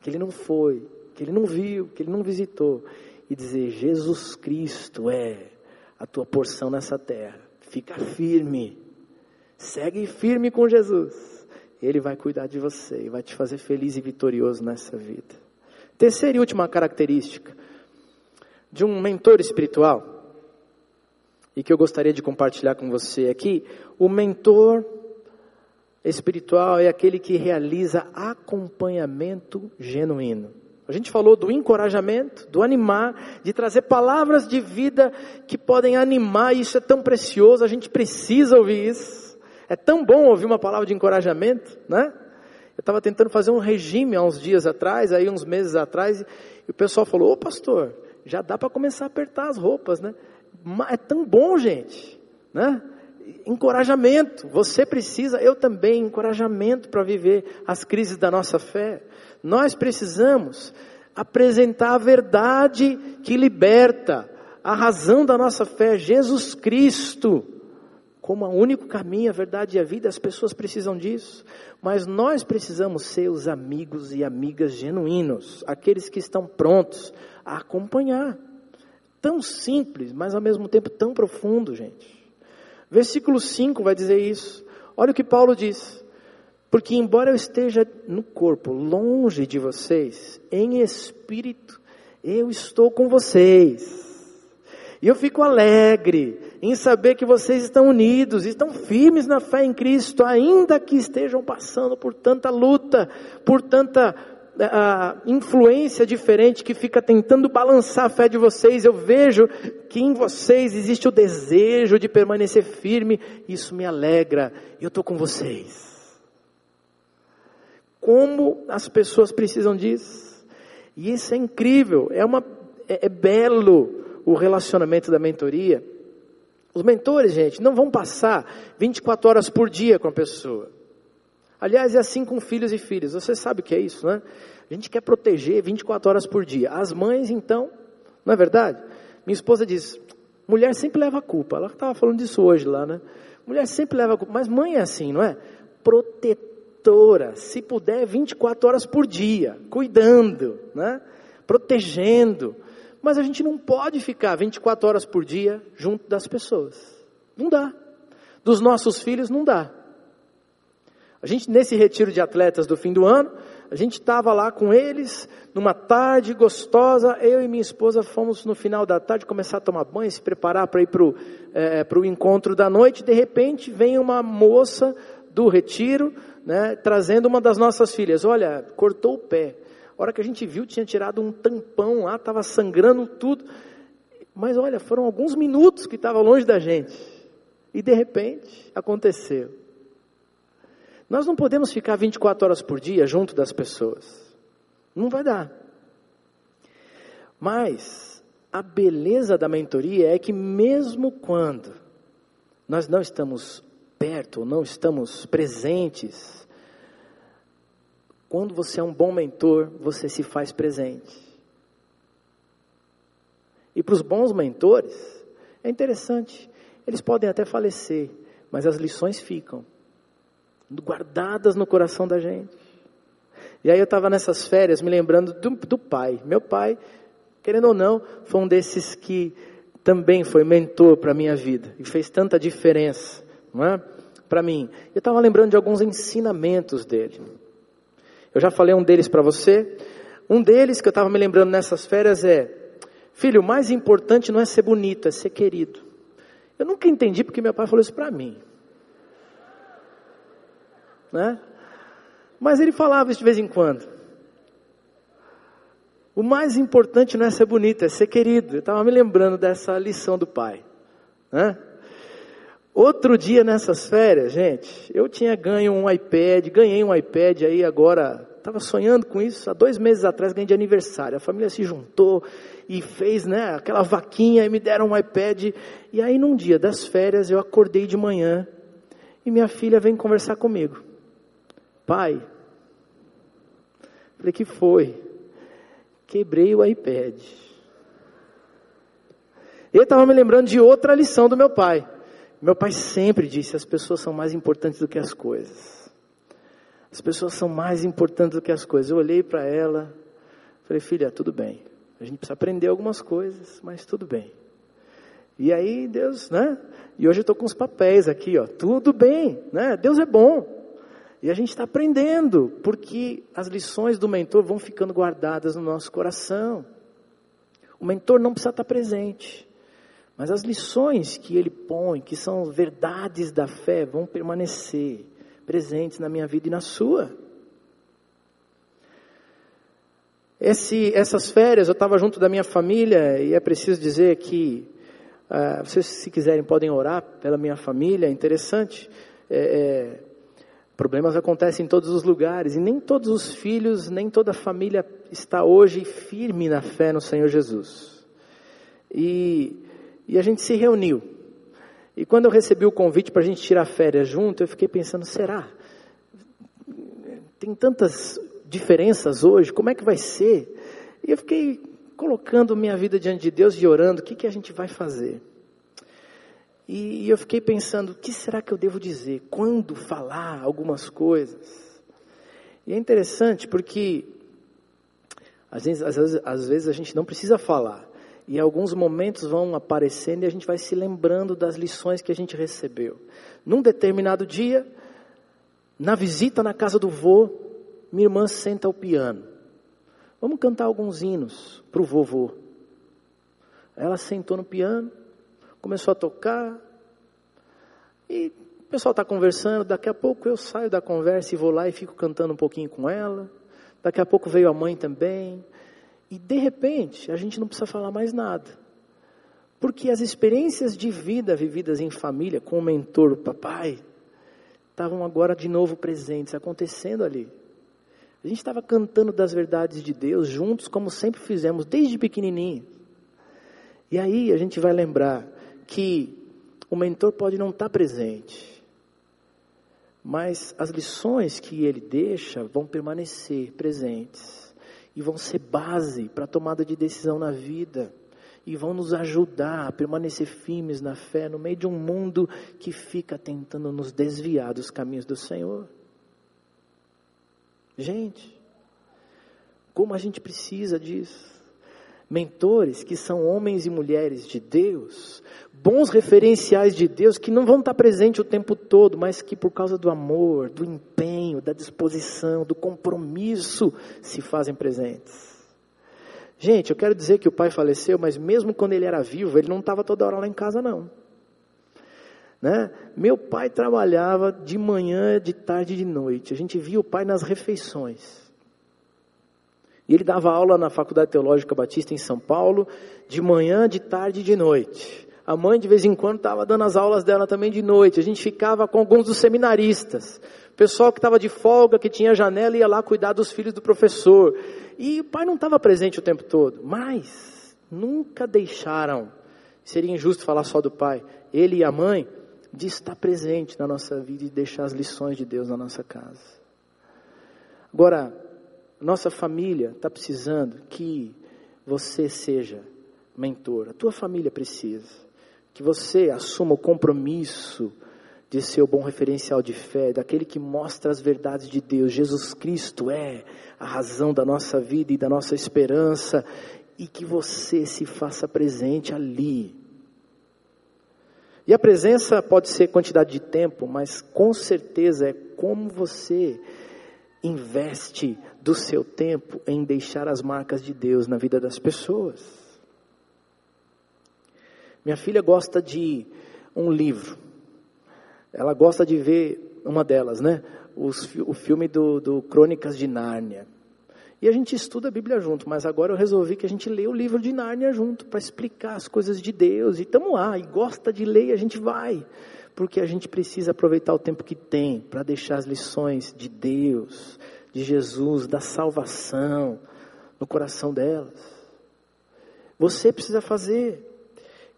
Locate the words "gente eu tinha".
264.32-265.34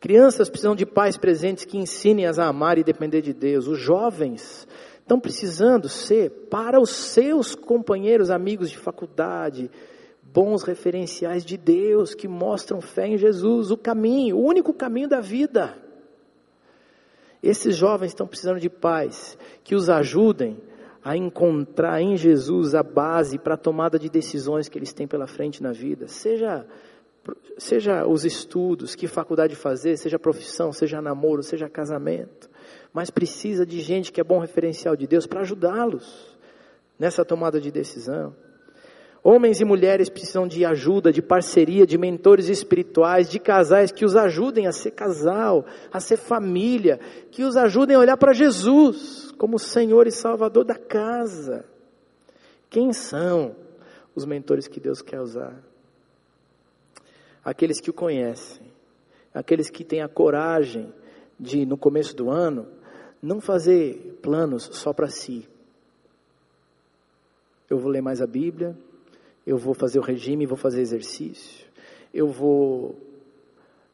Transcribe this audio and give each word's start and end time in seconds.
Crianças 0.00 0.48
precisam 0.48 0.74
de 0.74 0.86
pais 0.86 1.18
presentes 1.18 1.66
que 1.66 1.76
ensinem-as 1.76 2.38
a 2.38 2.46
amar 2.46 2.78
e 2.78 2.82
depender 2.82 3.20
de 3.20 3.34
Deus. 3.34 3.68
Os 3.68 3.78
jovens 3.78 4.66
estão 5.00 5.20
precisando 5.20 5.86
ser 5.86 6.30
para 6.48 6.80
os 6.80 6.88
seus 6.88 7.54
companheiros, 7.54 8.30
amigos 8.30 8.70
de 8.70 8.78
faculdade, 8.78 9.70
bons 10.22 10.62
referenciais 10.62 11.44
de 11.44 11.58
Deus 11.58 12.14
que 12.14 12.26
mostram 12.26 12.80
fé 12.80 13.08
em 13.08 13.18
Jesus, 13.18 13.70
o 13.70 13.76
caminho, 13.76 14.38
o 14.38 14.42
único 14.46 14.72
caminho 14.72 15.06
da 15.06 15.20
vida. 15.20 15.89
Esses 17.42 17.76
jovens 17.76 18.08
estão 18.08 18.26
precisando 18.26 18.60
de 18.60 18.68
pais 18.68 19.36
que 19.64 19.74
os 19.74 19.88
ajudem 19.88 20.58
a 21.02 21.16
encontrar 21.16 22.00
em 22.02 22.16
Jesus 22.16 22.74
a 22.74 22.82
base 22.82 23.38
para 23.38 23.54
a 23.54 23.58
tomada 23.58 23.98
de 23.98 24.10
decisões 24.10 24.68
que 24.68 24.78
eles 24.78 24.92
têm 24.92 25.06
pela 25.06 25.26
frente 25.26 25.62
na 25.62 25.72
vida, 25.72 26.06
seja 26.08 26.66
seja 27.58 28.06
os 28.06 28.24
estudos, 28.24 28.94
que 28.94 29.06
faculdade 29.06 29.54
fazer, 29.54 29.98
seja 29.98 30.18
profissão, 30.18 30.72
seja 30.72 31.02
namoro, 31.02 31.42
seja 31.42 31.68
casamento 31.68 32.50
mas 32.92 33.10
precisa 33.10 33.64
de 33.64 33.80
gente 33.80 34.12
que 34.12 34.20
é 34.20 34.24
bom 34.24 34.38
referencial 34.38 34.96
de 34.96 35.06
Deus 35.06 35.26
para 35.26 35.40
ajudá-los 35.40 36.36
nessa 36.98 37.24
tomada 37.24 37.60
de 37.60 37.70
decisão. 37.70 38.34
Homens 39.22 39.60
e 39.60 39.64
mulheres 39.64 40.08
precisam 40.08 40.48
de 40.48 40.64
ajuda, 40.64 41.12
de 41.12 41.20
parceria, 41.20 41.86
de 41.86 41.98
mentores 41.98 42.48
espirituais, 42.48 43.28
de 43.28 43.38
casais 43.38 43.92
que 43.92 44.04
os 44.04 44.16
ajudem 44.16 44.66
a 44.66 44.72
ser 44.72 44.92
casal, 44.92 45.66
a 45.92 46.00
ser 46.00 46.16
família, 46.16 46.98
que 47.30 47.44
os 47.44 47.54
ajudem 47.54 47.96
a 47.96 48.00
olhar 48.00 48.16
para 48.16 48.32
Jesus 48.32 49.30
como 49.36 49.58
Senhor 49.58 50.06
e 50.06 50.10
Salvador 50.10 50.64
da 50.64 50.74
casa. 50.74 51.66
Quem 52.70 52.94
são 52.94 53.54
os 54.14 54.24
mentores 54.24 54.66
que 54.66 54.80
Deus 54.80 55.02
quer 55.02 55.20
usar? 55.20 55.54
Aqueles 57.44 57.78
que 57.78 57.90
o 57.90 57.94
conhecem, 57.94 58.66
aqueles 59.34 59.68
que 59.68 59.84
têm 59.84 60.00
a 60.00 60.08
coragem 60.08 60.94
de, 61.38 61.66
no 61.66 61.76
começo 61.76 62.16
do 62.16 62.30
ano, 62.30 62.66
não 63.22 63.38
fazer 63.38 64.18
planos 64.22 64.70
só 64.72 64.94
para 64.94 65.08
si. 65.08 65.46
Eu 67.68 67.78
vou 67.78 67.90
ler 67.90 68.00
mais 68.00 68.22
a 68.22 68.26
Bíblia, 68.26 68.76
eu 69.46 69.56
vou 69.56 69.74
fazer 69.74 69.98
o 69.98 70.02
regime, 70.02 70.46
vou 70.46 70.56
fazer 70.56 70.80
exercício, 70.80 71.66
eu 72.12 72.28
vou 72.28 72.96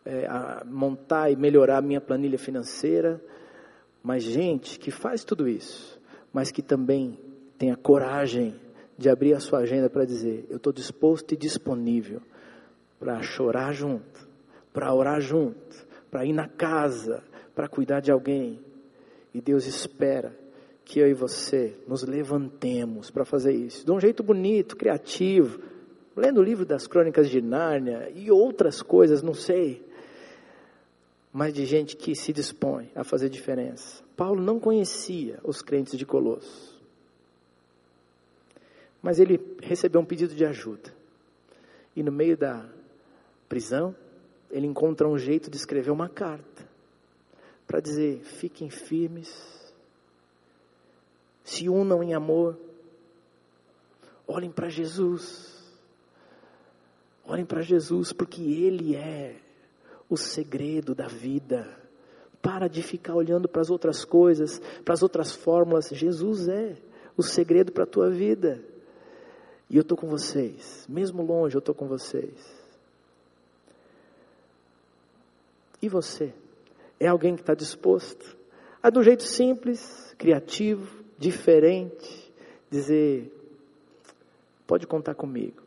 é, 0.04 0.28
montar 0.64 1.30
e 1.30 1.36
melhorar 1.36 1.78
a 1.78 1.82
minha 1.82 2.00
planilha 2.00 2.38
financeira. 2.38 3.20
Mas 4.02 4.22
gente 4.22 4.78
que 4.78 4.90
faz 4.90 5.24
tudo 5.24 5.48
isso, 5.48 6.00
mas 6.32 6.52
que 6.52 6.62
também 6.62 7.18
tem 7.58 7.72
a 7.72 7.76
coragem 7.76 8.54
de 8.96 9.08
abrir 9.10 9.34
a 9.34 9.40
sua 9.40 9.60
agenda 9.60 9.90
para 9.90 10.04
dizer: 10.04 10.46
eu 10.48 10.58
estou 10.58 10.72
disposto 10.72 11.32
e 11.32 11.36
disponível 11.36 12.22
para 12.98 13.20
chorar 13.22 13.72
junto, 13.72 14.28
para 14.72 14.94
orar 14.94 15.20
junto, 15.20 15.86
para 16.10 16.24
ir 16.24 16.32
na 16.32 16.48
casa, 16.48 17.22
para 17.54 17.68
cuidar 17.68 18.00
de 18.00 18.12
alguém. 18.12 18.60
E 19.34 19.40
Deus 19.40 19.66
espera 19.66 20.45
que 20.86 21.00
eu 21.00 21.08
e 21.08 21.14
você 21.14 21.76
nos 21.86 22.04
levantemos 22.04 23.10
para 23.10 23.24
fazer 23.24 23.52
isso, 23.52 23.84
de 23.84 23.90
um 23.90 23.98
jeito 23.98 24.22
bonito, 24.22 24.76
criativo, 24.76 25.60
lendo 26.16 26.38
o 26.38 26.42
livro 26.42 26.64
das 26.64 26.86
crônicas 26.86 27.28
de 27.28 27.42
Nárnia 27.42 28.08
e 28.14 28.30
outras 28.30 28.80
coisas, 28.82 29.20
não 29.20 29.34
sei, 29.34 29.84
mas 31.32 31.52
de 31.52 31.66
gente 31.66 31.96
que 31.96 32.14
se 32.14 32.32
dispõe 32.32 32.88
a 32.94 33.02
fazer 33.02 33.28
diferença. 33.28 34.02
Paulo 34.16 34.40
não 34.40 34.60
conhecia 34.60 35.40
os 35.42 35.60
crentes 35.60 35.98
de 35.98 36.06
Colosso, 36.06 36.80
mas 39.02 39.18
ele 39.18 39.40
recebeu 39.60 40.00
um 40.00 40.06
pedido 40.06 40.36
de 40.36 40.44
ajuda, 40.44 40.94
e 41.96 42.02
no 42.02 42.12
meio 42.12 42.36
da 42.36 42.64
prisão, 43.48 43.92
ele 44.52 44.68
encontra 44.68 45.08
um 45.08 45.18
jeito 45.18 45.50
de 45.50 45.56
escrever 45.56 45.90
uma 45.90 46.08
carta 46.08 46.64
para 47.66 47.80
dizer: 47.80 48.20
fiquem 48.22 48.70
firmes 48.70 49.55
se 51.46 51.68
unam 51.68 52.02
em 52.02 52.12
amor. 52.12 52.58
Olhem 54.26 54.50
para 54.50 54.68
Jesus. 54.68 55.54
Olhem 57.24 57.46
para 57.46 57.62
Jesus, 57.62 58.12
porque 58.12 58.42
Ele 58.42 58.96
é 58.96 59.36
o 60.10 60.16
segredo 60.16 60.92
da 60.92 61.06
vida. 61.06 61.64
Para 62.42 62.68
de 62.68 62.82
ficar 62.82 63.14
olhando 63.14 63.48
para 63.48 63.62
as 63.62 63.70
outras 63.70 64.04
coisas, 64.04 64.60
para 64.84 64.92
as 64.92 65.04
outras 65.04 65.36
fórmulas. 65.36 65.88
Jesus 65.92 66.48
é 66.48 66.76
o 67.16 67.22
segredo 67.22 67.70
para 67.70 67.84
a 67.84 67.86
tua 67.86 68.10
vida. 68.10 68.60
E 69.70 69.76
eu 69.76 69.82
estou 69.82 69.96
com 69.96 70.08
vocês, 70.08 70.84
mesmo 70.88 71.24
longe, 71.24 71.54
eu 71.54 71.60
estou 71.60 71.74
com 71.74 71.86
vocês. 71.86 72.34
E 75.80 75.88
você? 75.88 76.34
É 76.98 77.06
alguém 77.06 77.36
que 77.36 77.42
está 77.42 77.54
disposto 77.54 78.36
a, 78.82 78.90
do 78.90 79.02
jeito 79.02 79.22
simples, 79.22 80.14
criativo, 80.18 81.05
diferente, 81.18 82.32
dizer: 82.70 83.32
pode 84.66 84.86
contar 84.86 85.14
comigo. 85.14 85.62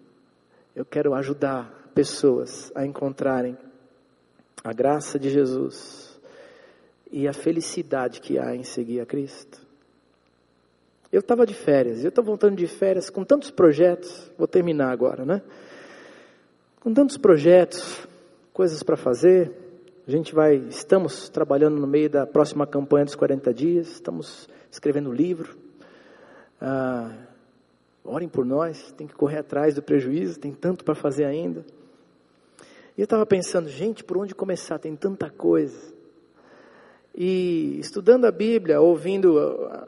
Eu 0.76 0.86
quero 0.86 1.14
ajudar 1.14 1.92
pessoas 1.94 2.72
a 2.76 2.86
encontrarem 2.86 3.58
a 4.64 4.74
graça 4.74 5.18
de 5.18 5.30
Jesus 5.30 6.20
e 7.12 7.28
a 7.28 7.34
felicidade 7.34 8.22
que 8.22 8.38
há 8.38 8.56
em 8.56 8.64
seguir 8.64 9.00
a 9.00 9.06
Cristo. 9.06 9.68
Eu 11.12 11.22
estava 11.22 11.46
de 11.46 11.56
férias, 11.56 12.04
eu 12.04 12.10
estou 12.10 12.24
voltando 12.24 12.56
de 12.56 12.68
férias 12.68 13.10
com 13.10 13.24
tantos 13.24 13.50
projetos, 13.50 14.32
vou 14.38 14.48
terminar 14.48 14.92
agora, 14.92 15.26
né? 15.26 15.42
Com 16.80 16.94
tantos 16.94 17.18
projetos, 17.18 18.08
coisas 18.54 18.84
para 18.84 18.96
fazer. 18.96 19.69
A 20.10 20.12
gente 20.12 20.34
vai, 20.34 20.56
estamos 20.56 21.30
trabalhando 21.30 21.80
no 21.80 21.86
meio 21.86 22.10
da 22.10 22.26
próxima 22.26 22.66
campanha 22.66 23.06
dos 23.06 23.14
40 23.14 23.54
dias, 23.54 23.92
estamos 23.92 24.50
escrevendo 24.72 25.12
livro. 25.12 25.56
Ah, 26.60 27.16
orem 28.04 28.28
por 28.28 28.44
nós, 28.44 28.92
tem 28.94 29.06
que 29.06 29.14
correr 29.14 29.38
atrás 29.38 29.76
do 29.76 29.84
prejuízo, 29.84 30.40
tem 30.40 30.52
tanto 30.52 30.84
para 30.84 30.96
fazer 30.96 31.26
ainda. 31.26 31.64
E 32.98 33.02
eu 33.02 33.04
estava 33.04 33.24
pensando, 33.24 33.70
gente, 33.70 34.04
por 34.04 34.18
onde 34.18 34.34
começar? 34.34 34.80
Tem 34.80 34.96
tanta 34.96 35.30
coisa. 35.30 35.94
E 37.14 37.78
estudando 37.80 38.26
a 38.26 38.32
Bíblia, 38.32 38.82
ouvindo 38.82 39.38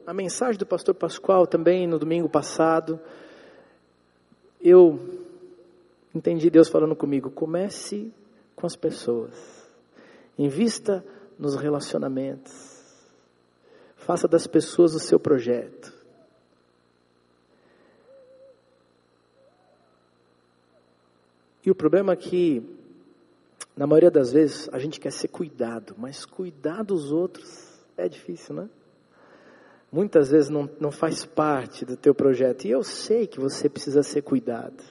a 0.06 0.14
mensagem 0.14 0.60
do 0.60 0.68
pastor 0.68 0.94
Pascoal 0.94 1.48
também 1.48 1.88
no 1.88 1.98
domingo 1.98 2.30
passado, 2.30 3.00
eu 4.62 5.00
entendi 6.14 6.48
Deus 6.52 6.70
falando 6.70 6.96
comigo: 6.96 7.32
comece 7.32 8.14
com 8.56 8.68
as 8.68 8.76
pessoas, 8.76 9.61
invista 10.44 11.04
nos 11.38 11.56
relacionamentos, 11.56 12.72
Faça 14.02 14.28
das 14.28 14.48
pessoas 14.48 14.96
o 14.96 15.00
seu 15.00 15.20
projeto. 15.20 15.94
E 21.64 21.70
o 21.70 21.76
problema 21.76 22.14
é 22.14 22.16
que, 22.16 22.64
na 23.78 23.86
maioria 23.86 24.10
das 24.10 24.34
vezes, 24.34 24.68
a 24.74 24.80
gente 24.80 25.00
quer 25.00 25.12
ser 25.12 25.28
cuidado, 25.28 25.94
mas 26.00 26.26
cuidar 26.26 26.84
dos 26.84 27.12
outros 27.12 27.80
é 27.96 28.10
difícil, 28.10 28.56
né? 28.56 28.68
Muitas 29.92 30.32
vezes 30.32 30.50
não, 30.50 30.68
não 30.80 30.92
faz 30.92 31.24
parte 31.24 31.86
do 31.86 31.96
teu 31.96 32.16
projeto. 32.16 32.66
E 32.66 32.72
eu 32.72 32.82
sei 32.82 33.28
que 33.28 33.40
você 33.40 33.70
precisa 33.70 34.02
ser 34.02 34.24
cuidado. 34.24 34.84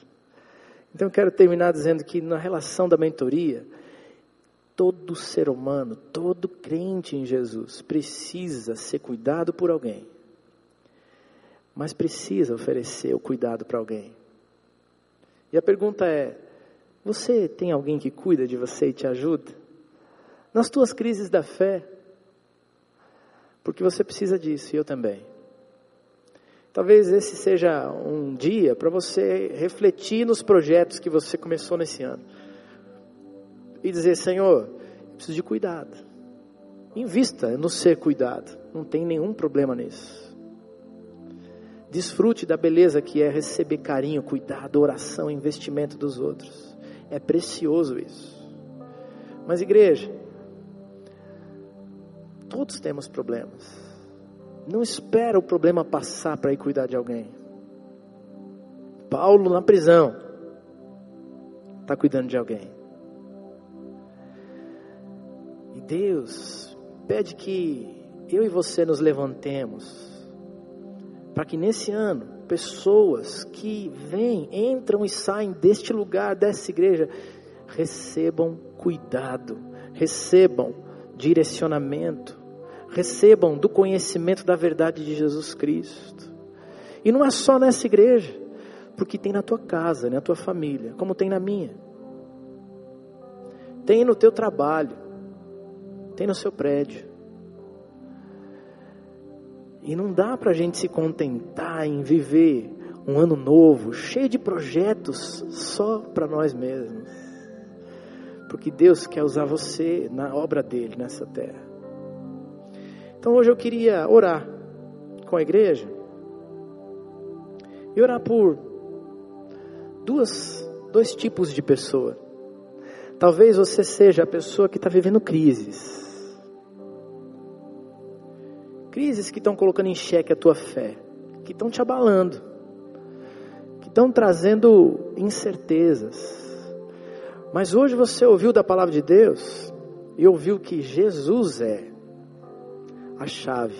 Então 0.95 1.09
eu 1.09 1.11
quero 1.11 1.31
terminar 1.31 1.73
dizendo 1.73 2.05
que 2.05 2.21
na 2.21 2.37
relação 2.37 2.87
da 2.87 2.95
mentoria, 2.95 3.67
todo 4.81 5.15
ser 5.15 5.47
humano, 5.47 5.95
todo 5.95 6.49
crente 6.49 7.15
em 7.15 7.23
Jesus 7.23 7.83
precisa 7.83 8.75
ser 8.75 8.97
cuidado 8.97 9.53
por 9.53 9.69
alguém. 9.69 10.07
Mas 11.75 11.93
precisa 11.93 12.55
oferecer 12.55 13.13
o 13.13 13.19
cuidado 13.19 13.63
para 13.63 13.77
alguém. 13.77 14.11
E 15.53 15.57
a 15.57 15.61
pergunta 15.61 16.07
é: 16.07 16.35
você 17.05 17.47
tem 17.47 17.71
alguém 17.71 17.99
que 17.99 18.09
cuida 18.09 18.47
de 18.47 18.57
você 18.57 18.87
e 18.87 18.93
te 18.93 19.05
ajuda? 19.05 19.51
Nas 20.51 20.67
tuas 20.67 20.91
crises 20.93 21.29
da 21.29 21.43
fé? 21.43 21.87
Porque 23.63 23.83
você 23.83 24.03
precisa 24.03 24.39
disso 24.39 24.75
e 24.75 24.79
eu 24.79 24.83
também. 24.83 25.23
Talvez 26.73 27.07
esse 27.07 27.35
seja 27.35 27.87
um 27.91 28.33
dia 28.33 28.75
para 28.75 28.89
você 28.89 29.49
refletir 29.49 30.25
nos 30.25 30.41
projetos 30.41 30.97
que 30.97 31.09
você 31.09 31.37
começou 31.37 31.77
nesse 31.77 32.01
ano 32.01 32.40
e 33.83 33.91
dizer: 33.91 34.15
Senhor, 34.15 34.69
preciso 35.15 35.35
de 35.35 35.43
cuidado. 35.43 35.97
Invista 36.95 37.57
no 37.57 37.69
ser 37.69 37.97
cuidado, 37.97 38.57
não 38.73 38.83
tem 38.83 39.05
nenhum 39.05 39.33
problema 39.33 39.75
nisso. 39.75 40.31
Desfrute 41.89 42.45
da 42.45 42.55
beleza 42.55 43.01
que 43.01 43.21
é 43.21 43.29
receber 43.29 43.77
carinho, 43.79 44.23
cuidado, 44.23 44.79
oração, 44.79 45.29
investimento 45.29 45.97
dos 45.97 46.19
outros. 46.19 46.77
É 47.09 47.19
precioso 47.19 47.99
isso. 47.99 48.41
Mas, 49.45 49.61
igreja, 49.61 50.09
todos 52.47 52.79
temos 52.79 53.09
problemas. 53.09 53.91
Não 54.71 54.81
espera 54.81 55.37
o 55.37 55.43
problema 55.43 55.83
passar 55.83 56.37
para 56.37 56.53
ir 56.53 56.57
cuidar 56.57 56.87
de 56.87 56.95
alguém. 56.95 57.29
Paulo 59.09 59.49
na 59.49 59.61
prisão 59.61 60.15
está 61.81 61.97
cuidando 61.97 62.27
de 62.27 62.37
alguém. 62.37 62.70
Deus 65.91 66.77
pede 67.05 67.35
que 67.35 67.85
eu 68.29 68.43
e 68.45 68.47
você 68.47 68.85
nos 68.85 69.01
levantemos, 69.01 69.85
para 71.33 71.43
que 71.43 71.57
nesse 71.57 71.91
ano, 71.91 72.45
pessoas 72.47 73.43
que 73.43 73.89
vêm, 73.89 74.47
entram 74.53 75.03
e 75.03 75.09
saem 75.09 75.51
deste 75.51 75.91
lugar, 75.91 76.33
dessa 76.33 76.71
igreja, 76.71 77.09
recebam 77.67 78.57
cuidado, 78.77 79.57
recebam 79.91 80.73
direcionamento, 81.17 82.39
recebam 82.87 83.57
do 83.57 83.67
conhecimento 83.67 84.45
da 84.45 84.55
verdade 84.55 85.03
de 85.03 85.13
Jesus 85.13 85.53
Cristo. 85.53 86.33
E 87.03 87.11
não 87.11 87.25
é 87.25 87.29
só 87.29 87.59
nessa 87.59 87.85
igreja, 87.85 88.33
porque 88.95 89.17
tem 89.17 89.33
na 89.33 89.41
tua 89.41 89.59
casa, 89.59 90.09
na 90.09 90.21
tua 90.21 90.37
família, 90.37 90.93
como 90.97 91.13
tem 91.13 91.27
na 91.27 91.39
minha. 91.39 91.75
Tem 93.85 94.05
no 94.05 94.15
teu 94.15 94.31
trabalho, 94.31 95.10
tem 96.21 96.27
no 96.27 96.35
seu 96.35 96.51
prédio. 96.51 97.03
E 99.81 99.95
não 99.95 100.13
dá 100.13 100.37
para 100.37 100.51
a 100.51 100.53
gente 100.53 100.77
se 100.77 100.87
contentar 100.87 101.87
em 101.87 102.03
viver 102.03 102.71
um 103.07 103.17
ano 103.17 103.35
novo, 103.35 103.91
cheio 103.91 104.29
de 104.29 104.37
projetos 104.37 105.43
só 105.49 105.97
para 105.97 106.27
nós 106.27 106.53
mesmos. 106.53 107.09
Porque 108.47 108.69
Deus 108.69 109.07
quer 109.07 109.23
usar 109.23 109.45
você 109.45 110.07
na 110.11 110.35
obra 110.35 110.61
dele 110.61 110.95
nessa 110.95 111.25
terra. 111.25 111.59
Então 113.17 113.33
hoje 113.33 113.49
eu 113.49 113.55
queria 113.55 114.07
orar 114.07 114.47
com 115.25 115.35
a 115.35 115.41
igreja 115.41 115.89
e 117.95 117.99
orar 117.99 118.19
por 118.19 118.59
duas, 120.05 120.63
dois 120.91 121.15
tipos 121.15 121.51
de 121.51 121.63
pessoa. 121.63 122.15
Talvez 123.17 123.57
você 123.57 123.83
seja 123.83 124.21
a 124.21 124.27
pessoa 124.27 124.69
que 124.69 124.77
está 124.77 124.87
vivendo 124.87 125.19
crises. 125.19 126.00
Crises 128.91 129.31
que 129.31 129.39
estão 129.39 129.55
colocando 129.55 129.87
em 129.87 129.95
xeque 129.95 130.33
a 130.33 130.35
tua 130.35 130.53
fé, 130.53 130.97
que 131.45 131.53
estão 131.53 131.69
te 131.69 131.81
abalando, 131.81 132.41
que 133.79 133.87
estão 133.87 134.11
trazendo 134.11 135.13
incertezas. 135.15 136.39
Mas 137.53 137.73
hoje 137.73 137.95
você 137.95 138.25
ouviu 138.25 138.51
da 138.51 138.63
palavra 138.63 138.93
de 138.93 139.01
Deus 139.01 139.73
e 140.17 140.27
ouviu 140.27 140.59
que 140.59 140.81
Jesus 140.81 141.61
é 141.61 141.89
a 143.17 143.25
chave. 143.25 143.79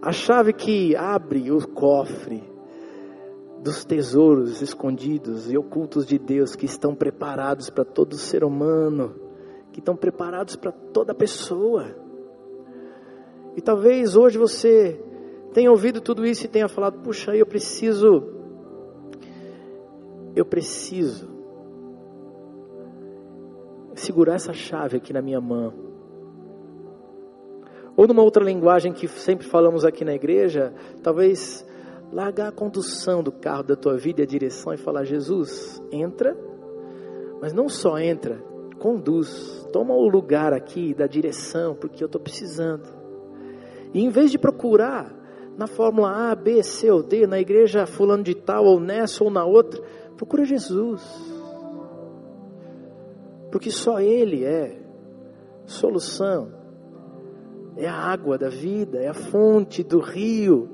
A 0.00 0.12
chave 0.12 0.52
que 0.52 0.94
abre 0.96 1.50
o 1.50 1.68
cofre 1.68 2.42
dos 3.62 3.84
tesouros 3.84 4.62
escondidos 4.62 5.50
e 5.50 5.58
ocultos 5.58 6.06
de 6.06 6.18
Deus 6.18 6.56
que 6.56 6.64
estão 6.64 6.94
preparados 6.94 7.68
para 7.68 7.84
todo 7.84 8.16
ser 8.16 8.42
humano, 8.42 9.14
que 9.72 9.80
estão 9.80 9.94
preparados 9.94 10.56
para 10.56 10.72
toda 10.72 11.14
pessoa. 11.14 11.94
E 13.56 13.60
talvez 13.60 14.16
hoje 14.16 14.38
você 14.38 15.00
tenha 15.52 15.70
ouvido 15.70 16.00
tudo 16.00 16.24
isso 16.24 16.44
e 16.44 16.48
tenha 16.48 16.68
falado: 16.68 17.00
puxa, 17.02 17.34
eu 17.34 17.46
preciso, 17.46 18.22
eu 20.34 20.44
preciso 20.44 21.28
segurar 23.94 24.34
essa 24.34 24.52
chave 24.52 24.96
aqui 24.96 25.12
na 25.12 25.20
minha 25.20 25.40
mão. 25.40 25.72
Ou 27.96 28.06
numa 28.06 28.22
outra 28.22 28.42
linguagem 28.42 28.92
que 28.92 29.06
sempre 29.08 29.46
falamos 29.46 29.84
aqui 29.84 30.04
na 30.04 30.14
igreja, 30.14 30.72
talvez 31.02 31.66
largar 32.12 32.48
a 32.48 32.52
condução 32.52 33.22
do 33.22 33.30
carro 33.30 33.62
da 33.62 33.76
tua 33.76 33.96
vida 33.96 34.20
e 34.20 34.24
a 34.24 34.26
direção 34.26 34.72
e 34.72 34.78
falar: 34.78 35.04
Jesus, 35.04 35.82
entra, 35.92 36.36
mas 37.40 37.52
não 37.52 37.68
só 37.68 37.98
entra, 37.98 38.42
conduz, 38.78 39.66
toma 39.72 39.94
o 39.94 40.08
lugar 40.08 40.52
aqui 40.52 40.94
da 40.94 41.06
direção, 41.06 41.74
porque 41.74 42.02
eu 42.02 42.06
estou 42.06 42.20
precisando. 42.20 42.99
E 43.92 44.02
em 44.02 44.08
vez 44.08 44.30
de 44.30 44.38
procurar 44.38 45.12
na 45.56 45.66
fórmula 45.66 46.30
A, 46.30 46.34
B, 46.34 46.62
C 46.62 46.90
ou 46.90 47.02
D, 47.02 47.26
na 47.26 47.40
igreja 47.40 47.86
fulano 47.86 48.22
de 48.22 48.34
tal, 48.34 48.64
ou 48.64 48.80
nessa 48.80 49.22
ou 49.22 49.30
na 49.30 49.44
outra, 49.44 49.82
procura 50.16 50.44
Jesus. 50.44 51.02
Porque 53.50 53.70
só 53.70 54.00
Ele 54.00 54.44
é 54.44 54.80
solução, 55.66 56.52
é 57.76 57.86
a 57.86 57.94
água 57.94 58.38
da 58.38 58.48
vida, 58.48 58.98
é 58.98 59.08
a 59.08 59.14
fonte 59.14 59.82
do 59.82 60.00
rio 60.00 60.68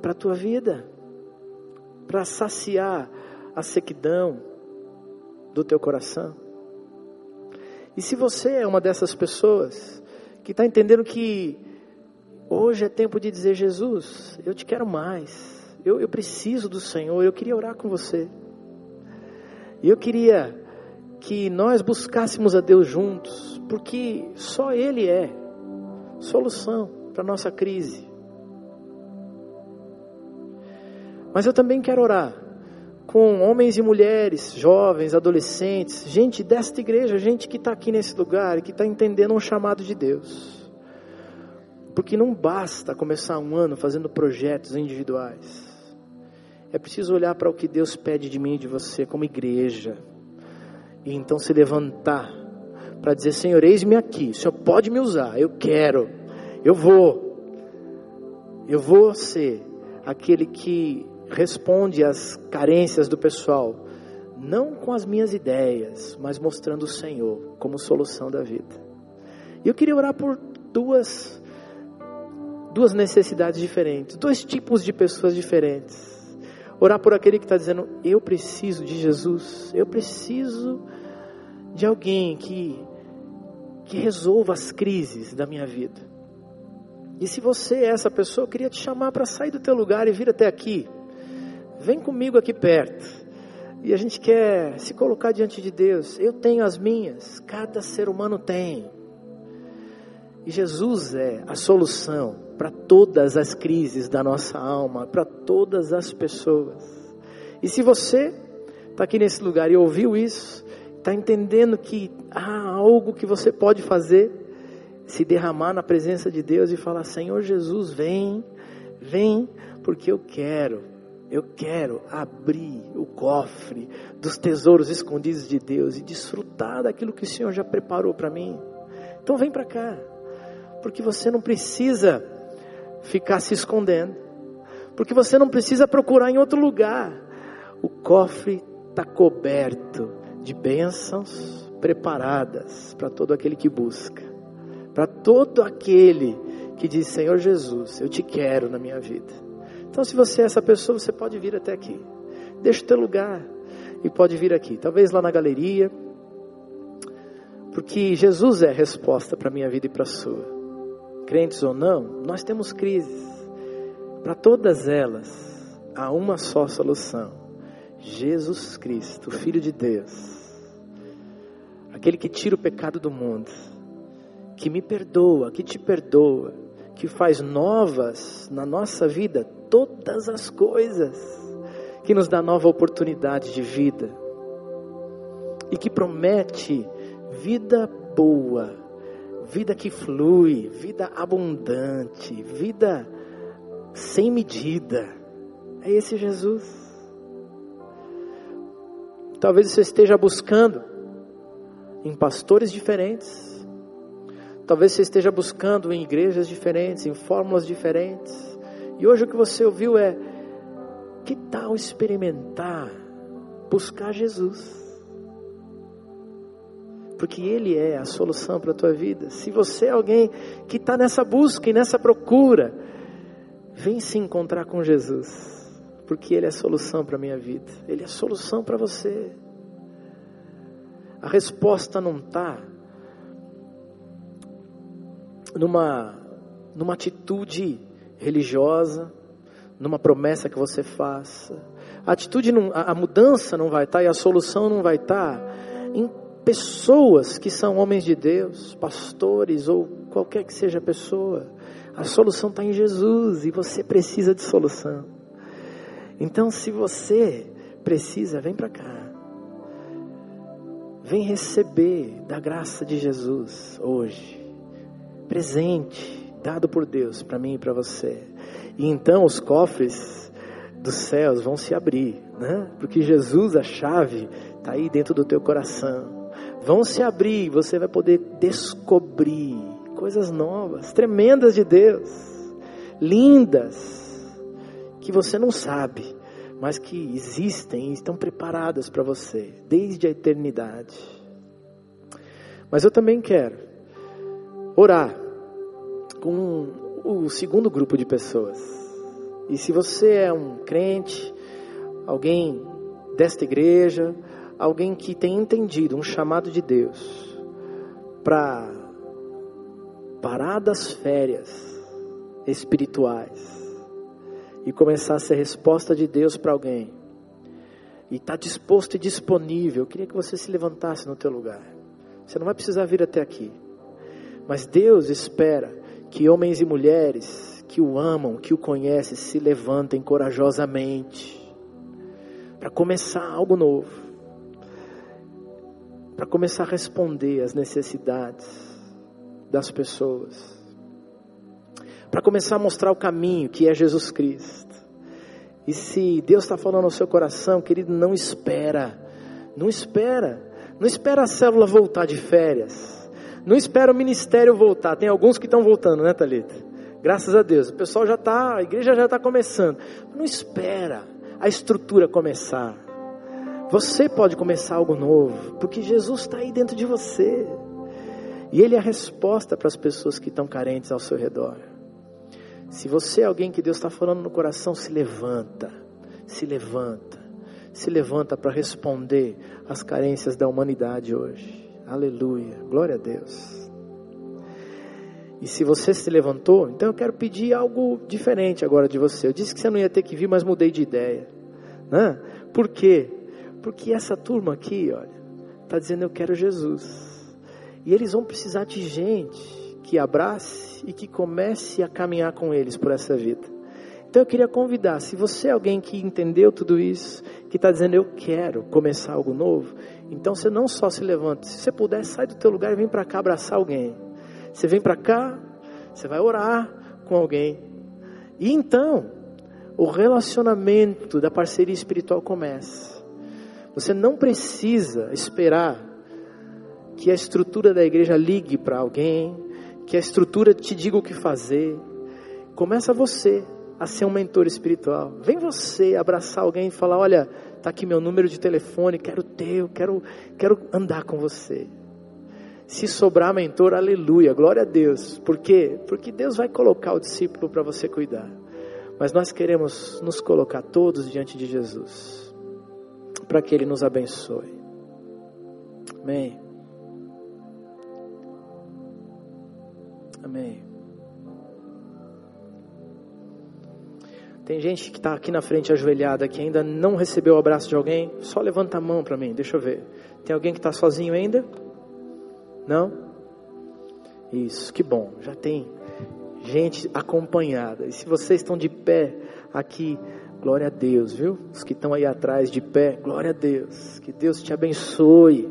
para 0.00 0.12
a 0.12 0.14
tua 0.14 0.34
vida, 0.34 0.88
para 2.06 2.24
saciar 2.24 3.10
a 3.54 3.62
sequidão 3.62 4.40
do 5.52 5.62
teu 5.62 5.78
coração. 5.78 6.34
E 7.96 8.00
se 8.00 8.16
você 8.16 8.52
é 8.52 8.66
uma 8.66 8.80
dessas 8.80 9.14
pessoas 9.14 10.02
que 10.42 10.52
está 10.52 10.64
entendendo 10.64 11.04
que 11.04 11.58
Hoje 12.48 12.84
é 12.84 12.88
tempo 12.88 13.18
de 13.18 13.30
dizer: 13.30 13.54
Jesus, 13.54 14.38
eu 14.44 14.54
te 14.54 14.64
quero 14.64 14.86
mais. 14.86 15.62
Eu, 15.84 16.00
eu 16.00 16.08
preciso 16.08 16.68
do 16.68 16.80
Senhor. 16.80 17.22
Eu 17.22 17.32
queria 17.32 17.56
orar 17.56 17.74
com 17.74 17.88
você. 17.88 18.28
E 19.82 19.88
eu 19.88 19.96
queria 19.96 20.60
que 21.20 21.48
nós 21.50 21.82
buscássemos 21.82 22.54
a 22.54 22.60
Deus 22.60 22.86
juntos, 22.86 23.60
porque 23.68 24.30
só 24.34 24.72
Ele 24.72 25.08
é 25.08 25.30
solução 26.18 27.10
para 27.12 27.22
a 27.22 27.26
nossa 27.26 27.50
crise. 27.50 28.08
Mas 31.34 31.46
eu 31.46 31.52
também 31.52 31.80
quero 31.80 32.02
orar 32.02 32.34
com 33.06 33.40
homens 33.40 33.76
e 33.76 33.82
mulheres, 33.82 34.52
jovens, 34.54 35.14
adolescentes, 35.14 36.08
gente 36.08 36.42
desta 36.42 36.80
igreja, 36.80 37.18
gente 37.18 37.48
que 37.48 37.56
está 37.56 37.72
aqui 37.72 37.90
nesse 37.90 38.16
lugar 38.16 38.58
e 38.58 38.62
que 38.62 38.70
está 38.70 38.86
entendendo 38.86 39.34
um 39.34 39.40
chamado 39.40 39.82
de 39.82 39.94
Deus. 39.94 40.61
Porque 41.94 42.16
não 42.16 42.34
basta 42.34 42.94
começar 42.94 43.38
um 43.38 43.54
ano 43.54 43.76
fazendo 43.76 44.08
projetos 44.08 44.74
individuais. 44.74 45.70
É 46.72 46.78
preciso 46.78 47.14
olhar 47.14 47.34
para 47.34 47.50
o 47.50 47.54
que 47.54 47.68
Deus 47.68 47.96
pede 47.96 48.30
de 48.30 48.38
mim 48.38 48.54
e 48.54 48.58
de 48.58 48.66
você 48.66 49.04
como 49.04 49.24
igreja. 49.24 49.98
E 51.04 51.14
então 51.14 51.38
se 51.38 51.52
levantar 51.52 52.30
para 53.02 53.12
dizer: 53.12 53.32
Senhor, 53.32 53.62
eis-me 53.62 53.94
aqui. 53.94 54.30
O 54.30 54.34
Senhor 54.34 54.52
pode 54.52 54.90
me 54.90 54.98
usar. 54.98 55.38
Eu 55.38 55.50
quero. 55.50 56.08
Eu 56.64 56.74
vou. 56.74 57.30
Eu 58.66 58.78
vou 58.78 59.12
ser 59.14 59.62
aquele 60.06 60.46
que 60.46 61.04
responde 61.28 62.02
às 62.02 62.36
carências 62.50 63.08
do 63.08 63.18
pessoal. 63.18 63.74
Não 64.38 64.74
com 64.74 64.92
as 64.92 65.04
minhas 65.04 65.34
ideias, 65.34 66.16
mas 66.20 66.38
mostrando 66.38 66.84
o 66.84 66.88
Senhor 66.88 67.56
como 67.58 67.78
solução 67.78 68.30
da 68.30 68.42
vida. 68.42 68.80
E 69.64 69.68
eu 69.68 69.74
queria 69.74 69.94
orar 69.94 70.14
por 70.14 70.36
duas 70.72 71.41
duas 72.72 72.94
necessidades 72.94 73.60
diferentes, 73.60 74.16
dois 74.16 74.44
tipos 74.44 74.84
de 74.84 74.92
pessoas 74.92 75.34
diferentes. 75.34 76.10
Orar 76.80 76.98
por 76.98 77.14
aquele 77.14 77.38
que 77.38 77.44
está 77.44 77.56
dizendo: 77.56 77.88
Eu 78.02 78.20
preciso 78.20 78.84
de 78.84 78.96
Jesus, 78.96 79.72
eu 79.74 79.86
preciso 79.86 80.82
de 81.74 81.86
alguém 81.86 82.36
que, 82.36 82.78
que 83.84 83.98
resolva 83.98 84.52
as 84.52 84.72
crises 84.72 85.34
da 85.34 85.46
minha 85.46 85.66
vida. 85.66 86.00
E 87.20 87.28
se 87.28 87.40
você 87.40 87.76
é 87.76 87.90
essa 87.90 88.10
pessoa, 88.10 88.44
eu 88.44 88.48
queria 88.48 88.68
te 88.68 88.78
chamar 88.78 89.12
para 89.12 89.24
sair 89.24 89.50
do 89.50 89.60
teu 89.60 89.74
lugar 89.74 90.08
e 90.08 90.12
vir 90.12 90.28
até 90.28 90.46
aqui. 90.46 90.88
Vem 91.78 92.00
comigo 92.00 92.36
aqui 92.36 92.52
perto. 92.52 93.22
E 93.84 93.92
a 93.92 93.96
gente 93.96 94.20
quer 94.20 94.78
se 94.78 94.94
colocar 94.94 95.32
diante 95.32 95.60
de 95.60 95.70
Deus. 95.70 96.18
Eu 96.18 96.32
tenho 96.32 96.64
as 96.64 96.78
minhas, 96.78 97.38
cada 97.40 97.80
ser 97.80 98.08
humano 98.08 98.38
tem. 98.38 98.90
E 100.44 100.50
Jesus 100.50 101.14
é 101.14 101.44
a 101.46 101.54
solução 101.54 102.51
para 102.62 102.70
todas 102.70 103.36
as 103.36 103.54
crises 103.54 104.08
da 104.08 104.22
nossa 104.22 104.56
alma, 104.56 105.04
para 105.04 105.24
todas 105.24 105.92
as 105.92 106.12
pessoas. 106.12 106.80
E 107.60 107.66
se 107.66 107.82
você 107.82 108.32
está 108.88 109.02
aqui 109.02 109.18
nesse 109.18 109.42
lugar 109.42 109.68
e 109.68 109.76
ouviu 109.76 110.16
isso, 110.16 110.64
está 110.96 111.12
entendendo 111.12 111.76
que 111.76 112.08
há 112.30 112.68
algo 112.68 113.14
que 113.14 113.26
você 113.26 113.50
pode 113.50 113.82
fazer, 113.82 114.30
se 115.08 115.24
derramar 115.24 115.72
na 115.72 115.82
presença 115.82 116.30
de 116.30 116.40
Deus 116.40 116.70
e 116.70 116.76
falar: 116.76 117.02
Senhor 117.02 117.42
Jesus, 117.42 117.92
vem, 117.92 118.44
vem, 119.00 119.48
porque 119.82 120.12
eu 120.12 120.20
quero, 120.20 120.84
eu 121.32 121.42
quero 121.42 122.00
abrir 122.08 122.80
o 122.94 123.04
cofre 123.04 123.88
dos 124.20 124.38
tesouros 124.38 124.88
escondidos 124.88 125.48
de 125.48 125.58
Deus 125.58 125.98
e 125.98 126.00
desfrutar 126.00 126.84
daquilo 126.84 127.12
que 127.12 127.24
o 127.24 127.26
Senhor 127.28 127.50
já 127.50 127.64
preparou 127.64 128.14
para 128.14 128.30
mim. 128.30 128.56
Então 129.20 129.36
vem 129.36 129.50
para 129.50 129.64
cá 129.64 129.98
porque 130.80 131.00
você 131.00 131.30
não 131.30 131.40
precisa 131.40 132.41
ficar 133.02 133.40
se 133.40 133.54
escondendo, 133.54 134.16
porque 134.96 135.14
você 135.14 135.38
não 135.38 135.48
precisa 135.48 135.86
procurar 135.86 136.30
em 136.30 136.38
outro 136.38 136.60
lugar. 136.60 137.12
O 137.82 137.88
cofre 137.88 138.62
está 138.90 139.04
coberto 139.04 140.10
de 140.42 140.54
bênçãos 140.54 141.70
preparadas 141.80 142.94
para 142.94 143.10
todo 143.10 143.32
aquele 143.32 143.56
que 143.56 143.68
busca, 143.68 144.22
para 144.94 145.06
todo 145.06 145.62
aquele 145.62 146.38
que 146.76 146.86
diz: 146.86 147.08
Senhor 147.08 147.38
Jesus, 147.38 148.00
eu 148.00 148.08
te 148.08 148.22
quero 148.22 148.70
na 148.70 148.78
minha 148.78 149.00
vida. 149.00 149.32
Então, 149.90 150.04
se 150.04 150.16
você 150.16 150.42
é 150.42 150.44
essa 150.44 150.62
pessoa, 150.62 150.98
você 150.98 151.12
pode 151.12 151.38
vir 151.38 151.54
até 151.54 151.72
aqui. 151.72 152.00
Deixa 152.62 152.82
o 152.82 152.86
teu 152.86 152.96
lugar 152.96 153.44
e 154.02 154.08
pode 154.08 154.36
vir 154.36 154.54
aqui. 154.54 154.76
Talvez 154.76 155.10
lá 155.10 155.20
na 155.20 155.30
galeria. 155.30 155.90
Porque 157.72 158.14
Jesus 158.14 158.62
é 158.62 158.68
a 158.68 158.72
resposta 158.72 159.36
para 159.36 159.48
a 159.48 159.52
minha 159.52 159.68
vida 159.68 159.86
e 159.86 159.88
para 159.88 160.02
a 160.02 160.06
sua 160.06 160.51
crentes 161.32 161.62
ou 161.62 161.72
não, 161.72 162.02
nós 162.26 162.44
temos 162.44 162.74
crises. 162.74 163.26
Para 164.22 164.34
todas 164.34 164.86
elas, 164.86 165.80
há 165.94 166.12
uma 166.12 166.36
só 166.36 166.66
solução: 166.66 167.32
Jesus 167.98 168.76
Cristo, 168.76 169.30
Filho 169.30 169.58
de 169.58 169.72
Deus, 169.72 170.12
aquele 171.90 172.18
que 172.18 172.28
tira 172.28 172.54
o 172.54 172.58
pecado 172.58 173.00
do 173.00 173.10
mundo, 173.10 173.50
que 174.58 174.68
me 174.68 174.82
perdoa, 174.82 175.50
que 175.50 175.62
te 175.62 175.78
perdoa, 175.78 176.52
que 176.94 177.08
faz 177.08 177.40
novas 177.40 178.50
na 178.52 178.66
nossa 178.66 179.08
vida 179.08 179.42
todas 179.70 180.28
as 180.28 180.50
coisas, 180.50 181.16
que 182.04 182.12
nos 182.12 182.28
dá 182.28 182.42
nova 182.42 182.68
oportunidade 182.68 183.54
de 183.54 183.62
vida 183.62 184.14
e 185.70 185.78
que 185.78 185.88
promete 185.88 186.86
vida 187.42 187.88
boa 188.14 188.81
vida 189.52 189.74
que 189.74 189.90
flui, 189.90 190.70
vida 190.70 191.12
abundante, 191.14 192.42
vida 192.42 193.06
sem 193.92 194.30
medida. 194.30 195.06
É 195.82 195.90
esse 195.90 196.16
Jesus. 196.16 196.64
Talvez 199.38 199.70
você 199.70 199.82
esteja 199.82 200.16
buscando 200.16 200.82
em 202.02 202.16
pastores 202.16 202.72
diferentes. 202.72 203.66
Talvez 204.66 204.92
você 204.92 205.02
esteja 205.02 205.30
buscando 205.30 205.92
em 205.92 206.02
igrejas 206.02 206.48
diferentes, 206.48 207.04
em 207.04 207.12
fórmulas 207.12 207.66
diferentes. 207.66 208.58
E 208.98 209.06
hoje 209.06 209.24
o 209.24 209.28
que 209.28 209.36
você 209.36 209.66
ouviu 209.66 209.98
é: 209.98 210.16
que 211.26 211.36
tal 211.36 211.74
experimentar, 211.74 212.90
buscar 213.68 214.12
Jesus? 214.12 214.81
Porque 217.22 217.40
Ele 217.40 217.78
é 217.78 217.98
a 217.98 218.04
solução 218.04 218.58
para 218.58 218.72
a 218.72 218.74
tua 218.74 218.92
vida. 218.92 219.30
Se 219.30 219.48
você 219.48 219.86
é 219.86 219.90
alguém 219.90 220.28
que 220.66 220.76
está 220.76 220.96
nessa 220.96 221.22
busca 221.22 221.70
e 221.70 221.72
nessa 221.72 221.96
procura, 221.96 222.74
vem 223.72 224.00
se 224.00 224.18
encontrar 224.18 224.64
com 224.64 224.82
Jesus, 224.82 225.72
porque 226.04 226.34
Ele 226.34 226.46
é 226.46 226.48
a 226.48 226.50
solução 226.52 227.04
para 227.04 227.14
a 227.14 227.20
minha 227.20 227.38
vida, 227.38 227.70
Ele 227.86 228.02
é 228.02 228.06
a 228.06 228.08
solução 228.08 228.64
para 228.64 228.76
você. 228.76 229.36
A 231.20 231.28
resposta 231.28 232.00
não 232.00 232.18
está 232.18 232.58
numa, 235.54 236.18
numa 236.74 236.94
atitude 236.94 237.78
religiosa, 238.16 239.12
numa 239.78 239.96
promessa 239.96 240.48
que 240.48 240.58
você 240.58 240.82
faça. 240.82 241.54
A 242.04 242.10
atitude, 242.10 242.50
não, 242.50 242.72
a, 242.74 242.90
a 242.90 242.94
mudança 242.96 243.56
não 243.56 243.70
vai 243.70 243.84
estar 243.84 244.00
tá, 244.00 244.02
e 244.02 244.08
a 244.08 244.12
solução 244.12 244.68
não 244.68 244.82
vai 244.82 244.96
estar 244.96 245.38
tá 245.38 245.54
em 245.94 246.21
pessoas 246.44 247.38
que 247.38 247.50
são 247.50 247.76
homens 247.76 248.04
de 248.04 248.14
Deus, 248.14 248.74
pastores 248.74 249.68
ou 249.68 249.86
qualquer 250.10 250.44
que 250.44 250.52
seja 250.52 250.78
a 250.78 250.82
pessoa. 250.82 251.46
A 251.94 252.04
solução 252.04 252.50
está 252.50 252.64
em 252.64 252.72
Jesus 252.72 253.44
e 253.44 253.50
você 253.50 253.84
precisa 253.84 254.34
de 254.34 254.42
solução. 254.42 255.04
Então, 256.18 256.50
se 256.50 256.70
você 256.70 257.46
precisa, 257.84 258.40
vem 258.40 258.54
para 258.54 258.68
cá. 258.68 259.12
Vem 261.04 261.22
receber 261.24 262.22
da 262.26 262.40
graça 262.40 262.84
de 262.84 262.96
Jesus 262.98 263.78
hoje. 263.82 264.40
Presente, 265.28 266.32
dado 266.42 266.68
por 266.68 266.86
Deus 266.86 267.22
para 267.22 267.38
mim 267.38 267.54
e 267.54 267.58
para 267.58 267.72
você. 267.72 268.22
E 268.78 268.86
então 268.86 269.24
os 269.24 269.38
cofres 269.38 270.32
dos 270.80 270.94
céus 270.94 271.42
vão 271.42 271.56
se 271.56 271.74
abrir, 271.74 272.20
né? 272.38 272.70
Porque 272.80 273.02
Jesus, 273.02 273.54
a 273.54 273.62
chave, 273.62 274.28
está 274.56 274.72
aí 274.72 274.88
dentro 274.88 275.14
do 275.14 275.24
teu 275.24 275.40
coração 275.40 276.21
vão 276.64 276.84
se 276.84 277.02
abrir, 277.02 277.50
você 277.50 277.78
vai 277.78 277.88
poder 277.88 278.18
descobrir 278.40 279.56
coisas 279.96 280.30
novas, 280.30 280.92
tremendas 280.92 281.54
de 281.54 281.64
Deus, 281.64 282.10
lindas, 283.00 284.00
que 285.00 285.12
você 285.12 285.38
não 285.38 285.50
sabe, 285.50 286.16
mas 286.60 286.78
que 286.78 287.14
existem 287.14 287.90
e 287.90 287.92
estão 287.92 288.16
preparadas 288.16 288.88
para 288.88 289.02
você 289.02 289.52
desde 289.68 290.06
a 290.06 290.10
eternidade. 290.10 290.96
Mas 292.70 292.84
eu 292.84 292.90
também 292.90 293.20
quero 293.20 293.58
orar 294.76 295.14
com 296.20 296.68
o 297.04 297.28
segundo 297.28 297.68
grupo 297.68 297.96
de 297.96 298.06
pessoas. 298.06 298.58
E 299.48 299.58
se 299.58 299.72
você 299.72 300.14
é 300.14 300.32
um 300.32 300.58
crente, 300.58 301.34
alguém 302.06 302.64
desta 303.16 303.44
igreja, 303.44 304.14
alguém 304.58 304.94
que 304.94 305.14
tem 305.14 305.36
entendido 305.36 305.96
um 305.96 306.02
chamado 306.02 306.50
de 306.50 306.62
Deus 306.62 307.38
para 308.22 308.70
parar 310.20 310.60
das 310.60 310.92
férias 310.92 311.50
espirituais 312.46 313.60
e 314.64 314.72
começar 314.72 315.16
a 315.16 315.18
ser 315.18 315.34
resposta 315.34 315.94
de 315.94 316.06
Deus 316.06 316.36
para 316.36 316.52
alguém 316.52 316.92
e 318.10 318.16
está 318.16 318.36
disposto 318.36 318.94
e 318.94 318.98
disponível, 318.98 319.82
eu 319.82 319.86
queria 319.86 320.06
que 320.06 320.14
você 320.14 320.36
se 320.36 320.50
levantasse 320.50 321.08
no 321.08 321.16
teu 321.16 321.30
lugar. 321.30 321.62
Você 322.26 322.38
não 322.38 322.44
vai 322.44 322.54
precisar 322.54 322.84
vir 322.84 323.02
até 323.02 323.22
aqui. 323.22 323.50
Mas 324.46 324.66
Deus 324.66 325.08
espera 325.08 325.74
que 326.10 326.28
homens 326.28 326.60
e 326.60 326.64
mulheres 326.64 327.64
que 327.66 327.80
o 327.80 327.98
amam, 327.98 328.36
que 328.36 328.52
o 328.52 328.58
conhecem, 328.58 329.16
se 329.16 329.38
levantem 329.38 330.02
corajosamente 330.02 331.40
para 332.60 332.68
começar 332.68 333.24
algo 333.24 333.56
novo 333.56 334.01
para 336.22 336.30
começar 336.30 336.62
a 336.62 336.66
responder 336.66 337.42
às 337.42 337.52
necessidades 337.52 338.46
das 339.50 339.72
pessoas, 339.72 340.56
para 342.12 342.22
começar 342.22 342.54
a 342.54 342.58
mostrar 342.60 342.92
o 342.92 342.96
caminho 342.96 343.48
que 343.48 343.68
é 343.68 343.74
Jesus 343.74 344.12
Cristo. 344.12 344.72
E 345.66 345.72
se 345.72 346.22
Deus 346.24 346.44
está 346.44 346.56
falando 346.56 346.84
no 346.84 346.92
seu 346.92 347.08
coração, 347.08 347.60
querido, 347.60 347.92
não 347.92 348.14
espera, 348.14 348.96
não 349.56 349.68
espera, 349.68 350.40
não 350.78 350.86
espera 350.86 351.22
a 351.22 351.26
célula 351.26 351.66
voltar 351.66 352.06
de 352.06 352.16
férias, 352.16 353.10
não 353.44 353.56
espera 353.56 353.90
o 353.90 353.94
ministério 353.94 354.54
voltar. 354.54 354.94
Tem 354.94 355.08
alguns 355.08 355.38
que 355.38 355.46
estão 355.46 355.60
voltando, 355.60 356.04
né, 356.04 356.14
Talita? 356.14 356.54
Graças 357.02 357.34
a 357.34 357.42
Deus, 357.42 357.70
o 357.70 357.74
pessoal 357.74 358.06
já 358.06 358.14
está, 358.14 358.58
a 358.58 358.62
igreja 358.62 358.94
já 358.94 359.06
está 359.06 359.18
começando. 359.18 359.78
Não 360.14 360.22
espera 360.24 361.02
a 361.40 361.48
estrutura 361.48 362.06
começar. 362.06 362.81
Você 363.72 364.06
pode 364.06 364.36
começar 364.36 364.74
algo 364.74 364.94
novo, 364.94 365.54
porque 365.54 365.80
Jesus 365.80 366.20
está 366.20 366.36
aí 366.36 366.52
dentro 366.52 366.76
de 366.76 366.84
você. 366.84 367.46
E 368.52 368.60
Ele 368.60 368.74
é 368.74 368.78
a 368.78 368.82
resposta 368.82 369.56
para 369.56 369.66
as 369.66 369.76
pessoas 369.76 370.18
que 370.18 370.28
estão 370.28 370.46
carentes 370.46 370.92
ao 370.92 370.98
seu 370.98 371.16
redor. 371.16 371.56
Se 372.68 372.86
você 372.86 373.22
é 373.22 373.24
alguém 373.24 373.50
que 373.50 373.62
Deus 373.62 373.78
está 373.78 373.88
falando 373.88 374.20
no 374.20 374.28
coração, 374.28 374.74
se 374.74 374.92
levanta, 374.92 375.72
se 376.26 376.44
levanta, 376.44 377.18
se 377.72 377.88
levanta 377.88 378.36
para 378.36 378.52
responder 378.52 379.38
às 379.66 379.82
carências 379.82 380.36
da 380.36 380.46
humanidade 380.46 381.16
hoje. 381.16 381.66
Aleluia, 381.86 382.58
glória 382.68 382.96
a 382.96 382.98
Deus. 382.98 383.70
E 385.40 385.46
se 385.46 385.64
você 385.64 385.94
se 385.94 386.10
levantou, 386.10 386.68
então 386.68 386.90
eu 386.90 386.94
quero 386.94 387.14
pedir 387.14 387.54
algo 387.54 388.02
diferente 388.06 388.66
agora 388.66 388.86
de 388.86 388.98
você. 388.98 389.28
Eu 389.28 389.32
disse 389.32 389.54
que 389.54 389.60
você 389.62 389.70
não 389.70 389.78
ia 389.78 389.88
ter 389.88 390.02
que 390.02 390.14
vir, 390.14 390.28
mas 390.28 390.44
mudei 390.44 390.70
de 390.70 390.82
ideia. 390.82 391.26
Né? 391.90 392.20
Por 392.52 392.68
quê? 392.68 393.21
Porque 393.62 393.92
essa 393.92 394.16
turma 394.16 394.54
aqui, 394.54 394.92
olha, 394.92 395.08
está 395.62 395.78
dizendo 395.78 396.02
eu 396.02 396.10
quero 396.10 396.34
Jesus. 396.34 397.36
E 397.84 397.94
eles 397.94 398.12
vão 398.12 398.24
precisar 398.24 398.64
de 398.64 398.82
gente 398.82 399.80
que 399.82 399.98
abrace 399.98 400.84
e 400.86 400.92
que 400.92 401.06
comece 401.06 401.82
a 401.82 401.88
caminhar 401.88 402.32
com 402.32 402.52
eles 402.52 402.76
por 402.76 402.90
essa 402.90 403.16
vida. 403.16 403.52
Então 404.08 404.20
eu 404.20 404.26
queria 404.26 404.46
convidar, 404.46 405.00
se 405.00 405.16
você 405.16 405.48
é 405.48 405.52
alguém 405.52 405.80
que 405.80 405.96
entendeu 405.96 406.52
tudo 406.52 406.78
isso, 406.78 407.22
que 407.48 407.56
está 407.56 407.72
dizendo 407.72 407.94
eu 407.94 408.04
quero 408.14 408.62
começar 408.64 409.14
algo 409.14 409.32
novo, 409.32 409.74
então 410.10 410.34
você 410.34 410.50
não 410.50 410.68
só 410.68 410.90
se 410.90 411.02
levanta, 411.02 411.46
se 411.46 411.56
você 411.56 411.72
puder, 411.72 412.04
sai 412.04 412.26
do 412.26 412.34
teu 412.34 412.50
lugar 412.50 412.72
e 412.72 412.76
vem 412.76 412.86
para 412.86 413.06
cá 413.06 413.20
abraçar 413.20 413.56
alguém. 413.58 413.96
Você 414.52 414.66
vem 414.66 414.82
para 414.82 414.96
cá, 414.96 415.38
você 415.94 416.06
vai 416.06 416.20
orar 416.20 416.70
com 417.06 417.16
alguém. 417.16 417.58
E 418.38 418.52
então, 418.52 419.10
o 419.78 419.86
relacionamento 419.86 421.18
da 421.18 421.30
parceria 421.30 421.72
espiritual 421.72 422.20
começa. 422.20 422.91
Você 423.74 423.94
não 423.94 424.16
precisa 424.16 425.10
esperar 425.12 425.82
que 426.96 427.10
a 427.10 427.14
estrutura 427.14 427.72
da 427.72 427.82
igreja 427.82 428.16
ligue 428.16 428.58
para 428.58 428.78
alguém, 428.78 429.34
que 429.86 429.96
a 429.96 430.00
estrutura 430.00 430.52
te 430.52 430.74
diga 430.74 430.96
o 430.96 431.02
que 431.02 431.14
fazer. 431.14 431.78
Começa 432.54 432.92
você 432.92 433.42
a 433.80 433.86
ser 433.86 434.04
um 434.04 434.10
mentor 434.10 434.46
espiritual. 434.46 435.12
Vem 435.22 435.38
você 435.38 435.96
abraçar 435.96 436.44
alguém 436.44 436.68
e 436.68 436.70
falar: 436.70 436.98
Olha, 436.98 437.26
está 437.56 437.70
aqui 437.70 437.86
meu 437.86 438.00
número 438.00 438.28
de 438.28 438.38
telefone, 438.38 438.98
quero 438.98 439.22
ter, 439.22 439.56
eu 439.56 439.68
quero, 439.70 440.02
quero 440.38 440.58
andar 440.72 441.04
com 441.04 441.16
você. 441.16 441.66
Se 442.66 442.86
sobrar 442.86 443.34
mentor, 443.34 443.74
aleluia, 443.74 444.34
glória 444.34 444.62
a 444.62 444.66
Deus. 444.66 445.18
Por 445.18 445.38
quê? 445.38 445.78
Porque 445.88 446.12
Deus 446.12 446.36
vai 446.36 446.48
colocar 446.48 446.92
o 446.92 447.00
discípulo 447.00 447.48
para 447.48 447.62
você 447.62 447.88
cuidar. 447.88 448.30
Mas 449.00 449.12
nós 449.12 449.32
queremos 449.32 450.00
nos 450.02 450.20
colocar 450.20 450.62
todos 450.62 451.10
diante 451.10 451.36
de 451.36 451.46
Jesus 451.46 452.21
para 453.32 453.40
que 453.40 453.54
Ele 453.54 453.64
nos 453.64 453.82
abençoe. 453.82 454.52
Amém. 456.02 456.38
Amém. 460.22 460.62
Tem 464.44 464.60
gente 464.60 464.90
que 464.90 464.98
está 464.98 465.14
aqui 465.14 465.30
na 465.30 465.40
frente 465.40 465.72
ajoelhada 465.72 466.28
que 466.28 466.42
ainda 466.42 466.62
não 466.62 466.94
recebeu 466.94 467.36
o 467.36 467.38
abraço 467.38 467.70
de 467.70 467.74
alguém. 467.74 468.12
Só 468.20 468.38
levanta 468.42 468.76
a 468.76 468.80
mão 468.82 469.02
para 469.02 469.16
mim, 469.16 469.32
deixa 469.32 469.56
eu 469.56 469.60
ver. 469.60 469.82
Tem 470.26 470.34
alguém 470.34 470.52
que 470.52 470.58
está 470.58 470.70
sozinho 470.70 471.14
ainda? 471.14 471.42
Não? 472.68 472.92
Isso, 474.30 474.70
que 474.74 474.82
bom. 474.82 475.14
Já 475.20 475.34
tem 475.34 475.66
gente 476.44 476.90
acompanhada. 476.92 477.86
E 477.86 477.92
se 477.92 478.04
vocês 478.04 478.42
estão 478.42 478.58
de 478.58 478.68
pé 478.68 479.16
aqui 479.54 479.98
Glória 480.42 480.66
a 480.66 480.70
Deus, 480.70 481.12
viu? 481.12 481.38
Os 481.52 481.62
que 481.62 481.72
estão 481.72 481.94
aí 481.94 482.04
atrás 482.04 482.50
de 482.50 482.60
pé, 482.60 482.98
glória 483.00 483.30
a 483.30 483.32
Deus. 483.32 484.00
Que 484.00 484.10
Deus 484.12 484.42
te 484.42 484.52
abençoe. 484.52 485.48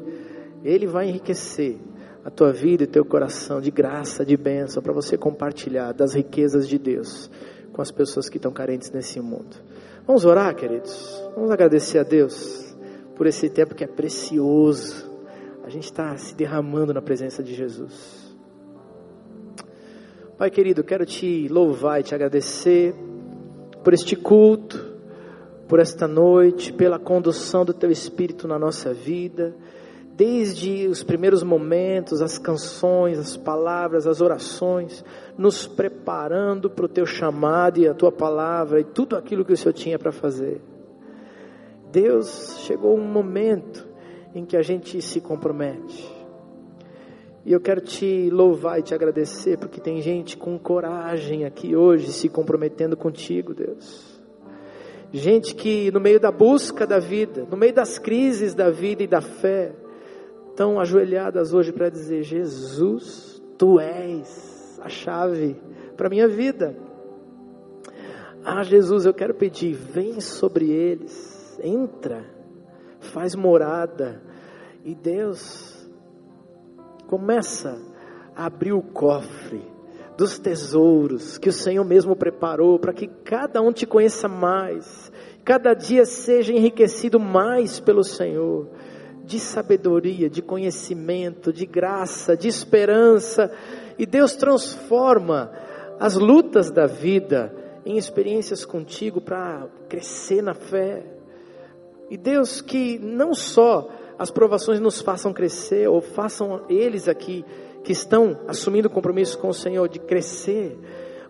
Ele 0.65 0.85
vai 0.85 1.07
enriquecer 1.07 1.77
a 2.25 2.29
tua 2.29 2.51
vida 2.51 2.83
e 2.83 2.87
teu 2.87 3.05
coração 3.05 3.61
de 3.61 3.71
graça, 3.71 4.25
de 4.25 4.35
bênção, 4.35 4.83
para 4.83 4.91
você 4.91 5.17
compartilhar 5.17 5.93
das 5.93 6.13
riquezas 6.13 6.67
de 6.67 6.77
Deus 6.77 7.31
com 7.71 7.81
as 7.81 7.89
pessoas 7.89 8.27
que 8.27 8.35
estão 8.35 8.51
carentes 8.51 8.91
nesse 8.91 9.21
mundo. 9.21 9.55
Vamos 10.05 10.25
orar, 10.25 10.53
queridos? 10.53 11.23
Vamos 11.35 11.51
agradecer 11.51 11.99
a 11.99 12.03
Deus 12.03 12.75
por 13.15 13.27
esse 13.27 13.49
tempo 13.49 13.73
que 13.73 13.85
é 13.85 13.87
precioso. 13.87 15.09
A 15.63 15.69
gente 15.69 15.85
está 15.85 16.17
se 16.17 16.35
derramando 16.35 16.93
na 16.93 17.01
presença 17.01 17.41
de 17.41 17.53
Jesus. 17.53 18.35
Pai 20.37 20.49
querido, 20.49 20.83
quero 20.83 21.05
te 21.05 21.47
louvar 21.47 22.01
e 22.01 22.03
te 22.03 22.13
agradecer 22.13 22.93
por 23.83 23.93
este 23.93 24.15
culto, 24.15 24.91
por 25.67 25.79
esta 25.79 26.07
noite, 26.07 26.73
pela 26.73 26.99
condução 26.99 27.63
do 27.63 27.73
teu 27.73 27.91
Espírito 27.91 28.47
na 28.47 28.59
nossa 28.59 28.93
vida 28.93 29.55
desde 30.21 30.87
os 30.87 31.03
primeiros 31.03 31.41
momentos, 31.41 32.21
as 32.21 32.37
canções, 32.37 33.17
as 33.17 33.35
palavras, 33.35 34.05
as 34.05 34.21
orações, 34.21 35.03
nos 35.35 35.65
preparando 35.65 36.69
para 36.69 36.85
o 36.85 36.87
teu 36.87 37.07
chamado 37.07 37.79
e 37.79 37.87
a 37.87 37.93
tua 37.95 38.11
palavra 38.11 38.79
e 38.79 38.83
tudo 38.83 39.15
aquilo 39.15 39.43
que 39.43 39.53
o 39.53 39.57
Senhor 39.57 39.73
tinha 39.73 39.97
para 39.97 40.11
fazer. 40.11 40.61
Deus, 41.91 42.59
chegou 42.59 42.95
um 42.95 43.03
momento 43.03 43.87
em 44.35 44.45
que 44.45 44.55
a 44.55 44.61
gente 44.61 45.01
se 45.01 45.19
compromete. 45.19 46.20
E 47.43 47.51
eu 47.51 47.59
quero 47.59 47.81
te 47.81 48.29
louvar 48.29 48.79
e 48.79 48.83
te 48.83 48.93
agradecer, 48.93 49.57
porque 49.57 49.81
tem 49.81 49.99
gente 50.01 50.37
com 50.37 50.59
coragem 50.59 51.43
aqui 51.43 51.75
hoje 51.75 52.11
se 52.11 52.29
comprometendo 52.29 52.95
contigo, 52.95 53.53
Deus. 53.53 54.21
Gente 55.11 55.55
que 55.55 55.91
no 55.91 55.99
meio 55.99 56.19
da 56.19 56.31
busca 56.31 56.85
da 56.85 56.99
vida, 56.99 57.45
no 57.49 57.57
meio 57.57 57.73
das 57.73 57.97
crises 57.97 58.53
da 58.53 58.69
vida 58.69 59.03
e 59.03 59.07
da 59.07 59.21
fé, 59.21 59.73
estão 60.49 60.79
ajoelhadas 60.79 61.53
hoje 61.53 61.71
para 61.71 61.89
dizer: 61.89 62.23
Jesus, 62.23 63.41
tu 63.57 63.79
és 63.79 64.79
a 64.81 64.87
chave 64.87 65.59
para 65.97 66.07
a 66.07 66.09
minha 66.09 66.27
vida. 66.27 66.75
Ah, 68.45 68.63
Jesus, 68.63 69.05
eu 69.05 69.13
quero 69.13 69.33
pedir, 69.33 69.73
vem 69.73 70.19
sobre 70.21 70.69
eles, 70.69 71.59
entra, 71.63 72.25
faz 72.99 73.35
morada, 73.35 74.21
e 74.83 74.95
Deus 74.95 75.70
começa 77.11 77.77
a 78.33 78.45
abrir 78.45 78.71
o 78.71 78.81
cofre 78.81 79.61
dos 80.17 80.39
tesouros 80.39 81.37
que 81.37 81.49
o 81.49 81.53
Senhor 81.53 81.83
mesmo 81.83 82.15
preparou 82.15 82.79
para 82.79 82.93
que 82.93 83.05
cada 83.05 83.61
um 83.61 83.73
te 83.73 83.85
conheça 83.85 84.29
mais, 84.29 85.11
cada 85.43 85.73
dia 85.73 86.05
seja 86.05 86.53
enriquecido 86.53 87.19
mais 87.19 87.81
pelo 87.81 88.01
Senhor 88.01 88.69
de 89.25 89.41
sabedoria, 89.41 90.29
de 90.29 90.41
conhecimento, 90.41 91.51
de 91.51 91.65
graça, 91.65 92.35
de 92.35 92.47
esperança. 92.47 93.51
E 93.99 94.05
Deus 94.05 94.33
transforma 94.33 95.51
as 95.99 96.15
lutas 96.15 96.71
da 96.71 96.85
vida 96.85 97.53
em 97.85 97.97
experiências 97.97 98.63
contigo 98.63 99.19
para 99.19 99.67
crescer 99.89 100.41
na 100.41 100.53
fé. 100.53 101.03
E 102.09 102.15
Deus 102.15 102.61
que 102.61 102.97
não 102.99 103.33
só 103.33 103.89
as 104.21 104.29
provações 104.29 104.79
nos 104.79 105.01
façam 105.01 105.33
crescer, 105.33 105.89
ou 105.89 105.99
façam 105.99 106.61
eles 106.69 107.07
aqui 107.07 107.43
que 107.83 107.91
estão 107.91 108.39
assumindo 108.47 108.87
compromisso 108.87 109.35
com 109.39 109.49
o 109.49 109.53
Senhor 109.53 109.89
de 109.89 109.97
crescer, 109.97 110.77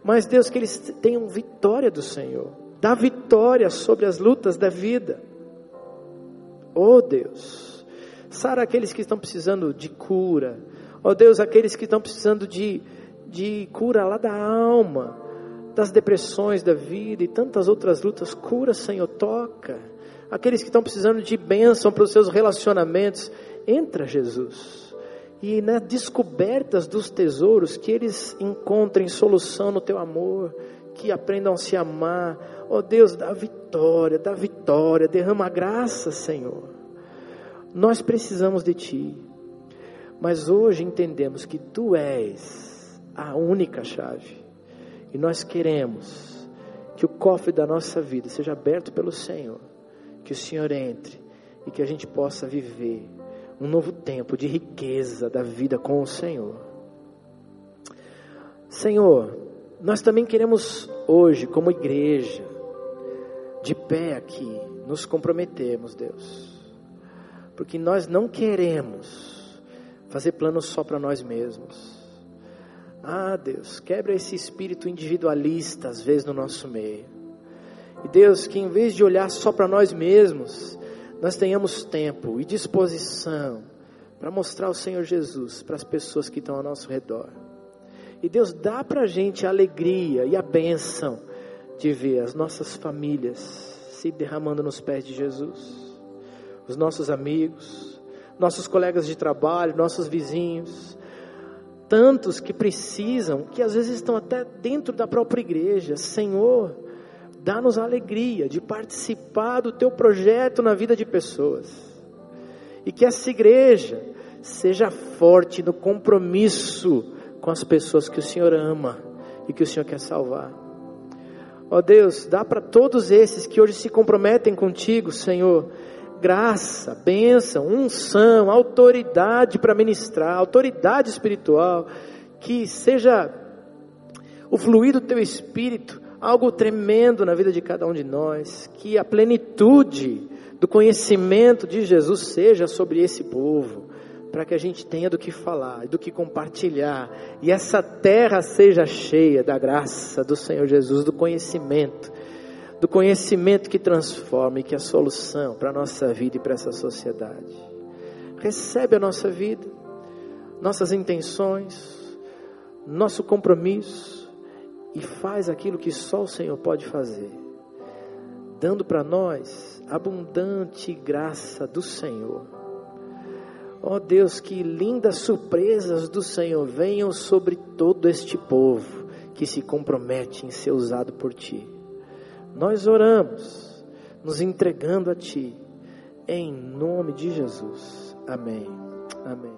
mas 0.03 0.25
Deus 0.25 0.49
que 0.49 0.59
eles 0.59 0.77
tenham 1.01 1.25
vitória 1.25 1.89
do 1.89 2.01
Senhor, 2.01 2.51
dá 2.81 2.93
vitória 2.93 3.69
sobre 3.69 4.05
as 4.05 4.19
lutas 4.19 4.57
da 4.57 4.67
vida. 4.67 5.23
Oh 6.75 7.01
Deus, 7.01 7.85
Sara 8.29 8.61
aqueles 8.61 8.91
que 8.91 8.99
estão 8.99 9.17
precisando 9.17 9.73
de 9.73 9.87
cura. 9.87 10.59
Oh 11.01 11.15
Deus, 11.15 11.39
aqueles 11.39 11.77
que 11.77 11.85
estão 11.85 12.01
precisando 12.01 12.45
de, 12.45 12.81
de 13.25 13.69
cura 13.71 14.03
lá 14.03 14.17
da 14.17 14.35
alma, 14.35 15.17
das 15.73 15.91
depressões 15.91 16.61
da 16.61 16.73
vida 16.73 17.23
e 17.23 17.29
tantas 17.29 17.69
outras 17.69 18.01
lutas. 18.01 18.33
Cura, 18.33 18.73
Senhor, 18.73 19.07
toca. 19.07 19.79
Aqueles 20.31 20.61
que 20.61 20.69
estão 20.69 20.81
precisando 20.81 21.21
de 21.21 21.35
bênção 21.35 21.91
para 21.91 22.03
os 22.03 22.11
seus 22.11 22.29
relacionamentos. 22.29 23.29
Entra, 23.67 24.07
Jesus. 24.07 24.95
E 25.41 25.61
nas 25.61 25.81
descobertas 25.81 26.87
dos 26.87 27.09
tesouros, 27.09 27.75
que 27.75 27.91
eles 27.91 28.35
encontrem 28.39 29.07
solução 29.07 29.71
no 29.71 29.81
teu 29.81 29.97
amor, 29.97 30.55
que 30.95 31.11
aprendam 31.11 31.53
a 31.53 31.57
se 31.57 31.75
amar. 31.75 32.65
Oh 32.69 32.81
Deus, 32.81 33.15
dá 33.15 33.33
vitória, 33.33 34.17
dá 34.17 34.33
vitória, 34.33 35.07
derrama 35.07 35.49
graça, 35.49 36.11
Senhor. 36.11 36.69
Nós 37.73 38.01
precisamos 38.01 38.63
de 38.63 38.73
Ti, 38.73 39.17
mas 40.19 40.49
hoje 40.49 40.83
entendemos 40.83 41.45
que 41.45 41.57
Tu 41.57 41.95
és 41.95 43.01
a 43.15 43.35
única 43.35 43.83
chave, 43.83 44.43
e 45.13 45.17
nós 45.17 45.43
queremos 45.43 46.47
que 46.95 47.05
o 47.05 47.09
cofre 47.09 47.51
da 47.51 47.65
nossa 47.65 48.01
vida 48.01 48.29
seja 48.29 48.51
aberto 48.51 48.91
pelo 48.91 49.11
Senhor, 49.11 49.59
que 50.31 50.33
o 50.33 50.35
Senhor 50.35 50.71
entre 50.71 51.19
e 51.67 51.71
que 51.71 51.81
a 51.81 51.85
gente 51.85 52.07
possa 52.07 52.47
viver 52.47 53.07
um 53.59 53.67
novo 53.67 53.91
tempo 53.91 54.37
de 54.37 54.47
riqueza 54.47 55.29
da 55.29 55.43
vida 55.43 55.77
com 55.77 56.01
o 56.01 56.07
Senhor. 56.07 56.55
Senhor, 58.69 59.37
nós 59.81 60.01
também 60.01 60.25
queremos 60.25 60.89
hoje, 61.07 61.45
como 61.45 61.69
igreja, 61.69 62.43
de 63.63 63.75
pé 63.75 64.15
aqui, 64.15 64.59
nos 64.87 65.05
comprometermos, 65.05 65.93
Deus 65.93 66.51
porque 67.61 67.77
nós 67.77 68.07
não 68.07 68.27
queremos 68.27 69.61
fazer 70.09 70.31
planos 70.31 70.65
só 70.65 70.83
para 70.83 70.97
nós 70.97 71.21
mesmos. 71.21 71.99
Ah, 73.03 73.35
Deus, 73.35 73.79
quebra 73.79 74.15
esse 74.15 74.33
espírito 74.33 74.89
individualista 74.89 75.89
às 75.89 76.01
vezes 76.01 76.25
no 76.25 76.33
nosso 76.33 76.67
meio. 76.67 77.20
E 78.03 78.07
Deus, 78.07 78.47
que 78.47 78.59
em 78.59 78.69
vez 78.69 78.93
de 78.93 79.03
olhar 79.03 79.29
só 79.29 79.51
para 79.51 79.67
nós 79.67 79.93
mesmos, 79.93 80.77
nós 81.21 81.35
tenhamos 81.35 81.83
tempo 81.83 82.39
e 82.39 82.45
disposição 82.45 83.63
para 84.19 84.31
mostrar 84.31 84.69
o 84.69 84.73
Senhor 84.73 85.03
Jesus 85.03 85.63
para 85.63 85.75
as 85.75 85.83
pessoas 85.83 86.29
que 86.29 86.39
estão 86.39 86.55
ao 86.55 86.63
nosso 86.63 86.89
redor. 86.89 87.29
E 88.21 88.29
Deus 88.29 88.53
dá 88.53 88.83
para 88.83 89.01
a 89.01 89.07
gente 89.07 89.45
a 89.45 89.49
alegria 89.49 90.25
e 90.25 90.35
a 90.35 90.41
bênção 90.41 91.19
de 91.77 91.91
ver 91.91 92.19
as 92.19 92.35
nossas 92.35 92.75
famílias 92.75 93.39
se 93.91 94.11
derramando 94.11 94.61
nos 94.61 94.79
pés 94.79 95.03
de 95.03 95.13
Jesus 95.13 95.91
os 96.71 96.77
nossos 96.77 97.09
amigos, 97.09 98.01
nossos 98.39 98.67
colegas 98.67 99.05
de 99.05 99.15
trabalho, 99.15 99.75
nossos 99.75 100.07
vizinhos, 100.07 100.97
tantos 101.87 102.39
que 102.39 102.53
precisam, 102.53 103.43
que 103.43 103.61
às 103.61 103.73
vezes 103.73 103.95
estão 103.95 104.15
até 104.15 104.45
dentro 104.45 104.93
da 104.93 105.07
própria 105.07 105.41
igreja. 105.41 105.97
Senhor, 105.97 106.75
dá-nos 107.43 107.77
a 107.77 107.83
alegria 107.83 108.47
de 108.47 108.61
participar 108.61 109.61
do 109.61 109.71
teu 109.71 109.89
projeto 109.89 110.61
na 110.61 110.73
vida 110.73 110.95
de 110.95 111.05
pessoas. 111.05 111.69
E 112.85 112.91
que 112.91 113.05
essa 113.05 113.29
igreja 113.29 114.01
seja 114.41 114.89
forte 114.89 115.63
no 115.63 115.73
compromisso 115.73 117.13
com 117.39 117.49
as 117.49 117.63
pessoas 117.63 118.07
que 118.07 118.19
o 118.19 118.23
Senhor 118.23 118.53
ama 118.53 118.99
e 119.47 119.53
que 119.53 119.63
o 119.63 119.67
Senhor 119.67 119.85
quer 119.85 119.99
salvar. 119.99 120.51
Ó 121.69 121.77
oh 121.77 121.81
Deus, 121.81 122.25
dá 122.25 122.43
para 122.43 122.61
todos 122.61 123.11
esses 123.11 123.47
que 123.47 123.61
hoje 123.61 123.73
se 123.73 123.89
comprometem 123.89 124.53
contigo, 124.53 125.11
Senhor, 125.11 125.71
graça, 126.19 126.93
bênção, 126.93 127.65
unção, 127.65 128.51
autoridade 128.51 129.57
para 129.57 129.73
ministrar, 129.73 130.37
autoridade 130.37 131.09
espiritual, 131.09 131.87
que 132.39 132.67
seja 132.67 133.33
o 134.49 134.57
fluir 134.57 134.93
do 134.93 135.01
teu 135.01 135.17
espírito, 135.17 136.01
algo 136.21 136.51
tremendo 136.51 137.25
na 137.25 137.33
vida 137.33 137.51
de 137.51 137.59
cada 137.59 137.87
um 137.87 137.93
de 137.93 138.03
nós, 138.03 138.69
que 138.75 138.97
a 138.97 139.03
plenitude 139.03 140.29
do 140.59 140.67
conhecimento 140.67 141.65
de 141.65 141.83
Jesus 141.83 142.27
seja 142.27 142.67
sobre 142.67 143.01
esse 143.01 143.23
povo, 143.23 143.89
para 144.31 144.45
que 144.45 144.53
a 144.53 144.57
gente 144.57 144.85
tenha 144.85 145.09
do 145.09 145.17
que 145.17 145.31
falar, 145.31 145.87
do 145.87 145.97
que 145.97 146.11
compartilhar, 146.11 147.09
e 147.41 147.51
essa 147.51 147.81
terra 147.81 148.41
seja 148.41 148.85
cheia 148.85 149.43
da 149.43 149.57
graça 149.57 150.23
do 150.23 150.35
Senhor 150.35 150.67
Jesus, 150.67 151.03
do 151.03 151.11
conhecimento 151.11 152.13
do 152.81 152.87
conhecimento 152.87 153.69
que 153.69 153.77
transforma 153.77 154.59
e 154.59 154.63
que 154.63 154.73
é 154.73 154.77
a 154.77 154.79
solução 154.79 155.53
para 155.53 155.69
a 155.69 155.73
nossa 155.73 156.11
vida 156.11 156.37
e 156.37 156.39
para 156.39 156.55
essa 156.55 156.71
sociedade. 156.71 157.55
Recebe 158.39 158.95
a 158.95 158.99
nossa 158.99 159.29
vida, 159.29 159.67
nossas 160.59 160.91
intenções, 160.91 162.17
nosso 162.87 163.23
compromisso 163.23 164.20
e 164.93 165.01
faz 165.01 165.49
aquilo 165.49 165.77
que 165.77 165.91
só 165.91 166.23
o 166.23 166.27
Senhor 166.27 166.57
pode 166.57 166.85
fazer, 166.85 167.31
dando 168.59 168.83
para 168.83 169.03
nós 169.03 169.81
abundante 169.89 170.93
graça 170.93 171.65
do 171.65 171.81
Senhor. 171.81 172.45
Ó 173.81 173.95
oh 173.95 173.99
Deus, 173.99 174.39
que 174.39 174.61
lindas 174.61 175.17
surpresas 175.17 176.07
do 176.07 176.21
Senhor 176.21 176.65
venham 176.67 177.11
sobre 177.11 177.55
todo 177.55 178.07
este 178.07 178.37
povo 178.37 179.07
que 179.33 179.45
se 179.47 179.61
compromete 179.61 180.45
em 180.45 180.51
ser 180.51 180.71
usado 180.71 181.13
por 181.13 181.33
Ti. 181.33 181.67
Nós 182.53 182.85
oramos, 182.85 183.83
nos 184.23 184.39
entregando 184.39 185.09
a 185.09 185.15
Ti, 185.15 185.57
em 186.27 186.53
nome 186.53 187.13
de 187.13 187.31
Jesus. 187.31 188.15
Amém. 188.27 188.67
Amém. 189.25 189.50